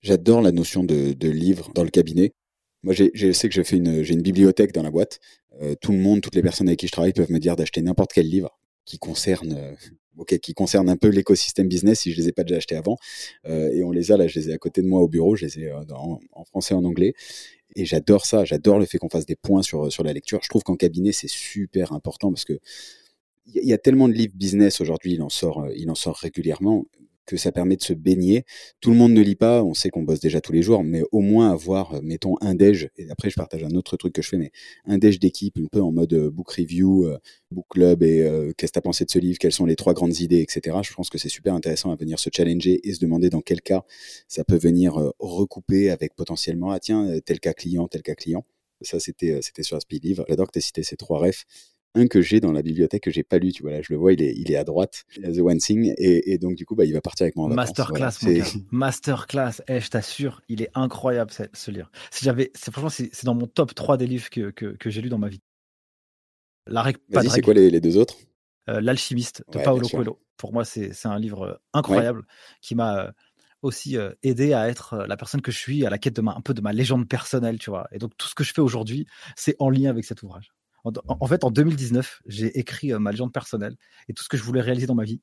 J'adore 0.00 0.40
la 0.40 0.50
notion 0.50 0.82
de 0.82 1.28
livre 1.28 1.70
dans 1.74 1.84
le 1.84 1.90
cabinet. 1.90 2.32
Moi, 2.82 2.94
je 2.94 3.32
sais 3.32 3.48
que 3.48 3.62
j'ai 3.62 3.76
une, 3.76 4.22
bibliothèque 4.22 4.72
dans 4.72 4.82
la 4.82 4.90
boîte. 4.90 5.20
Euh, 5.60 5.74
tout 5.80 5.92
le 5.92 5.98
monde, 5.98 6.20
toutes 6.20 6.34
les 6.34 6.42
personnes 6.42 6.68
avec 6.68 6.80
qui 6.80 6.86
je 6.86 6.92
travaille 6.92 7.12
peuvent 7.12 7.30
me 7.30 7.38
dire 7.38 7.54
d'acheter 7.54 7.80
n'importe 7.80 8.12
quel 8.12 8.28
livre 8.28 8.58
qui 8.84 8.98
concerne, 8.98 9.52
euh, 9.52 10.38
qui 10.38 10.52
concerne 10.54 10.88
un 10.88 10.96
peu 10.96 11.08
l'écosystème 11.08 11.68
business 11.68 12.00
si 12.00 12.12
je 12.12 12.20
les 12.20 12.28
ai 12.28 12.32
pas 12.32 12.42
déjà 12.42 12.56
achetés 12.56 12.74
avant. 12.74 12.96
Euh, 13.46 13.70
et 13.70 13.84
on 13.84 13.92
les 13.92 14.10
a 14.10 14.16
là, 14.16 14.26
je 14.26 14.38
les 14.38 14.50
ai 14.50 14.54
à 14.54 14.58
côté 14.58 14.82
de 14.82 14.88
moi 14.88 15.00
au 15.00 15.08
bureau, 15.08 15.36
je 15.36 15.44
les 15.44 15.60
ai 15.60 15.72
en, 15.72 16.44
français 16.44 16.74
en 16.74 16.84
anglais. 16.84 17.14
Et 17.76 17.84
j'adore 17.84 18.26
ça, 18.26 18.44
j'adore 18.44 18.78
le 18.78 18.84
fait 18.84 18.98
qu'on 18.98 19.08
fasse 19.08 19.26
des 19.26 19.36
points 19.36 19.62
sur, 19.62 19.92
sur 19.92 20.02
la 20.02 20.12
lecture. 20.12 20.40
Je 20.42 20.48
trouve 20.48 20.62
qu'en 20.62 20.76
cabinet, 20.76 21.12
c'est 21.12 21.30
super 21.30 21.92
important 21.92 22.32
parce 22.32 22.44
que 22.44 22.58
il 23.46 23.64
y 23.64 23.72
a 23.72 23.78
tellement 23.78 24.08
de 24.08 24.12
livres 24.12 24.34
business 24.36 24.80
aujourd'hui, 24.80 25.12
il 25.12 25.24
il 25.76 25.90
en 25.90 25.94
sort 25.94 26.16
régulièrement 26.16 26.84
que 27.26 27.36
ça 27.36 27.52
permet 27.52 27.76
de 27.76 27.82
se 27.82 27.92
baigner. 27.92 28.44
Tout 28.80 28.90
le 28.90 28.96
monde 28.96 29.12
ne 29.12 29.20
lit 29.20 29.36
pas, 29.36 29.62
on 29.62 29.74
sait 29.74 29.90
qu'on 29.90 30.02
bosse 30.02 30.20
déjà 30.20 30.40
tous 30.40 30.52
les 30.52 30.62
jours, 30.62 30.82
mais 30.84 31.02
au 31.12 31.20
moins 31.20 31.50
avoir, 31.50 31.94
euh, 31.94 32.00
mettons, 32.02 32.36
un 32.40 32.54
déj, 32.54 32.90
et 32.96 33.10
après 33.10 33.30
je 33.30 33.36
partage 33.36 33.62
un 33.64 33.74
autre 33.74 33.96
truc 33.96 34.12
que 34.12 34.22
je 34.22 34.28
fais, 34.28 34.38
mais 34.38 34.52
un 34.86 34.98
déj 34.98 35.18
d'équipe, 35.18 35.58
un 35.58 35.66
peu 35.70 35.80
en 35.80 35.92
mode 35.92 36.12
euh, 36.12 36.30
book 36.30 36.50
review, 36.50 37.06
euh, 37.06 37.18
book 37.50 37.66
club, 37.70 38.02
et 38.02 38.52
qu'est-ce 38.56 38.72
que 38.72 38.74
tu 38.74 38.78
as 38.78 38.82
pensé 38.82 39.04
de 39.04 39.10
ce 39.10 39.18
livre, 39.18 39.38
quelles 39.38 39.52
sont 39.52 39.66
les 39.66 39.76
trois 39.76 39.94
grandes 39.94 40.18
idées, 40.20 40.40
etc. 40.40 40.76
Je 40.82 40.92
pense 40.94 41.10
que 41.10 41.18
c'est 41.18 41.28
super 41.28 41.54
intéressant 41.54 41.90
à 41.90 41.96
venir 41.96 42.18
se 42.18 42.30
challenger 42.34 42.80
et 42.88 42.94
se 42.94 43.00
demander 43.00 43.30
dans 43.30 43.40
quel 43.40 43.60
cas 43.60 43.84
ça 44.28 44.44
peut 44.44 44.56
venir 44.56 44.94
recouper 45.18 45.90
avec 45.90 46.14
potentiellement, 46.14 46.70
ah 46.70 46.80
tiens, 46.80 47.18
tel 47.24 47.40
cas 47.40 47.52
client, 47.52 47.88
tel 47.88 48.02
cas 48.02 48.14
client. 48.14 48.44
Ça, 48.80 48.98
c'était 48.98 49.40
c'était 49.42 49.62
sur 49.62 49.80
Speed 49.80 50.04
Livre. 50.04 50.24
J'adore 50.28 50.48
que 50.48 50.58
tu 50.58 50.64
cité 50.64 50.82
ces 50.82 50.96
trois 50.96 51.18
refs 51.20 51.44
un 51.94 52.06
que 52.06 52.20
j'ai 52.20 52.40
dans 52.40 52.52
la 52.52 52.62
bibliothèque 52.62 53.02
que 53.02 53.10
j'ai 53.10 53.22
pas 53.22 53.38
lu. 53.38 53.52
Tu 53.52 53.62
vois 53.62 53.72
là, 53.72 53.82
je 53.82 53.92
le 53.92 53.98
vois, 53.98 54.12
il 54.12 54.22
est, 54.22 54.34
il 54.36 54.50
est 54.50 54.56
à 54.56 54.64
droite, 54.64 55.04
The 55.14 55.38
One 55.38 55.58
Thing, 55.58 55.92
et, 55.98 56.32
et 56.32 56.38
donc 56.38 56.54
du 56.54 56.64
coup, 56.64 56.74
bah, 56.74 56.84
il 56.84 56.92
va 56.92 57.00
partir 57.00 57.24
avec 57.24 57.36
moi. 57.36 57.48
Masterclass, 57.48 58.18
voilà, 58.20 58.44
Masterclass. 58.70 59.62
Eh, 59.68 59.80
je 59.80 59.88
t'assure, 59.88 60.42
il 60.48 60.62
est 60.62 60.70
incroyable 60.74 61.30
ce, 61.30 61.70
livre. 61.70 61.90
Si 62.10 62.24
j'avais, 62.24 62.50
franchement, 62.54 62.88
c'est 62.90 63.24
dans 63.24 63.34
mon 63.34 63.46
top 63.46 63.74
3 63.74 63.96
des 63.96 64.06
livres 64.06 64.30
que, 64.30 64.50
que, 64.50 64.76
que 64.76 64.90
j'ai 64.90 65.02
lu 65.02 65.08
dans 65.08 65.18
ma 65.18 65.28
vie. 65.28 65.42
La 66.66 66.82
règle. 66.82 67.00
Vas-y, 67.08 67.30
c'est 67.30 67.40
quoi 67.42 67.54
les, 67.54 67.70
les, 67.70 67.80
deux 67.80 67.96
autres? 67.96 68.16
Euh, 68.68 68.80
L'alchimiste 68.80 69.44
de 69.52 69.58
Paolo 69.58 69.88
Coelho. 69.88 70.20
Pour 70.36 70.52
moi, 70.52 70.64
c'est 70.64 70.92
un 71.04 71.18
livre 71.18 71.42
euh, 71.42 71.54
incroyable 71.72 72.24
qui 72.60 72.74
m'a 72.74 73.06
euh, 73.06 73.10
aussi 73.62 73.96
aidé 74.24 74.54
à 74.54 74.68
être 74.68 75.04
la 75.06 75.16
personne 75.16 75.40
que 75.40 75.52
je 75.52 75.58
suis, 75.58 75.86
à 75.86 75.90
la 75.90 75.98
quête 75.98 76.16
de 76.16 76.20
ma, 76.20 76.34
un 76.34 76.40
peu 76.40 76.52
de 76.52 76.60
ma 76.60 76.72
légende 76.72 77.08
personnelle, 77.08 77.60
tu 77.60 77.70
vois. 77.70 77.86
Et 77.92 77.98
donc 77.98 78.16
tout 78.16 78.26
ce 78.26 78.34
que 78.34 78.42
je 78.42 78.52
fais 78.52 78.60
aujourd'hui, 78.60 79.06
c'est 79.36 79.54
en 79.60 79.70
lien 79.70 79.88
avec 79.88 80.04
cet 80.04 80.24
ouvrage. 80.24 80.52
En, 80.84 81.26
fait, 81.26 81.44
en 81.44 81.50
2019, 81.50 82.22
j'ai 82.26 82.58
écrit 82.58 82.92
euh, 82.92 82.98
ma 82.98 83.12
légende 83.12 83.32
personnelle 83.32 83.76
et 84.08 84.14
tout 84.14 84.24
ce 84.24 84.28
que 84.28 84.36
je 84.36 84.42
voulais 84.42 84.60
réaliser 84.60 84.86
dans 84.86 84.94
ma 84.94 85.04
vie. 85.04 85.20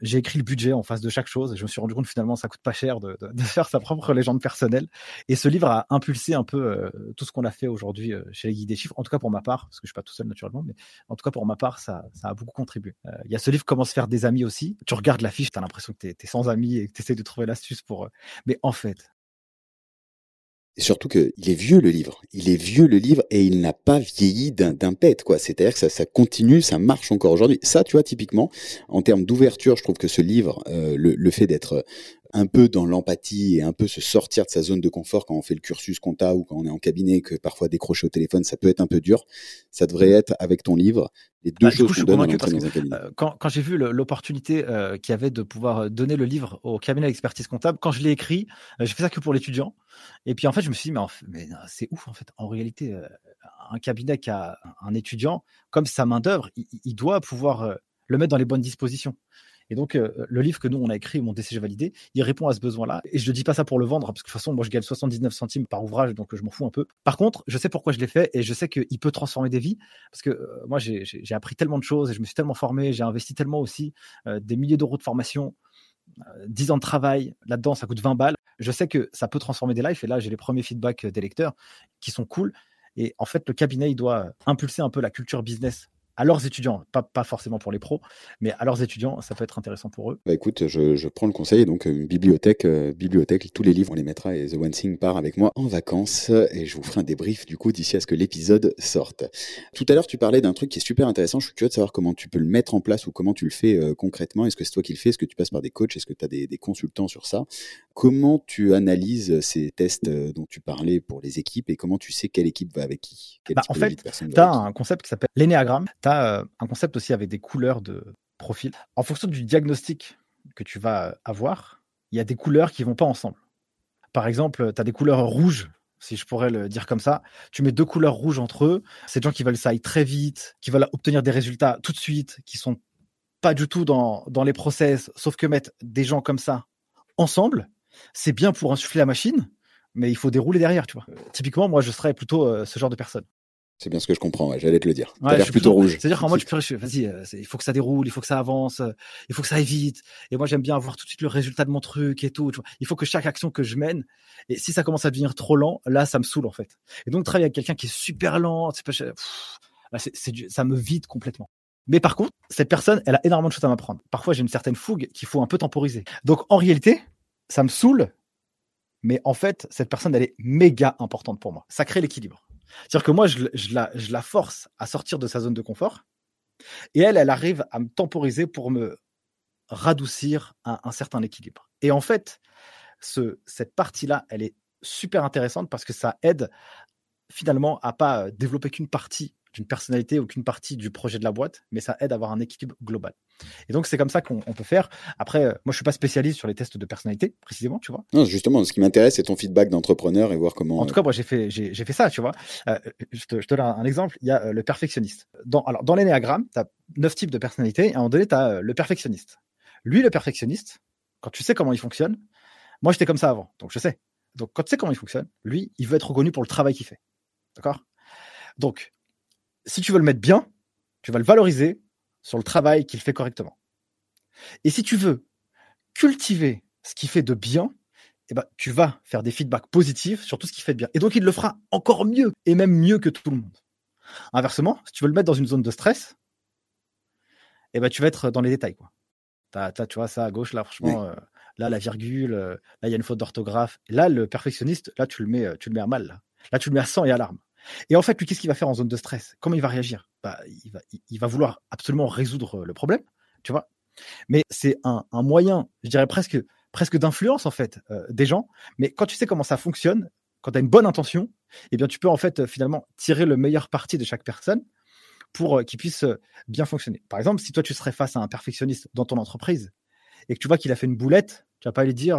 J'ai 0.00 0.18
écrit 0.18 0.38
le 0.38 0.44
budget 0.44 0.72
en 0.72 0.82
face 0.82 1.00
de 1.00 1.08
chaque 1.08 1.28
chose 1.28 1.52
et 1.52 1.56
je 1.56 1.62
me 1.62 1.68
suis 1.68 1.80
rendu 1.80 1.94
compte 1.94 2.08
finalement 2.08 2.34
ça 2.34 2.48
coûte 2.48 2.62
pas 2.62 2.72
cher 2.72 2.98
de, 2.98 3.16
faire 3.44 3.68
sa 3.68 3.78
propre 3.80 4.12
légende 4.12 4.40
personnelle. 4.40 4.88
Et 5.28 5.36
ce 5.36 5.48
livre 5.48 5.68
a 5.68 5.86
impulsé 5.90 6.34
un 6.34 6.42
peu 6.42 6.58
euh, 6.58 7.12
tout 7.16 7.24
ce 7.24 7.32
qu'on 7.32 7.44
a 7.44 7.50
fait 7.50 7.68
aujourd'hui 7.68 8.12
euh, 8.12 8.24
chez 8.32 8.48
les 8.48 8.54
guides 8.54 8.68
des 8.68 8.76
chiffres, 8.76 8.94
en 8.96 9.02
tout 9.02 9.10
cas 9.10 9.18
pour 9.18 9.30
ma 9.30 9.40
part, 9.40 9.66
parce 9.66 9.78
que 9.80 9.86
je 9.86 9.90
suis 9.90 9.94
pas 9.94 10.02
tout 10.02 10.14
seul 10.14 10.26
naturellement, 10.26 10.62
mais 10.62 10.74
en 11.08 11.16
tout 11.16 11.22
cas 11.22 11.30
pour 11.30 11.46
ma 11.46 11.56
part, 11.56 11.78
ça, 11.78 12.04
ça 12.12 12.28
a 12.28 12.34
beaucoup 12.34 12.52
contribué. 12.52 12.94
Il 13.26 13.30
y 13.30 13.36
a 13.36 13.38
ce 13.38 13.50
livre 13.50 13.64
Comment 13.64 13.84
se 13.84 13.92
faire 13.92 14.08
des 14.08 14.24
amis 14.24 14.44
aussi. 14.44 14.76
Tu 14.86 14.94
regardes 14.94 15.20
l'affiche, 15.20 15.50
tu 15.50 15.58
as 15.58 15.62
l'impression 15.62 15.92
que 15.92 15.98
tu 15.98 16.08
es, 16.08 16.26
sans 16.26 16.48
amis 16.48 16.76
et 16.76 16.88
que 16.88 17.02
tu 17.02 17.14
de 17.14 17.22
trouver 17.22 17.46
l'astuce 17.46 17.82
pour... 17.82 18.08
Mais 18.46 18.58
en 18.62 18.72
fait, 18.72 19.13
et 20.76 20.80
surtout 20.80 21.08
qu'il 21.08 21.32
est 21.46 21.54
vieux 21.54 21.80
le 21.80 21.90
livre. 21.90 22.20
Il 22.32 22.48
est 22.48 22.56
vieux 22.56 22.86
le 22.86 22.98
livre 22.98 23.22
et 23.30 23.44
il 23.44 23.60
n'a 23.60 23.72
pas 23.72 24.00
vieilli 24.00 24.50
d'un 24.50 24.92
pet, 24.92 25.22
quoi. 25.22 25.38
C'est-à-dire 25.38 25.72
que 25.72 25.78
ça, 25.78 25.88
ça 25.88 26.04
continue, 26.04 26.62
ça 26.62 26.78
marche 26.78 27.12
encore 27.12 27.32
aujourd'hui. 27.32 27.60
Ça, 27.62 27.84
tu 27.84 27.92
vois, 27.92 28.02
typiquement, 28.02 28.50
en 28.88 29.02
termes 29.02 29.24
d'ouverture, 29.24 29.76
je 29.76 29.82
trouve 29.84 29.96
que 29.96 30.08
ce 30.08 30.20
livre, 30.20 30.62
euh, 30.68 30.96
le, 30.98 31.30
fait 31.30 31.46
d'être 31.46 31.84
un 32.34 32.46
peu 32.46 32.68
dans 32.68 32.84
l'empathie 32.84 33.56
et 33.56 33.62
un 33.62 33.72
peu 33.72 33.86
se 33.86 34.00
sortir 34.00 34.44
de 34.44 34.50
sa 34.50 34.60
zone 34.60 34.80
de 34.80 34.88
confort 34.88 35.24
quand 35.24 35.36
on 35.36 35.42
fait 35.42 35.54
le 35.54 35.60
cursus 35.60 36.00
compta 36.00 36.34
ou 36.34 36.44
quand 36.44 36.56
on 36.56 36.64
est 36.64 36.70
en 36.70 36.78
cabinet, 36.78 37.20
que 37.20 37.36
parfois 37.36 37.68
décrocher 37.68 38.08
au 38.08 38.10
téléphone, 38.10 38.42
ça 38.42 38.56
peut 38.56 38.68
être 38.68 38.80
un 38.80 38.88
peu 38.88 39.00
dur. 39.00 39.24
Ça 39.70 39.86
devrait 39.86 40.10
mmh. 40.10 40.18
être 40.18 40.34
avec 40.40 40.64
ton 40.64 40.74
livre 40.74 41.10
les 41.44 41.52
deux 41.52 41.66
bah, 41.66 41.70
choses 41.70 41.94
qu'on 41.94 42.02
donne 42.02 42.20
à 42.22 42.26
dans 42.26 42.32
un 42.32 42.36
cabinet. 42.70 42.94
Euh, 42.94 43.10
quand, 43.14 43.36
quand 43.38 43.48
j'ai 43.48 43.60
vu 43.60 43.76
l'opportunité 43.76 44.64
euh, 44.66 44.96
qu'il 44.96 45.12
y 45.12 45.14
avait 45.14 45.30
de 45.30 45.42
pouvoir 45.42 45.78
euh, 45.78 45.88
donner 45.90 46.16
le 46.16 46.24
livre 46.24 46.58
au 46.64 46.78
cabinet 46.78 47.06
d'expertise 47.06 47.46
comptable, 47.46 47.78
quand 47.80 47.92
je 47.92 48.02
l'ai 48.02 48.10
écrit, 48.10 48.48
euh, 48.80 48.86
j'ai 48.86 48.94
fait 48.94 49.02
ça 49.02 49.10
que 49.10 49.20
pour 49.20 49.32
l'étudiant. 49.32 49.76
Et 50.26 50.34
puis 50.34 50.48
en 50.48 50.52
fait, 50.52 50.62
je 50.62 50.70
me 50.70 50.74
suis 50.74 50.90
dit, 50.90 50.92
mais, 50.92 51.06
mais 51.28 51.48
c'est 51.68 51.88
ouf 51.92 52.08
en 52.08 52.14
fait. 52.14 52.26
En 52.36 52.48
réalité, 52.48 52.98
un 53.70 53.78
cabinet 53.78 54.18
qui 54.18 54.30
a 54.30 54.58
un 54.80 54.94
étudiant, 54.94 55.44
comme 55.70 55.86
sa 55.86 56.04
main 56.04 56.18
d'œuvre, 56.18 56.50
il, 56.56 56.66
il, 56.84 56.94
doit 56.96 57.20
pouvoir 57.20 57.78
le 58.08 58.18
mettre 58.18 58.30
dans 58.30 58.36
les 58.36 58.44
bonnes 58.44 58.60
dispositions. 58.60 59.14
Et 59.70 59.74
donc, 59.74 59.94
euh, 59.94 60.12
le 60.28 60.42
livre 60.42 60.58
que 60.58 60.68
nous, 60.68 60.78
on 60.78 60.88
a 60.88 60.96
écrit, 60.96 61.20
mon 61.20 61.32
DCG 61.32 61.58
validé, 61.58 61.92
il 62.14 62.22
répond 62.22 62.48
à 62.48 62.54
ce 62.54 62.60
besoin-là. 62.60 63.00
Et 63.10 63.18
je 63.18 63.30
ne 63.30 63.34
dis 63.34 63.44
pas 63.44 63.54
ça 63.54 63.64
pour 63.64 63.78
le 63.78 63.86
vendre, 63.86 64.06
parce 64.08 64.22
que 64.22 64.28
de 64.28 64.32
toute 64.32 64.40
façon, 64.40 64.52
moi, 64.52 64.64
je 64.64 64.70
gagne 64.70 64.82
79 64.82 65.32
centimes 65.32 65.66
par 65.66 65.82
ouvrage, 65.82 66.14
donc 66.14 66.34
je 66.34 66.42
m'en 66.42 66.50
fous 66.50 66.66
un 66.66 66.70
peu. 66.70 66.86
Par 67.02 67.16
contre, 67.16 67.42
je 67.46 67.56
sais 67.58 67.68
pourquoi 67.68 67.92
je 67.92 67.98
l'ai 67.98 68.06
fait 68.06 68.30
et 68.34 68.42
je 68.42 68.54
sais 68.54 68.68
qu'il 68.68 68.98
peut 68.98 69.10
transformer 69.10 69.48
des 69.48 69.58
vies, 69.58 69.78
parce 70.10 70.22
que 70.22 70.30
euh, 70.30 70.64
moi, 70.66 70.78
j'ai 70.78 71.34
appris 71.34 71.56
tellement 71.56 71.78
de 71.78 71.84
choses 71.84 72.10
et 72.10 72.14
je 72.14 72.20
me 72.20 72.24
suis 72.24 72.34
tellement 72.34 72.54
formé, 72.54 72.92
j'ai 72.92 73.04
investi 73.04 73.34
tellement 73.34 73.60
aussi 73.60 73.94
euh, 74.26 74.40
des 74.40 74.56
milliers 74.56 74.76
d'euros 74.76 74.96
de 74.96 75.02
formation. 75.02 75.54
10 76.46 76.70
ans 76.70 76.76
de 76.76 76.82
travail, 76.82 77.34
là-dedans, 77.46 77.74
ça 77.74 77.86
coûte 77.86 78.00
20 78.00 78.14
balles. 78.14 78.34
Je 78.58 78.70
sais 78.70 78.86
que 78.86 79.08
ça 79.12 79.26
peut 79.26 79.38
transformer 79.38 79.74
des 79.74 79.82
lives. 79.82 79.98
Et 80.02 80.06
là, 80.06 80.20
j'ai 80.20 80.30
les 80.30 80.36
premiers 80.36 80.62
feedbacks 80.62 81.06
des 81.06 81.20
lecteurs 81.20 81.54
qui 82.00 82.10
sont 82.10 82.24
cool. 82.26 82.52
Et 82.96 83.14
en 83.18 83.24
fait, 83.24 83.42
le 83.48 83.54
cabinet, 83.54 83.90
il 83.90 83.96
doit 83.96 84.32
impulser 84.46 84.82
un 84.82 84.90
peu 84.90 85.00
la 85.00 85.10
culture 85.10 85.42
business 85.42 85.88
à 86.16 86.24
leurs 86.24 86.46
étudiants, 86.46 86.84
pas, 86.92 87.02
pas 87.02 87.24
forcément 87.24 87.58
pour 87.58 87.72
les 87.72 87.78
pros, 87.78 88.00
mais 88.40 88.52
à 88.58 88.64
leurs 88.64 88.82
étudiants, 88.82 89.20
ça 89.20 89.34
peut 89.34 89.44
être 89.44 89.58
intéressant 89.58 89.90
pour 89.90 90.12
eux. 90.12 90.20
Bah 90.26 90.32
écoute, 90.32 90.66
je, 90.68 90.96
je 90.96 91.08
prends 91.08 91.26
le 91.26 91.32
conseil, 91.32 91.64
donc 91.66 91.86
une 91.86 92.06
bibliothèque, 92.06 92.64
euh, 92.64 92.92
bibliothèque, 92.92 93.52
tous 93.52 93.62
les 93.62 93.72
livres 93.72 93.92
on 93.92 93.94
les 93.94 94.02
mettra 94.02 94.36
et 94.36 94.46
The 94.46 94.54
One 94.54 94.70
Thing 94.70 94.98
part 94.98 95.16
avec 95.16 95.36
moi 95.36 95.52
en 95.54 95.66
vacances 95.66 96.30
et 96.30 96.66
je 96.66 96.76
vous 96.76 96.82
ferai 96.82 97.00
un 97.00 97.04
débrief 97.04 97.46
du 97.46 97.56
coup 97.56 97.72
d'ici 97.72 97.96
à 97.96 98.00
ce 98.00 98.06
que 98.06 98.14
l'épisode 98.14 98.74
sorte. 98.78 99.24
Tout 99.74 99.86
à 99.88 99.94
l'heure 99.94 100.06
tu 100.06 100.18
parlais 100.18 100.40
d'un 100.40 100.52
truc 100.52 100.70
qui 100.70 100.78
est 100.78 100.86
super 100.86 101.08
intéressant, 101.08 101.40
je 101.40 101.46
suis 101.46 101.54
curieux 101.54 101.68
de 101.68 101.74
savoir 101.74 101.92
comment 101.92 102.14
tu 102.14 102.28
peux 102.28 102.38
le 102.38 102.46
mettre 102.46 102.74
en 102.74 102.80
place 102.80 103.06
ou 103.06 103.12
comment 103.12 103.34
tu 103.34 103.44
le 103.44 103.50
fais 103.50 103.76
euh, 103.76 103.94
concrètement. 103.94 104.46
Est-ce 104.46 104.56
que 104.56 104.64
c'est 104.64 104.72
toi 104.72 104.82
qui 104.82 104.92
le 104.92 104.98
fais? 104.98 105.10
Est-ce 105.10 105.18
que 105.18 105.24
tu 105.24 105.36
passes 105.36 105.50
par 105.50 105.62
des 105.62 105.70
coachs? 105.70 105.96
Est-ce 105.96 106.06
que 106.06 106.12
tu 106.12 106.24
as 106.24 106.28
des, 106.28 106.46
des, 106.46 106.58
consultants 106.58 107.08
sur 107.08 107.26
ça? 107.26 107.44
Comment 107.94 108.42
tu 108.46 108.74
analyses 108.74 109.40
ces 109.40 109.70
tests 109.70 110.08
euh, 110.08 110.32
dont 110.32 110.46
tu 110.48 110.60
parlais 110.60 111.00
pour 111.00 111.20
les 111.20 111.38
équipes 111.38 111.70
et 111.70 111.76
comment 111.76 111.98
tu 111.98 112.12
sais 112.12 112.28
quelle 112.28 112.46
équipe 112.46 112.74
va 112.74 112.82
avec 112.82 113.00
qui? 113.00 113.40
Bah, 113.54 113.62
En 113.68 113.74
fait, 113.74 113.96
tu 113.96 114.40
as 114.40 114.50
un 114.50 114.72
concept 114.72 115.02
qui 115.02 115.08
s'appelle 115.08 115.28
l'énéagramme. 115.36 115.86
Tu 116.04 116.10
euh, 116.10 116.44
un 116.60 116.66
concept 116.66 116.98
aussi 116.98 117.14
avec 117.14 117.30
des 117.30 117.38
couleurs 117.38 117.80
de 117.80 118.14
profil. 118.36 118.72
En 118.94 119.02
fonction 119.02 119.26
du 119.26 119.42
diagnostic 119.42 120.18
que 120.54 120.62
tu 120.62 120.78
vas 120.78 121.16
avoir, 121.24 121.82
il 122.12 122.18
y 122.18 122.20
a 122.20 122.24
des 122.24 122.34
couleurs 122.34 122.72
qui 122.72 122.84
vont 122.84 122.94
pas 122.94 123.06
ensemble. 123.06 123.38
Par 124.12 124.26
exemple, 124.26 124.74
tu 124.74 124.80
as 124.82 124.84
des 124.84 124.92
couleurs 124.92 125.24
rouges 125.24 125.70
si 126.00 126.16
je 126.16 126.26
pourrais 126.26 126.50
le 126.50 126.68
dire 126.68 126.84
comme 126.84 127.00
ça. 127.00 127.22
Tu 127.52 127.62
mets 127.62 127.72
deux 127.72 127.86
couleurs 127.86 128.12
rouges 128.12 128.38
entre 128.38 128.66
eux. 128.66 128.82
C'est 129.06 129.20
des 129.20 129.28
gens 129.28 129.32
qui 129.32 129.44
veulent 129.44 129.56
ça 129.56 129.70
aille 129.70 129.80
très 129.80 130.04
vite, 130.04 130.58
qui 130.60 130.70
veulent 130.70 130.86
obtenir 130.92 131.22
des 131.22 131.30
résultats 131.30 131.78
tout 131.82 131.92
de 131.92 131.96
suite, 131.96 132.38
qui 132.44 132.58
sont 132.58 132.78
pas 133.40 133.54
du 133.54 133.66
tout 133.66 133.86
dans, 133.86 134.26
dans 134.28 134.44
les 134.44 134.52
process, 134.52 135.10
sauf 135.16 135.36
que 135.36 135.46
mettre 135.46 135.70
des 135.80 136.04
gens 136.04 136.20
comme 136.20 136.38
ça 136.38 136.66
ensemble, 137.16 137.70
c'est 138.12 138.32
bien 138.32 138.52
pour 138.52 138.74
insuffler 138.74 138.98
la 138.98 139.06
machine, 139.06 139.48
mais 139.94 140.10
il 140.10 140.16
faut 140.16 140.30
dérouler 140.30 140.58
derrière, 140.58 140.86
tu 140.86 140.98
vois. 140.98 141.06
typiquement, 141.32 141.66
moi, 141.66 141.80
je 141.80 141.90
serais 141.90 142.12
plutôt 142.12 142.46
euh, 142.46 142.66
ce 142.66 142.78
genre 142.78 142.90
de 142.90 142.96
personne. 142.96 143.24
C'est 143.78 143.90
bien 143.90 143.98
ce 143.98 144.06
que 144.06 144.14
je 144.14 144.20
comprends, 144.20 144.56
j'allais 144.58 144.78
te 144.78 144.86
le 144.86 144.94
dire. 144.94 145.12
Ouais, 145.20 145.36
l'air 145.36 145.50
plutôt 145.50 145.72
rouge. 145.72 145.96
C'est-à-dire 145.98 146.20
qu'en 146.20 146.28
mode, 146.28 146.40
je 146.40 146.74
vas-y, 146.76 147.06
euh, 147.06 147.24
il 147.32 147.46
faut 147.46 147.58
que 147.58 147.64
ça 147.64 147.72
déroule, 147.72 148.06
il 148.06 148.10
faut 148.10 148.20
que 148.20 148.26
ça 148.26 148.38
avance, 148.38 148.80
euh, 148.80 148.92
il 149.28 149.34
faut 149.34 149.42
que 149.42 149.48
ça 149.48 149.56
aille 149.56 149.64
vite. 149.64 150.02
Et 150.30 150.36
moi, 150.36 150.46
j'aime 150.46 150.62
bien 150.62 150.76
avoir 150.76 150.96
tout 150.96 151.04
de 151.04 151.08
suite 151.08 151.22
le 151.22 151.28
résultat 151.28 151.64
de 151.64 151.70
mon 151.70 151.80
truc 151.80 152.22
et 152.24 152.30
tout. 152.30 152.50
Il 152.80 152.86
faut 152.86 152.96
que 152.96 153.04
chaque 153.04 153.26
action 153.26 153.50
que 153.50 153.62
je 153.62 153.76
mène, 153.76 154.04
et 154.48 154.56
si 154.56 154.72
ça 154.72 154.84
commence 154.84 155.04
à 155.04 155.10
devenir 155.10 155.34
trop 155.34 155.56
lent, 155.56 155.82
là, 155.86 156.06
ça 156.06 156.18
me 156.18 156.24
saoule 156.24 156.46
en 156.46 156.52
fait. 156.52 156.78
Et 157.06 157.10
donc, 157.10 157.24
travailler 157.24 157.44
avec 157.44 157.54
quelqu'un 157.54 157.74
qui 157.74 157.86
est 157.86 157.94
super 157.94 158.38
lent, 158.38 158.70
c'est 158.70 158.86
pas, 158.86 158.92
ça 160.48 160.64
me 160.64 160.76
vide 160.76 161.06
complètement. 161.06 161.50
Mais 161.86 162.00
par 162.00 162.16
contre, 162.16 162.30
cette 162.48 162.68
personne, 162.68 163.02
elle 163.06 163.16
a 163.16 163.20
énormément 163.24 163.48
de 163.48 163.52
choses 163.52 163.64
à 163.64 163.68
m'apprendre. 163.68 164.00
Parfois, 164.10 164.34
j'ai 164.34 164.40
une 164.40 164.48
certaine 164.48 164.76
fougue 164.76 165.08
qu'il 165.12 165.28
faut 165.28 165.42
un 165.42 165.46
peu 165.46 165.58
temporiser. 165.58 166.04
Donc, 166.24 166.42
en 166.48 166.56
réalité, 166.56 167.02
ça 167.50 167.62
me 167.62 167.68
saoule, 167.68 168.14
mais 169.02 169.20
en 169.24 169.34
fait, 169.34 169.66
cette 169.70 169.90
personne, 169.90 170.14
elle 170.14 170.22
est 170.22 170.34
méga 170.38 170.96
importante 170.98 171.40
pour 171.40 171.52
moi. 171.52 171.66
Ça 171.68 171.84
crée 171.84 172.00
l'équilibre. 172.00 172.46
C'est-à-dire 172.82 173.04
que 173.04 173.10
moi, 173.10 173.26
je, 173.26 173.74
la, 173.74 174.22
force 174.22 174.68
à 174.78 174.86
sortir 174.86 175.18
de 175.18 175.26
sa 175.26 175.40
zone 175.40 175.54
de 175.54 175.62
confort, 175.62 176.04
et 176.94 177.00
elle, 177.00 177.16
elle 177.16 177.30
arrive 177.30 177.64
à 177.70 177.78
me 177.78 177.88
temporiser 177.88 178.46
pour 178.46 178.70
me 178.70 178.98
radoucir 179.68 180.54
un, 180.64 180.90
certain 180.92 181.22
équilibre. 181.22 181.68
Et 181.82 181.90
en 181.90 182.00
fait, 182.00 182.40
ce, 183.00 183.40
cette 183.46 183.74
partie-là, 183.74 184.24
elle 184.28 184.42
est 184.42 184.54
super 184.82 185.24
intéressante 185.24 185.70
parce 185.70 185.84
que 185.84 185.92
ça 185.92 186.18
aide 186.22 186.50
finalement 187.32 187.78
à 187.80 187.92
pas 187.92 188.30
développer 188.30 188.70
qu'une 188.70 188.88
partie 188.88 189.34
d'une 189.54 189.66
personnalité 189.66 190.18
ou 190.18 190.26
qu'une 190.26 190.44
partie 190.44 190.76
du 190.76 190.90
projet 190.90 191.18
de 191.18 191.24
la 191.24 191.32
boîte, 191.32 191.62
mais 191.70 191.80
ça 191.80 191.96
aide 192.00 192.12
à 192.12 192.16
avoir 192.16 192.32
un 192.32 192.40
équilibre 192.40 192.76
global. 192.82 193.14
Et 193.68 193.72
donc, 193.72 193.86
c'est 193.86 193.96
comme 193.96 194.10
ça 194.10 194.20
qu'on 194.20 194.40
peut 194.40 194.64
faire. 194.64 194.90
Après, 195.18 195.44
euh, 195.44 195.52
moi, 195.64 195.72
je 195.72 195.76
suis 195.76 195.84
pas 195.84 195.92
spécialiste 195.92 196.38
sur 196.38 196.48
les 196.48 196.54
tests 196.54 196.76
de 196.76 196.86
personnalité, 196.86 197.34
précisément, 197.40 197.78
tu 197.78 197.92
vois. 197.92 198.04
Non, 198.12 198.24
justement, 198.24 198.62
ce 198.64 198.72
qui 198.72 198.80
m'intéresse, 198.80 199.14
c'est 199.14 199.22
ton 199.22 199.36
feedback 199.36 199.70
d'entrepreneur 199.70 200.32
et 200.32 200.36
voir 200.36 200.54
comment. 200.54 200.78
En 200.80 200.86
tout 200.86 200.94
cas, 200.94 201.02
moi, 201.02 201.12
j'ai 201.12 201.22
fait, 201.22 201.50
j'ai 201.50 201.72
fait 201.72 201.92
ça, 201.92 202.10
tu 202.10 202.20
vois. 202.20 202.32
Euh, 202.68 202.78
je, 203.12 203.24
te, 203.24 203.40
je 203.40 203.46
te 203.46 203.54
donne 203.54 203.64
un 203.64 203.84
exemple. 203.84 204.18
Il 204.20 204.28
y 204.28 204.30
a 204.30 204.42
euh, 204.44 204.52
le 204.52 204.62
perfectionniste. 204.62 205.28
Dans, 205.46 205.62
alors, 205.62 205.84
dans 205.84 205.94
l'énéagramme, 205.94 206.46
tu 206.52 206.58
as 206.58 206.66
neuf 206.96 207.14
types 207.14 207.30
de 207.30 207.38
personnalités. 207.38 207.86
Et 207.86 207.94
à 207.94 207.96
un 207.96 207.98
moment 207.98 208.10
donné, 208.10 208.26
tu 208.26 208.34
as 208.34 208.60
le 208.60 208.74
perfectionniste. 208.74 209.38
Lui, 209.84 210.02
le 210.02 210.10
perfectionniste, 210.10 210.80
quand 211.20 211.30
tu 211.30 211.42
sais 211.42 211.54
comment 211.54 211.72
il 211.72 211.78
fonctionne, 211.78 212.18
moi, 212.82 212.92
j'étais 212.92 213.06
comme 213.06 213.16
ça 213.16 213.30
avant, 213.30 213.54
donc 213.58 213.72
je 213.72 213.78
sais. 213.78 213.98
Donc, 214.34 214.50
quand 214.52 214.62
tu 214.62 214.70
sais 214.70 214.76
comment 214.76 214.92
il 214.92 214.98
fonctionne, 214.98 215.28
lui, 215.44 215.72
il 215.78 215.86
veut 215.86 215.96
être 215.96 216.08
reconnu 216.08 216.32
pour 216.32 216.42
le 216.42 216.48
travail 216.48 216.74
qu'il 216.74 216.86
fait. 216.86 217.00
D'accord? 217.56 217.80
Donc, 218.58 218.92
si 219.66 219.80
tu 219.80 219.92
veux 219.92 219.98
le 219.98 220.04
mettre 220.04 220.20
bien, 220.20 220.48
tu 221.02 221.12
vas 221.12 221.18
le 221.18 221.24
valoriser 221.24 221.80
sur 222.22 222.38
le 222.38 222.44
travail 222.44 222.86
qu'il 222.86 223.00
fait 223.00 223.12
correctement. 223.12 223.58
Et 224.64 224.70
si 224.70 224.82
tu 224.82 224.96
veux 224.96 225.26
cultiver 225.94 226.64
ce 226.82 226.94
qu'il 226.94 227.08
fait 227.08 227.22
de 227.22 227.34
bien, 227.34 227.72
eh 228.30 228.34
ben, 228.34 228.44
tu 228.56 228.70
vas 228.70 229.00
faire 229.04 229.22
des 229.22 229.30
feedbacks 229.30 229.66
positifs 229.68 230.22
sur 230.22 230.38
tout 230.38 230.46
ce 230.46 230.52
qu'il 230.52 230.64
fait 230.64 230.72
de 230.74 230.78
bien. 230.78 230.88
Et 230.94 230.98
donc, 230.98 231.14
il 231.14 231.22
le 231.22 231.32
fera 231.32 231.58
encore 231.70 232.04
mieux, 232.04 232.32
et 232.46 232.54
même 232.54 232.72
mieux 232.72 232.98
que 232.98 233.10
tout 233.10 233.30
le 233.30 233.36
monde. 233.36 233.58
Inversement, 234.32 234.80
si 234.86 234.92
tu 234.92 235.04
veux 235.04 235.08
le 235.08 235.14
mettre 235.14 235.26
dans 235.26 235.34
une 235.34 235.46
zone 235.46 235.62
de 235.62 235.70
stress, 235.70 236.16
eh 237.74 237.80
ben, 237.80 237.88
tu 237.88 238.02
vas 238.02 238.08
être 238.08 238.30
dans 238.30 238.40
les 238.40 238.50
détails. 238.50 238.76
Quoi. 238.76 239.72
tu 239.72 239.94
vois, 239.94 240.08
ça 240.08 240.24
à 240.24 240.30
gauche, 240.30 240.52
là, 240.52 240.64
franchement, 240.64 241.04
euh, 241.04 241.14
là, 241.58 241.68
la 241.68 241.78
virgule, 241.78 242.32
euh, 242.32 242.54
là, 242.82 242.88
il 242.88 242.90
y 242.90 242.94
a 242.94 242.96
une 242.96 243.02
faute 243.02 243.18
d'orthographe. 243.18 243.78
Là, 243.88 244.08
le 244.08 244.26
perfectionniste, 244.26 244.92
là, 244.96 245.06
tu 245.06 245.22
le 245.22 245.28
mets, 245.28 245.44
euh, 245.44 245.56
tu 245.58 245.68
le 245.68 245.74
mets 245.74 245.80
à 245.80 245.86
mal. 245.86 246.06
Là, 246.06 246.20
là 246.52 246.58
tu 246.58 246.70
le 246.70 246.74
mets 246.74 246.80
à 246.80 246.86
100 246.86 247.04
et 247.04 247.10
à 247.10 247.18
l'arme. 247.18 247.38
Et 247.90 247.96
en 247.96 248.02
fait, 248.02 248.18
lui, 248.18 248.26
qu'est-ce 248.26 248.40
qu'il 248.40 248.48
va 248.48 248.54
faire 248.54 248.68
en 248.68 248.74
zone 248.74 248.88
de 248.88 248.96
stress? 248.96 249.36
Comment 249.40 249.56
il 249.56 249.62
va 249.62 249.68
réagir? 249.68 250.08
Bah, 250.22 250.38
il, 250.64 250.70
va, 250.70 250.80
il, 251.10 251.18
va, 251.18 251.26
vouloir 251.26 251.62
absolument 251.70 252.06
résoudre 252.06 252.64
le 252.64 252.74
problème, 252.74 253.00
tu 253.42 253.52
vois? 253.52 253.68
Mais 254.28 254.42
c'est 254.50 254.78
un, 254.84 255.04
un, 255.12 255.22
moyen, 255.22 255.68
je 255.82 255.90
dirais 255.90 256.06
presque, 256.06 256.38
presque 256.72 256.96
d'influence 256.96 257.46
en 257.46 257.50
fait 257.50 257.80
euh, 257.90 258.04
des 258.10 258.26
gens. 258.26 258.48
Mais 258.78 258.90
quand 258.90 259.06
tu 259.06 259.16
sais 259.16 259.26
comment 259.26 259.44
ça 259.44 259.56
fonctionne, 259.56 260.10
quand 260.40 260.52
tu 260.52 260.58
as 260.58 260.60
une 260.60 260.68
bonne 260.68 260.86
intention, 260.86 261.30
eh 261.70 261.76
bien, 261.76 261.86
tu 261.86 261.98
peux 261.98 262.08
en 262.08 262.16
fait 262.16 262.40
euh, 262.40 262.46
finalement 262.46 262.86
tirer 262.96 263.24
le 263.24 263.36
meilleur 263.36 263.68
parti 263.68 263.96
de 263.96 264.04
chaque 264.04 264.24
personne 264.24 264.62
pour 265.32 265.60
euh, 265.60 265.62
qu'il 265.62 265.78
puisse 265.78 266.04
bien 266.48 266.64
fonctionner. 266.64 267.02
Par 267.08 267.18
exemple, 267.18 267.40
si 267.40 267.52
toi 267.52 267.62
tu 267.62 267.74
serais 267.74 267.92
face 267.92 268.16
à 268.16 268.20
un 268.20 268.28
perfectionniste 268.28 268.88
dans 268.94 269.04
ton 269.04 269.16
entreprise 269.16 269.72
et 270.28 270.34
que 270.34 270.38
tu 270.38 270.48
vois 270.48 270.58
qu'il 270.58 270.72
a 270.72 270.76
fait 270.76 270.86
une 270.86 270.96
boulette, 270.96 271.46
tu 271.60 271.68
vas 271.68 271.72
pas 271.72 271.84
lui 271.84 271.94
dire 271.94 272.18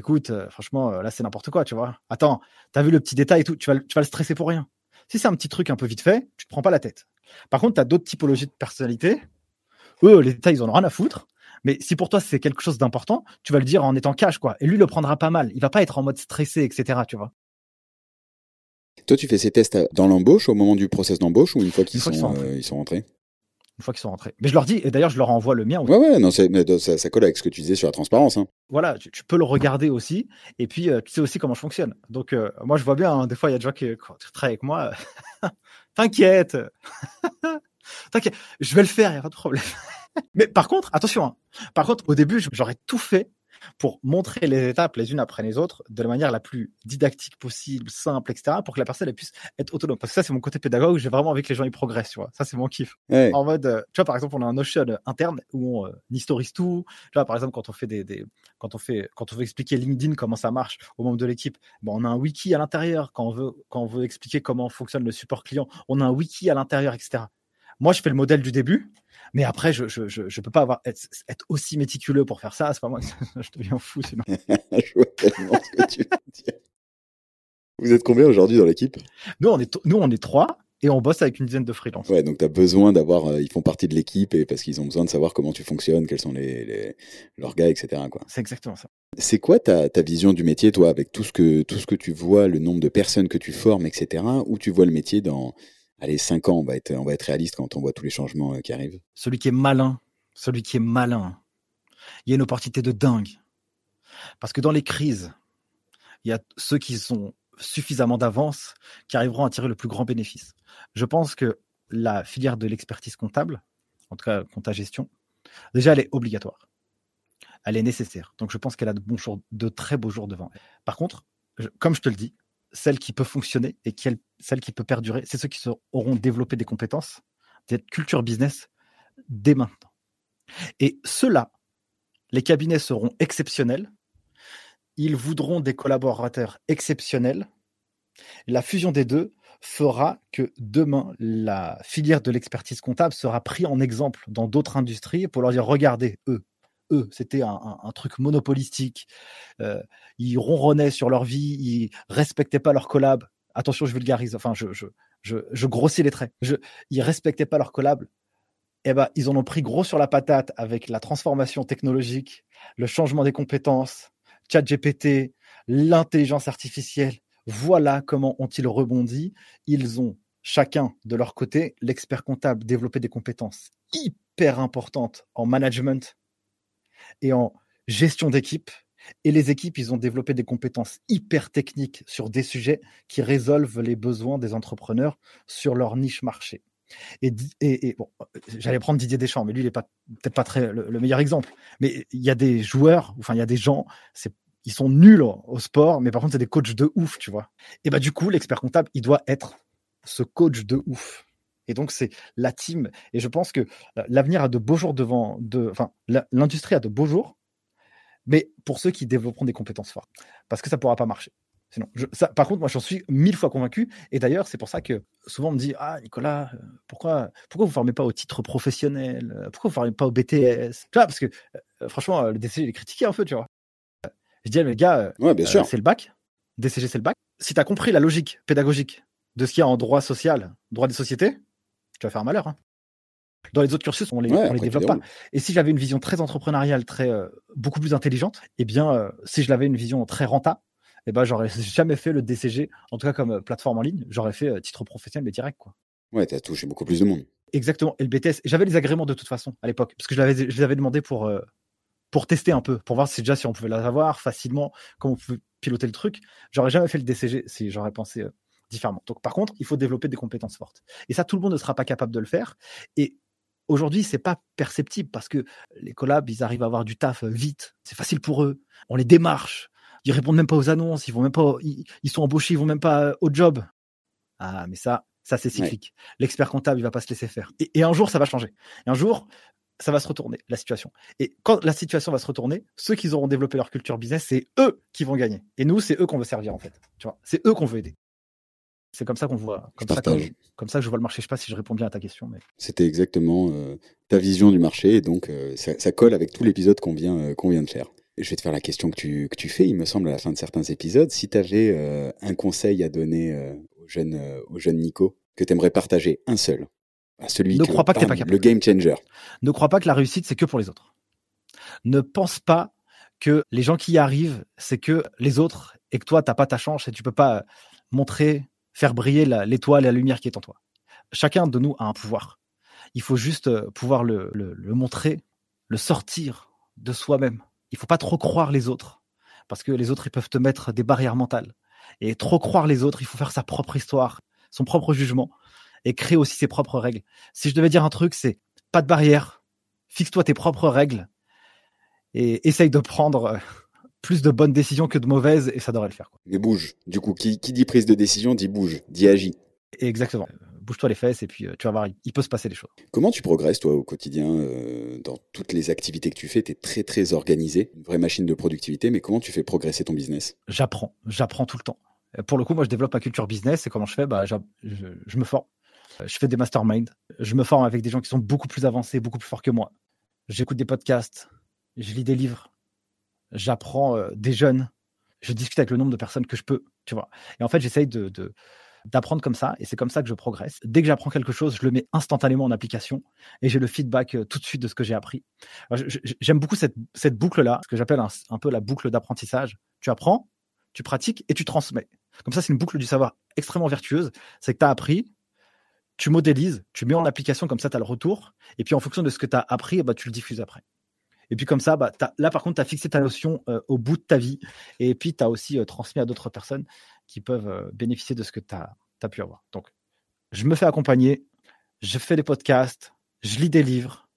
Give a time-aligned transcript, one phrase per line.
[0.00, 1.98] écoute, euh, franchement, euh, là, c'est n'importe quoi, tu vois.
[2.10, 2.40] Attends,
[2.72, 4.68] t'as vu le petit détail et tout, tu vas, tu vas le stresser pour rien.
[5.08, 7.06] Si c'est un petit truc un peu vite fait, tu te prends pas la tête.
[7.50, 9.20] Par contre, tu as d'autres typologies de personnalité.
[10.02, 11.26] Eux, les détails, ils en ont rien à foutre.
[11.64, 14.38] Mais si pour toi, c'est quelque chose d'important, tu vas le dire en étant cash,
[14.38, 14.56] quoi.
[14.60, 15.50] Et lui, le prendra pas mal.
[15.54, 17.32] Il va pas être en mode stressé, etc., tu vois.
[19.06, 21.84] Toi, tu fais ces tests dans l'embauche, au moment du process d'embauche, ou une fois
[21.84, 23.04] qu'ils sont, ils sont rentrés?
[23.78, 24.34] Une fois qu'ils sont rentrés.
[24.40, 25.92] Mais je leur dis, et d'ailleurs, je leur envoie le mien aussi.
[25.92, 26.44] Ouais, ouais, non, ça,
[26.98, 28.36] ça, colle avec ce que tu disais sur la transparence.
[28.36, 28.46] Hein.
[28.70, 31.94] Voilà, tu, peux le regarder aussi, et puis euh, tu sais aussi comment je fonctionne.
[32.08, 33.86] Donc, euh, moi, je vois bien, hein, des fois, il y a des gens qui,
[34.32, 34.92] travaillent avec moi.
[35.94, 36.56] T'inquiète,
[38.10, 39.62] t'inquiète, je vais le faire, il n'y a pas de problème.
[40.34, 41.36] Mais par contre, attention, hein.
[41.74, 43.30] par contre, au début, j'aurais tout fait
[43.78, 47.36] pour montrer les étapes les unes après les autres de la manière la plus didactique
[47.36, 49.98] possible, simple, etc., pour que la personne puisse être autonome.
[49.98, 52.10] Parce que ça, c'est mon côté pédagogue, j'ai vraiment envie que les gens y progressent,
[52.10, 52.30] tu vois.
[52.32, 52.96] Ça, c'est mon kiff.
[53.10, 55.92] En mode, euh, tu vois, par exemple, on a un Notion interne où on euh,
[56.10, 56.84] historise tout.
[56.86, 58.24] Tu vois, par exemple, quand on fait des, des,
[58.58, 61.58] quand on fait, quand on veut expliquer LinkedIn, comment ça marche aux membres de l'équipe,
[61.82, 63.12] bon, on a un wiki à l'intérieur.
[63.12, 66.10] Quand on veut, quand on veut expliquer comment fonctionne le support client, on a un
[66.10, 67.24] wiki à l'intérieur, etc.
[67.80, 68.92] Moi, je fais le modèle du début,
[69.34, 71.08] mais après, je je, je, peux pas avoir être,
[71.48, 72.72] aussi méticuleux pour faire ça.
[72.72, 73.00] C'est pas moi,
[73.36, 74.24] je deviens fou sinon.
[74.28, 76.54] je vois tellement ce que tu veux dire.
[77.78, 78.96] Vous êtes combien aujourd'hui dans l'équipe?
[79.40, 82.08] Nous, on est nous, on est trois et on bosse avec une dizaine de freelances.
[82.08, 84.80] Ouais, donc tu as besoin d'avoir, euh, ils font partie de l'équipe et parce qu'ils
[84.80, 86.96] ont besoin de savoir comment tu fonctionnes, quels sont les, les
[87.36, 88.02] leurs gars, etc.
[88.26, 88.88] C'est exactement ça.
[89.18, 91.94] C'est quoi ta, ta, vision du métier, toi, avec tout ce que tout ce que
[91.94, 94.24] tu vois, le nombre de personnes que tu formes, etc.
[94.46, 95.54] Où tu vois le métier dans
[96.00, 98.72] allez, 5 ans, on va, être, réaliste quand on voit tous les changements euh, qui
[98.72, 99.00] arrivent.
[99.14, 100.00] Celui qui est malin,
[100.34, 101.40] celui qui est malin,
[102.24, 103.40] il y a une opportunité de dingue.
[104.40, 105.32] Parce que dans les crises,
[106.24, 108.74] il y a ceux qui sont suffisamment d'avance
[109.08, 110.52] qui arriveront à tirer le plus grand bénéfice.
[110.94, 111.58] Je pense que
[111.90, 113.62] la filière de l'expertise comptable,
[114.10, 115.08] en tout cas compta gestion,
[115.74, 116.68] déjà elle est obligatoire.
[117.64, 118.34] Elle est nécessaire.
[118.38, 120.60] Donc je pense qu'elle a de, très beaux jours devant elle.
[120.84, 121.24] Par contre,
[121.78, 122.34] comme je te le dis,
[122.72, 123.92] celle qui peut fonctionner et
[124.38, 125.60] celle qui peut perdurer, c'est ceux qui
[125.92, 127.20] auront développé des compétences,
[127.68, 128.68] cette culture business
[129.28, 129.90] dès maintenant.
[130.80, 131.50] Et ceux-là,
[132.30, 133.90] les cabinets seront exceptionnels,
[134.96, 137.46] ils voudront des collaborateurs exceptionnels.
[138.46, 143.80] La fusion des deux fera que demain, la filière de l'expertise comptable sera prise en
[143.80, 146.44] exemple dans d'autres industries pour leur dire, regardez, eux,
[146.92, 149.08] eux, c'était un, truc monopolistique.
[149.60, 149.82] Euh,
[150.18, 153.24] ils ronronnaient sur leur vie, ils respectaient pas leur collab.
[153.56, 156.30] Attention, je vulgarise, enfin, je, grossis les traits.
[156.42, 156.56] Je,
[156.90, 158.04] ils respectaient pas leur collab.
[158.84, 162.44] Eh ben, ils en ont pris gros sur la patate avec la transformation technologique,
[162.76, 164.10] le changement des compétences,
[164.52, 165.34] ChatGPT,
[165.66, 167.14] l'intelligence artificielle.
[167.46, 169.32] Voilà comment ont-ils rebondi.
[169.66, 176.14] Ils ont chacun de leur côté, l'expert comptable développait des compétences hyper importantes en management
[177.22, 177.54] et en
[177.88, 178.70] gestion d'équipe.
[179.24, 183.80] Et les équipes, ils ont développé des compétences hyper techniques sur des sujets qui résolvent
[183.80, 186.62] les besoins des entrepreneurs sur leur niche marché.
[187.22, 188.08] Et, bon,
[188.58, 191.52] j'allais prendre Didier Deschamps, mais lui, il n'est peut-être pas très le, meilleur exemple.
[191.80, 193.86] Mais il y a des joueurs, enfin, il y a des gens,
[194.64, 197.50] ils sont nuls au, sport, mais par contre, c'est des coachs de ouf, tu vois.
[197.84, 199.58] Et bah, du coup, l'expert comptable, il doit être
[200.04, 201.26] ce coach de ouf.
[201.68, 202.90] Et donc, c'est la team.
[203.12, 205.90] Et je pense que euh, l'avenir a de beaux jours devant, de, enfin,
[206.30, 207.35] l'industrie a de beaux jours,
[208.26, 210.10] mais pour ceux qui développeront des compétences fortes.
[210.48, 211.32] Parce que ça ne pourra pas marcher.
[211.70, 213.92] Sinon, ça, par contre, moi, j'en suis mille fois convaincu.
[214.12, 217.66] Et d'ailleurs, c'est pour ça que souvent on me dit Ah, Nicolas, euh, pourquoi, pourquoi
[217.66, 220.98] vous ne formez pas au titre professionnel Pourquoi vous ne formez pas au BTS Tu
[220.98, 221.26] vois, parce que
[221.82, 223.46] euh, franchement, le DCG, il est critiqué un peu, tu vois.
[224.44, 225.66] Je dis, le gars, ouais, bien sûr.
[225.66, 226.12] c'est le bac.
[226.58, 227.16] DCG, c'est le bac.
[227.40, 229.02] Si tu as compris la logique pédagogique
[229.34, 231.38] de ce qu'il y a en droit social, droit des sociétés,
[231.98, 232.46] tu vas faire un malheur.
[232.46, 232.56] Hein.
[233.52, 234.98] Dans les autres cursus, on les, les développe pas.
[235.32, 239.10] Et si j'avais une vision très entrepreneuriale, très euh, beaucoup plus intelligente, eh bien, euh,
[239.24, 240.62] si je l'avais une vision très renta,
[241.06, 244.04] eh ben, j'aurais jamais fait le DCG, en tout cas comme euh, plateforme en ligne.
[244.08, 245.74] J'aurais fait titre professionnel mais direct, quoi.
[246.12, 247.26] Ouais, tu as touché beaucoup plus de monde.
[247.52, 247.94] Exactement.
[247.98, 250.56] Et le BTS, j'avais les agréments de toute façon à l'époque, parce que je, je
[250.56, 251.30] les avais demandé pour
[252.12, 255.16] pour tester un peu, pour voir si déjà si on pouvait l'avoir facilement, comment on
[255.16, 256.20] pouvait piloter le truc.
[256.52, 258.24] J'aurais jamais fait le DCG si j'aurais pensé
[258.70, 259.02] différemment.
[259.06, 260.82] Donc, par contre, il faut développer des compétences fortes.
[261.08, 262.56] Et ça, tout le monde ne sera pas capable de le faire.
[262.96, 263.16] Et
[263.68, 265.44] aujourd'hui, c'est pas perceptible parce que
[265.80, 267.74] les collabs, ils arrivent à avoir du taf vite.
[267.84, 268.60] C'est facile pour eux.
[268.88, 269.68] On les démarche.
[270.04, 271.08] Ils répondent même pas aux annonces.
[271.08, 271.56] Ils vont même pas.
[271.60, 272.54] Ils, sont embauchés.
[272.54, 273.64] Ils vont même pas au job.
[274.38, 275.92] Ah, mais ça, ça c'est cyclique.
[276.18, 277.50] L'expert comptable, il va pas se laisser faire.
[277.58, 278.54] Et, un jour, ça va changer.
[278.86, 279.26] Et un jour,
[279.80, 280.92] ça va se retourner, la situation.
[281.18, 284.48] Et quand la situation va se retourner, ceux qui auront développé leur culture business, c'est
[284.58, 285.42] eux qui vont gagner.
[285.58, 286.80] Et nous, c'est eux qu'on veut servir, en fait.
[286.98, 287.96] Tu vois, c'est eux qu'on veut aider.
[288.96, 289.70] C'est comme ça qu'on voit.
[289.76, 290.00] Comme ça,
[290.56, 291.16] comme, ça, que je vois le marché.
[291.16, 292.28] Je sais pas si je réponds bien à ta question.
[292.28, 292.38] Mais...
[292.56, 293.76] C'était exactement euh,
[294.08, 294.94] ta vision du marché.
[294.96, 297.92] Et donc, euh, ça, colle avec tout l'épisode qu'on vient, euh, qu'on vient de faire.
[298.16, 300.12] Je vais te faire la question que tu, que tu fais, il me semble, à
[300.12, 301.10] la fin de certains épisodes.
[301.10, 303.38] Si tu avais un conseil à donner
[303.82, 304.18] au, jeune,
[304.48, 306.66] au jeune Nico, que tu aimerais partager, un seul,
[307.18, 308.30] à celui ne crois pas que pas capable.
[308.30, 308.94] le game changer.
[309.42, 310.94] Ne crois pas que la réussite, c'est que pour les autres.
[311.84, 312.72] Ne pense pas
[313.20, 316.34] que les gens qui y arrivent, c'est que les autres et que toi, tu n'as
[316.34, 317.44] pas ta chance et tu peux pas
[317.90, 320.60] montrer faire briller l'étoile et la lumière qui est en toi.
[321.10, 322.38] Chacun de nous a un pouvoir.
[322.92, 324.30] Il faut juste euh, pouvoir le,
[324.66, 325.18] montrer,
[325.68, 327.42] le sortir de soi-même.
[327.70, 329.00] Il faut pas trop croire les autres,
[329.48, 331.54] parce que les autres, ils peuvent te mettre des barrières mentales.
[332.02, 334.20] Et trop croire les autres, il faut faire sa propre histoire,
[334.50, 335.30] son propre jugement,
[335.86, 337.00] et créer aussi ses propres règles.
[337.32, 338.38] Si je devais dire un truc, c'est
[338.72, 339.42] pas de barrière,
[339.88, 341.08] fixe-toi tes propres règles,
[342.12, 343.38] et essaye de prendre euh,
[344.06, 346.10] plus de bonnes décisions que de mauvaises et ça devrait le faire.
[346.10, 346.20] Quoi.
[346.30, 346.74] Et bouge.
[346.86, 349.34] Du coup, qui, dit prise de décision dit bouge, dit agit.
[349.80, 350.28] Exactement.
[350.60, 352.70] Bouge-toi les fesses et puis euh, tu vas voir, il peut se passer des choses.
[352.92, 356.40] Comment tu progresses, toi, au quotidien, euh, dans toutes les activités que tu fais?
[356.44, 359.82] Tu es très, très organisé, une vraie machine de productivité, mais comment tu fais progresser
[359.82, 360.36] ton business?
[360.46, 361.78] J'apprends, j'apprends tout le temps.
[362.16, 364.06] Euh, pour le coup, moi, je développe ma culture business et comment je fais?
[364.06, 365.46] Bah, je, je me forme.
[366.04, 366.92] Je fais des masterminds.
[367.18, 369.50] Je me forme avec des gens qui sont beaucoup plus avancés, beaucoup plus forts que
[369.50, 369.72] moi.
[370.28, 371.28] J'écoute des podcasts.
[371.76, 372.50] Je lis des livres
[373.32, 374.70] j'apprends euh, des jeunes,
[375.20, 377.08] je discute avec le nombre de personnes que je peux, tu vois.
[377.40, 378.10] Et en fait, j'essaye de,
[378.86, 380.58] d'apprendre comme ça, et c'est comme ça que je progresse.
[380.64, 383.02] Dès que j'apprends quelque chose, je le mets instantanément en application,
[383.42, 385.24] et j'ai le feedback euh, tout de suite de ce que j'ai appris.
[386.20, 389.56] J'aime beaucoup cette, cette boucle-là, ce que j'appelle un, peu la boucle d'apprentissage.
[389.80, 390.28] Tu apprends,
[390.72, 391.88] tu pratiques et tu transmets.
[392.24, 394.10] Comme ça, c'est une boucle du savoir extrêmement vertueuse.
[394.40, 395.12] C'est que tu as appris,
[395.96, 398.80] tu modélises, tu mets en application, comme ça, tu as le retour, et puis en
[398.80, 400.62] fonction de ce que tu as appris, bah, tu le diffuses après.
[401.30, 403.78] Et puis comme ça, bah, là par contre, tu as fixé ta notion euh, au
[403.78, 404.38] bout de ta vie.
[404.78, 406.64] Et puis tu as aussi euh, transmis à d'autres personnes
[407.06, 408.76] qui peuvent euh, bénéficier de ce que tu as,
[409.08, 409.44] pu avoir.
[409.52, 409.68] Donc,
[410.32, 411.24] je me fais accompagner,
[411.80, 414.08] je fais des podcasts, je lis des livres,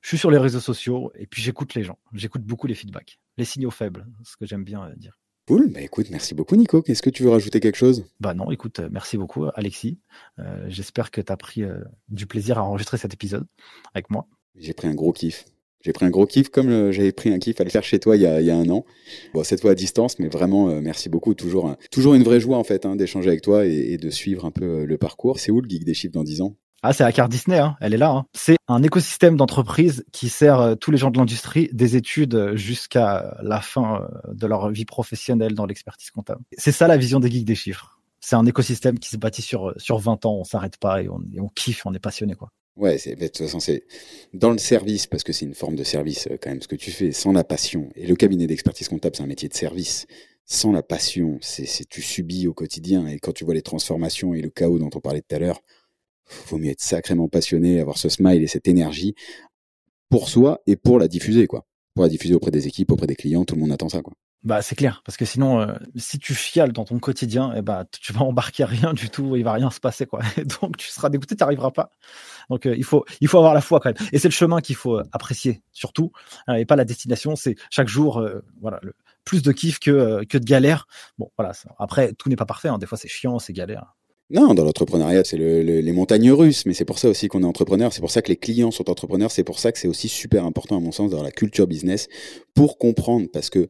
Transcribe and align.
je 0.00 0.08
suis 0.08 0.18
sur 0.18 0.30
les 0.30 0.38
réseaux 0.38 0.60
sociaux 0.60 1.12
et 1.14 1.26
puis 1.26 1.42
j'écoute 1.42 1.74
les 1.74 1.84
gens. 1.84 1.98
J'écoute 2.12 2.42
beaucoup 2.42 2.66
les 2.66 2.74
feedbacks, 2.74 3.18
les 3.36 3.44
signaux 3.44 3.70
faibles, 3.70 4.06
ce 4.24 4.36
que 4.36 4.46
j'aime 4.46 4.64
bien 4.64 4.90
dire. 4.96 5.18
Cool, 5.46 5.70
bah 5.70 5.82
écoute, 5.82 6.08
merci 6.10 6.34
beaucoup 6.34 6.56
Nico. 6.56 6.82
Est-ce 6.86 7.02
que 7.02 7.10
tu 7.10 7.22
veux 7.22 7.30
rajouter 7.30 7.60
quelque 7.60 7.76
chose? 7.76 8.06
Bah 8.18 8.32
non, 8.32 8.50
écoute, 8.50 8.80
merci 8.90 9.18
beaucoup 9.18 9.46
Alexis. 9.54 10.00
J'espère 10.66 11.10
que 11.10 11.20
tu 11.20 11.30
as 11.30 11.36
pris 11.36 11.62
du 12.08 12.26
plaisir 12.26 12.58
à 12.58 12.62
enregistrer 12.62 12.96
cet 12.96 13.12
épisode 13.12 13.46
avec 13.92 14.10
moi. 14.10 14.26
J'ai 14.56 14.72
pris 14.72 14.88
un 14.88 14.94
gros 14.94 15.12
kiff. 15.12 15.44
J'ai 15.84 15.92
pris 15.92 16.06
un 16.06 16.10
gros 16.10 16.26
kiff 16.26 16.48
comme 16.48 16.70
euh, 16.70 16.92
j'avais 16.92 17.12
pris 17.12 17.30
un 17.30 17.38
kiff 17.38 17.60
à 17.60 17.64
le 17.64 17.70
faire 17.70 17.84
chez 17.84 17.98
toi 17.98 18.16
il 18.16 18.22
y 18.22 18.26
a, 18.26 18.56
un 18.56 18.68
an. 18.70 18.86
Bon, 19.34 19.44
cette 19.44 19.60
fois 19.60 19.72
à 19.72 19.74
distance, 19.74 20.18
mais 20.18 20.28
vraiment, 20.28 20.68
euh, 20.70 20.80
merci 20.80 21.10
beaucoup. 21.10 21.34
Toujours, 21.34 21.76
toujours 21.90 22.14
une 22.14 22.22
vraie 22.22 22.40
joie 22.40 22.56
en 22.56 22.64
fait 22.64 22.86
hein, 22.86 22.96
d'échanger 22.96 23.28
avec 23.28 23.42
toi 23.42 23.66
et, 23.66 23.98
de 23.98 24.10
suivre 24.10 24.46
un 24.46 24.50
peu 24.50 24.64
euh, 24.64 24.86
le 24.86 24.96
parcours. 24.96 25.38
C'est 25.38 25.52
où 25.52 25.60
le 25.60 25.68
Geek 25.68 25.84
des 25.84 25.92
chiffres 25.92 26.14
dans 26.14 26.24
10 26.24 26.40
ans? 26.40 26.56
Ah, 26.82 26.92
c'est 26.92 27.04
la 27.04 27.12
carte 27.12 27.30
Disney, 27.30 27.58
hein. 27.58 27.76
elle 27.80 27.94
est 27.94 27.98
là. 27.98 28.10
Hein. 28.10 28.24
C'est 28.34 28.56
un 28.68 28.82
écosystème 28.82 29.36
d'entreprise 29.36 30.04
qui 30.12 30.28
sert 30.28 30.76
tous 30.80 30.90
les 30.90 30.98
gens 30.98 31.10
de 31.10 31.18
l'industrie, 31.18 31.68
des 31.72 31.96
études 31.96 32.52
jusqu'à 32.54 33.36
la 33.42 33.60
fin 33.60 34.06
de 34.30 34.46
leur 34.46 34.70
vie 34.70 34.84
professionnelle 34.84 35.54
dans 35.54 35.64
l'expertise 35.64 36.10
comptable. 36.10 36.42
C'est 36.58 36.72
ça 36.72 36.86
la 36.86 36.98
vision 36.98 37.20
des 37.20 37.30
geeks 37.30 37.46
des 37.46 37.54
chiffres. 37.54 37.98
C'est 38.20 38.36
un 38.36 38.44
écosystème 38.44 38.98
qui 38.98 39.08
se 39.08 39.16
bâtit 39.16 39.40
sur, 39.40 39.72
sur 39.78 39.98
20 39.98 40.26
ans, 40.26 40.34
on 40.34 40.44
s'arrête 40.44 40.76
pas 40.76 41.02
et 41.02 41.08
on, 41.08 41.20
et 41.32 41.40
on 41.40 41.48
kiffe, 41.48 41.86
on 41.86 41.94
est 41.94 41.98
passionné. 41.98 42.34
quoi. 42.34 42.50
Ouais, 42.76 42.98
c'est, 42.98 43.14
de 43.14 43.26
toute 43.26 43.38
façon, 43.38 43.60
c'est 43.60 43.84
dans 44.32 44.50
le 44.50 44.58
service, 44.58 45.06
parce 45.06 45.22
que 45.22 45.32
c'est 45.32 45.44
une 45.44 45.54
forme 45.54 45.76
de 45.76 45.84
service 45.84 46.26
euh, 46.30 46.36
quand 46.40 46.50
même, 46.50 46.60
ce 46.62 46.66
que 46.68 46.74
tu 46.76 46.90
fais, 46.90 47.12
sans 47.12 47.32
la 47.32 47.44
passion. 47.44 47.88
Et 47.94 48.06
le 48.06 48.16
cabinet 48.16 48.46
d'expertise 48.48 48.88
comptable, 48.88 49.14
c'est 49.16 49.22
un 49.22 49.26
métier 49.26 49.48
de 49.48 49.54
service. 49.54 50.06
sans 50.46 50.72
la 50.72 50.82
passion, 50.82 51.38
c'est 51.40 51.66
tu 51.88 52.02
subis 52.02 52.46
au 52.48 52.52
quotidien. 52.54 53.06
Et 53.08 53.18
quand 53.20 53.32
tu 53.32 53.44
vois 53.44 53.54
les 53.54 53.62
transformations 53.62 54.34
et 54.34 54.42
le 54.42 54.50
chaos 54.50 54.78
dont 54.78 54.90
on 54.94 55.00
parlait 55.00 55.22
tout 55.22 55.34
à 55.36 55.38
l'heure, 55.38 55.60
faut 56.26 56.58
mieux 56.58 56.70
être 56.70 56.82
sacrément 56.82 57.28
passionné, 57.28 57.80
avoir 57.80 57.98
ce 57.98 58.08
smile 58.08 58.42
et 58.42 58.48
cette 58.48 58.68
énergie 58.68 59.14
pour 60.10 60.28
soi 60.30 60.62
et 60.66 60.76
pour 60.76 60.98
la 60.98 61.08
diffuser, 61.08 61.46
quoi. 61.46 61.66
Pour 61.94 62.04
la 62.04 62.08
diffuser 62.08 62.34
auprès 62.34 62.50
des 62.50 62.66
équipes, 62.68 62.90
auprès 62.92 63.06
des 63.06 63.16
clients, 63.16 63.44
tout 63.44 63.54
le 63.54 63.60
monde 63.60 63.72
attend 63.72 63.88
ça, 63.90 64.02
quoi. 64.02 64.14
Bah 64.44 64.60
c'est 64.60 64.74
clair, 64.74 65.00
parce 65.06 65.16
que 65.16 65.24
sinon, 65.24 65.60
euh, 65.60 65.72
si 65.96 66.18
tu 66.18 66.34
fiales 66.34 66.72
dans 66.72 66.84
ton 66.84 66.98
quotidien, 66.98 67.54
eh 67.56 67.62
bah, 67.62 67.86
tu 67.90 68.12
vas 68.12 68.20
embarquer 68.20 68.64
rien 68.64 68.92
du 68.92 69.08
tout, 69.08 69.36
il 69.36 69.42
va 69.42 69.54
rien 69.54 69.70
se 69.70 69.80
passer 69.80 70.04
quoi. 70.04 70.20
Donc 70.60 70.76
tu 70.76 70.88
seras 70.90 71.08
dégoûté, 71.08 71.34
tu 71.34 71.42
n'arriveras 71.42 71.70
pas. 71.70 71.90
Donc 72.50 72.66
euh, 72.66 72.74
il 72.76 72.84
faut 72.84 73.06
il 73.22 73.28
faut 73.28 73.38
avoir 73.38 73.54
la 73.54 73.62
foi 73.62 73.80
quand 73.80 73.88
même. 73.88 74.08
Et 74.12 74.18
c'est 74.18 74.28
le 74.28 74.34
chemin 74.34 74.60
qu'il 74.60 74.76
faut 74.76 74.98
euh, 74.98 75.02
apprécier 75.12 75.62
surtout, 75.72 76.12
hein, 76.46 76.56
et 76.56 76.66
pas 76.66 76.76
la 76.76 76.84
destination. 76.84 77.36
C'est 77.36 77.56
chaque 77.70 77.88
jour, 77.88 78.22
voilà, 78.60 78.80
le, 78.82 78.94
plus 79.24 79.42
de 79.42 79.50
kiff 79.50 79.78
que 79.78 80.24
que 80.24 80.36
de 80.36 80.44
galère. 80.44 80.88
Bon 81.16 81.30
voilà. 81.38 81.52
Après 81.78 82.12
tout 82.12 82.28
n'est 82.28 82.36
pas 82.36 82.44
parfait. 82.44 82.68
Hein. 82.68 82.76
Des 82.76 82.86
fois 82.86 82.98
c'est 82.98 83.08
chiant, 83.08 83.38
c'est 83.38 83.54
galère. 83.54 83.94
Non, 84.30 84.54
dans 84.54 84.64
l'entrepreneuriat, 84.64 85.22
c'est 85.24 85.36
les 85.36 85.92
montagnes 85.92 86.32
russes, 86.32 86.64
mais 86.64 86.72
c'est 86.72 86.86
pour 86.86 86.98
ça 86.98 87.08
aussi 87.08 87.28
qu'on 87.28 87.42
est 87.42 87.46
entrepreneur, 87.46 87.92
c'est 87.92 88.00
pour 88.00 88.10
ça 88.10 88.22
que 88.22 88.28
les 88.28 88.36
clients 88.36 88.70
sont 88.70 88.88
entrepreneurs, 88.88 89.30
c'est 89.30 89.44
pour 89.44 89.58
ça 89.58 89.70
que 89.70 89.78
c'est 89.78 89.86
aussi 89.86 90.08
super 90.08 90.46
important 90.46 90.78
à 90.78 90.80
mon 90.80 90.92
sens 90.92 91.10
d'avoir 91.10 91.24
la 91.24 91.30
culture 91.30 91.66
business 91.66 92.08
pour 92.54 92.78
comprendre, 92.78 93.26
parce 93.30 93.50
que 93.50 93.68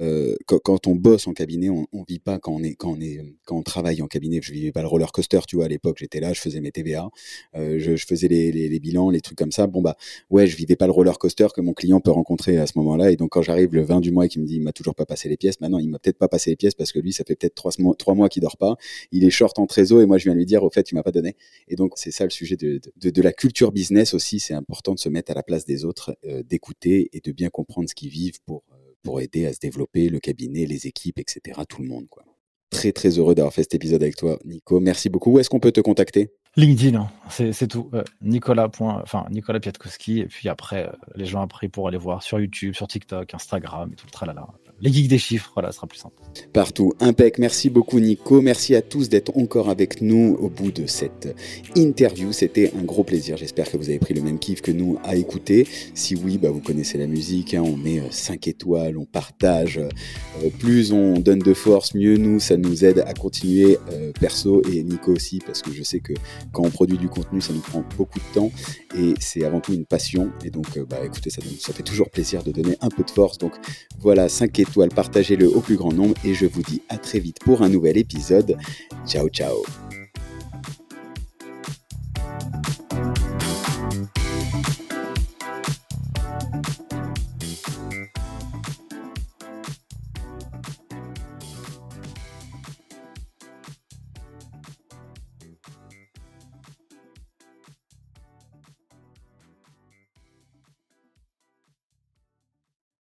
euh, 0.00 0.34
quand, 0.46 0.86
on 0.86 0.94
bosse 0.94 1.26
en 1.28 1.32
cabinet, 1.32 1.68
on, 1.68 1.86
on 1.92 2.02
vit 2.02 2.18
pas 2.18 2.38
quand 2.38 2.52
on 2.52 2.62
est 2.62 2.74
quand 2.74 2.92
on 2.92 3.00
est 3.00 3.20
quand 3.44 3.56
on 3.56 3.62
travaille 3.62 4.02
en 4.02 4.06
cabinet. 4.06 4.40
Je 4.42 4.52
vivais 4.52 4.72
pas 4.72 4.82
le 4.82 4.88
roller 4.88 5.12
coaster, 5.12 5.40
tu 5.46 5.56
vois. 5.56 5.66
À 5.66 5.68
l'époque, 5.68 5.98
j'étais 5.98 6.20
là, 6.20 6.32
je 6.32 6.40
faisais 6.40 6.60
mes 6.60 6.72
TVA, 6.72 7.08
euh, 7.54 7.78
je, 7.78 7.96
je, 7.96 8.06
faisais 8.06 8.28
les, 8.28 8.50
les, 8.50 8.68
les, 8.68 8.80
bilans, 8.80 9.10
les 9.10 9.20
trucs 9.20 9.38
comme 9.38 9.52
ça. 9.52 9.66
Bon 9.66 9.82
bah 9.82 9.96
ouais, 10.30 10.46
je 10.46 10.56
vivais 10.56 10.76
pas 10.76 10.86
le 10.86 10.92
roller 10.92 11.18
coaster 11.18 11.48
que 11.54 11.60
mon 11.60 11.74
client 11.74 12.00
peut 12.00 12.10
rencontrer 12.10 12.58
à 12.58 12.66
ce 12.66 12.72
moment-là. 12.76 13.10
Et 13.10 13.16
donc 13.16 13.30
quand 13.30 13.42
j'arrive 13.42 13.72
le 13.74 13.82
20 13.82 14.00
du 14.00 14.10
mois 14.10 14.26
et 14.26 14.28
qu'il 14.28 14.42
me 14.42 14.46
dit 14.46 14.56
il 14.56 14.62
m'a 14.62 14.72
toujours 14.72 14.94
pas 14.94 15.06
passé 15.06 15.28
les 15.28 15.36
pièces, 15.36 15.60
maintenant 15.60 15.78
il 15.78 15.88
m'a 15.88 15.98
peut-être 15.98 16.18
pas 16.18 16.28
passé 16.28 16.50
les 16.50 16.56
pièces 16.56 16.74
parce 16.74 16.92
que 16.92 16.98
lui 16.98 17.12
ça 17.12 17.24
fait 17.26 17.36
peut-être 17.36 17.54
trois 17.54 17.72
mois 17.78 17.94
trois 17.96 18.14
mois 18.14 18.28
qu'il 18.28 18.42
dort 18.42 18.56
pas. 18.56 18.76
Il 19.12 19.24
est 19.24 19.30
short 19.30 19.58
en 19.58 19.66
trésor 19.66 20.00
et 20.00 20.06
moi 20.06 20.18
je 20.18 20.24
viens 20.24 20.34
lui 20.34 20.46
dire 20.46 20.64
au 20.64 20.70
fait 20.70 20.82
tu 20.82 20.94
m'as 20.94 21.02
pas 21.02 21.12
donné. 21.12 21.36
Et 21.68 21.76
donc 21.76 21.92
c'est 21.96 22.10
ça 22.10 22.24
le 22.24 22.30
sujet 22.30 22.56
de, 22.56 22.80
de, 22.96 23.10
de, 23.10 23.22
la 23.22 23.32
culture 23.32 23.72
business 23.72 24.14
aussi. 24.14 24.40
C'est 24.40 24.54
important 24.54 24.94
de 24.94 24.98
se 24.98 25.08
mettre 25.08 25.30
à 25.30 25.34
la 25.34 25.42
place 25.42 25.64
des 25.64 25.84
autres, 25.84 26.16
euh, 26.24 26.42
d'écouter 26.42 27.10
et 27.12 27.20
de 27.20 27.32
bien 27.32 27.48
comprendre 27.48 27.88
ce 27.88 27.94
qu'ils 27.94 28.10
vivent 28.10 28.40
pour 28.44 28.64
pour 29.04 29.20
aider 29.20 29.46
à 29.46 29.52
se 29.52 29.60
développer 29.60 30.08
le 30.08 30.18
cabinet, 30.18 30.66
les 30.66 30.86
équipes, 30.88 31.20
etc. 31.20 31.60
Tout 31.68 31.82
le 31.82 31.88
monde, 31.88 32.06
quoi. 32.08 32.24
Très, 32.70 32.90
très 32.90 33.10
heureux 33.10 33.36
d'avoir 33.36 33.52
fait 33.52 33.62
cet 33.62 33.74
épisode 33.74 34.02
avec 34.02 34.16
toi, 34.16 34.36
Nico. 34.44 34.80
Merci 34.80 35.08
beaucoup. 35.08 35.32
Où 35.32 35.38
est-ce 35.38 35.48
qu'on 35.48 35.60
peut 35.60 35.70
te 35.70 35.80
contacter? 35.80 36.32
LinkedIn, 36.56 36.98
hein. 36.98 37.10
c'est 37.28 37.68
tout. 37.68 37.88
Euh, 37.94 38.02
Nicolas. 38.20 38.68
Enfin, 38.80 39.26
Nicolas 39.30 39.60
Piatkowski. 39.60 40.20
Et 40.20 40.26
puis 40.26 40.48
après, 40.48 40.88
euh, 40.88 40.92
les 41.14 41.26
gens 41.26 41.42
après 41.42 41.68
pour 41.68 41.86
aller 41.86 41.98
voir 41.98 42.22
sur 42.24 42.40
YouTube, 42.40 42.74
sur 42.74 42.88
TikTok, 42.88 43.32
Instagram 43.32 43.90
et 43.92 43.96
tout 43.96 44.06
le 44.06 44.10
tralala 44.10 44.48
les 44.80 44.92
geeks 44.92 45.08
des 45.08 45.18
chiffres, 45.18 45.50
voilà, 45.54 45.70
ce 45.70 45.76
sera 45.76 45.86
plus 45.86 45.98
simple. 45.98 46.16
Partout, 46.52 46.92
impec. 47.00 47.38
Merci 47.38 47.70
beaucoup 47.70 48.00
Nico. 48.00 48.40
Merci 48.40 48.74
à 48.74 48.82
tous 48.82 49.08
d'être 49.08 49.36
encore 49.36 49.70
avec 49.70 50.00
nous 50.02 50.36
au 50.40 50.48
bout 50.48 50.72
de 50.72 50.86
cette 50.86 51.34
interview. 51.74 52.32
C'était 52.32 52.72
un 52.78 52.82
gros 52.82 53.04
plaisir. 53.04 53.36
J'espère 53.36 53.70
que 53.70 53.76
vous 53.76 53.88
avez 53.88 53.98
pris 53.98 54.14
le 54.14 54.20
même 54.20 54.38
kiff 54.38 54.60
que 54.60 54.72
nous 54.72 54.98
à 55.04 55.16
écouter. 55.16 55.66
Si 55.94 56.16
oui, 56.16 56.38
bah, 56.38 56.50
vous 56.50 56.60
connaissez 56.60 56.98
la 56.98 57.06
musique. 57.06 57.54
Hein. 57.54 57.62
on 57.64 57.76
met 57.76 58.02
5 58.10 58.46
euh, 58.46 58.50
étoiles, 58.50 58.98
on 58.98 59.04
partage. 59.04 59.78
Euh, 59.78 60.50
plus 60.58 60.92
on 60.92 61.18
donne 61.18 61.38
de 61.38 61.54
force, 61.54 61.94
mieux 61.94 62.16
nous, 62.16 62.40
ça 62.40 62.56
nous 62.56 62.84
aide 62.84 63.04
à 63.06 63.14
continuer 63.14 63.78
euh, 63.92 64.12
perso 64.18 64.62
et 64.70 64.82
Nico 64.82 65.12
aussi, 65.12 65.38
parce 65.44 65.62
que 65.62 65.72
je 65.72 65.82
sais 65.82 66.00
que 66.00 66.12
quand 66.52 66.62
on 66.64 66.70
produit 66.70 66.98
du 66.98 67.08
contenu, 67.08 67.40
ça 67.40 67.52
nous 67.52 67.60
prend 67.60 67.84
beaucoup 67.96 68.18
de 68.18 68.34
temps 68.34 68.50
et 68.98 69.14
c'est 69.20 69.44
avant 69.44 69.60
tout 69.60 69.72
une 69.72 69.86
passion. 69.86 70.30
Et 70.44 70.50
donc, 70.50 70.78
bah, 70.88 70.98
écoutez, 71.04 71.30
ça, 71.30 71.40
ça 71.60 71.72
fait 71.72 71.82
toujours 71.82 72.10
plaisir 72.10 72.42
de 72.42 72.52
donner 72.52 72.76
un 72.80 72.88
peu 72.88 73.02
de 73.02 73.10
force. 73.10 73.38
Donc 73.38 73.52
voilà, 74.00 74.28
5 74.28 74.58
étoiles 74.58 74.73
partagez-le 74.94 75.48
au 75.48 75.60
plus 75.60 75.76
grand 75.76 75.92
nombre 75.92 76.14
et 76.24 76.34
je 76.34 76.46
vous 76.46 76.62
dis 76.62 76.82
à 76.88 76.98
très 76.98 77.18
vite 77.18 77.38
pour 77.44 77.62
un 77.62 77.68
nouvel 77.68 77.96
épisode. 77.96 78.56
Ciao 79.06 79.28
ciao 79.28 79.64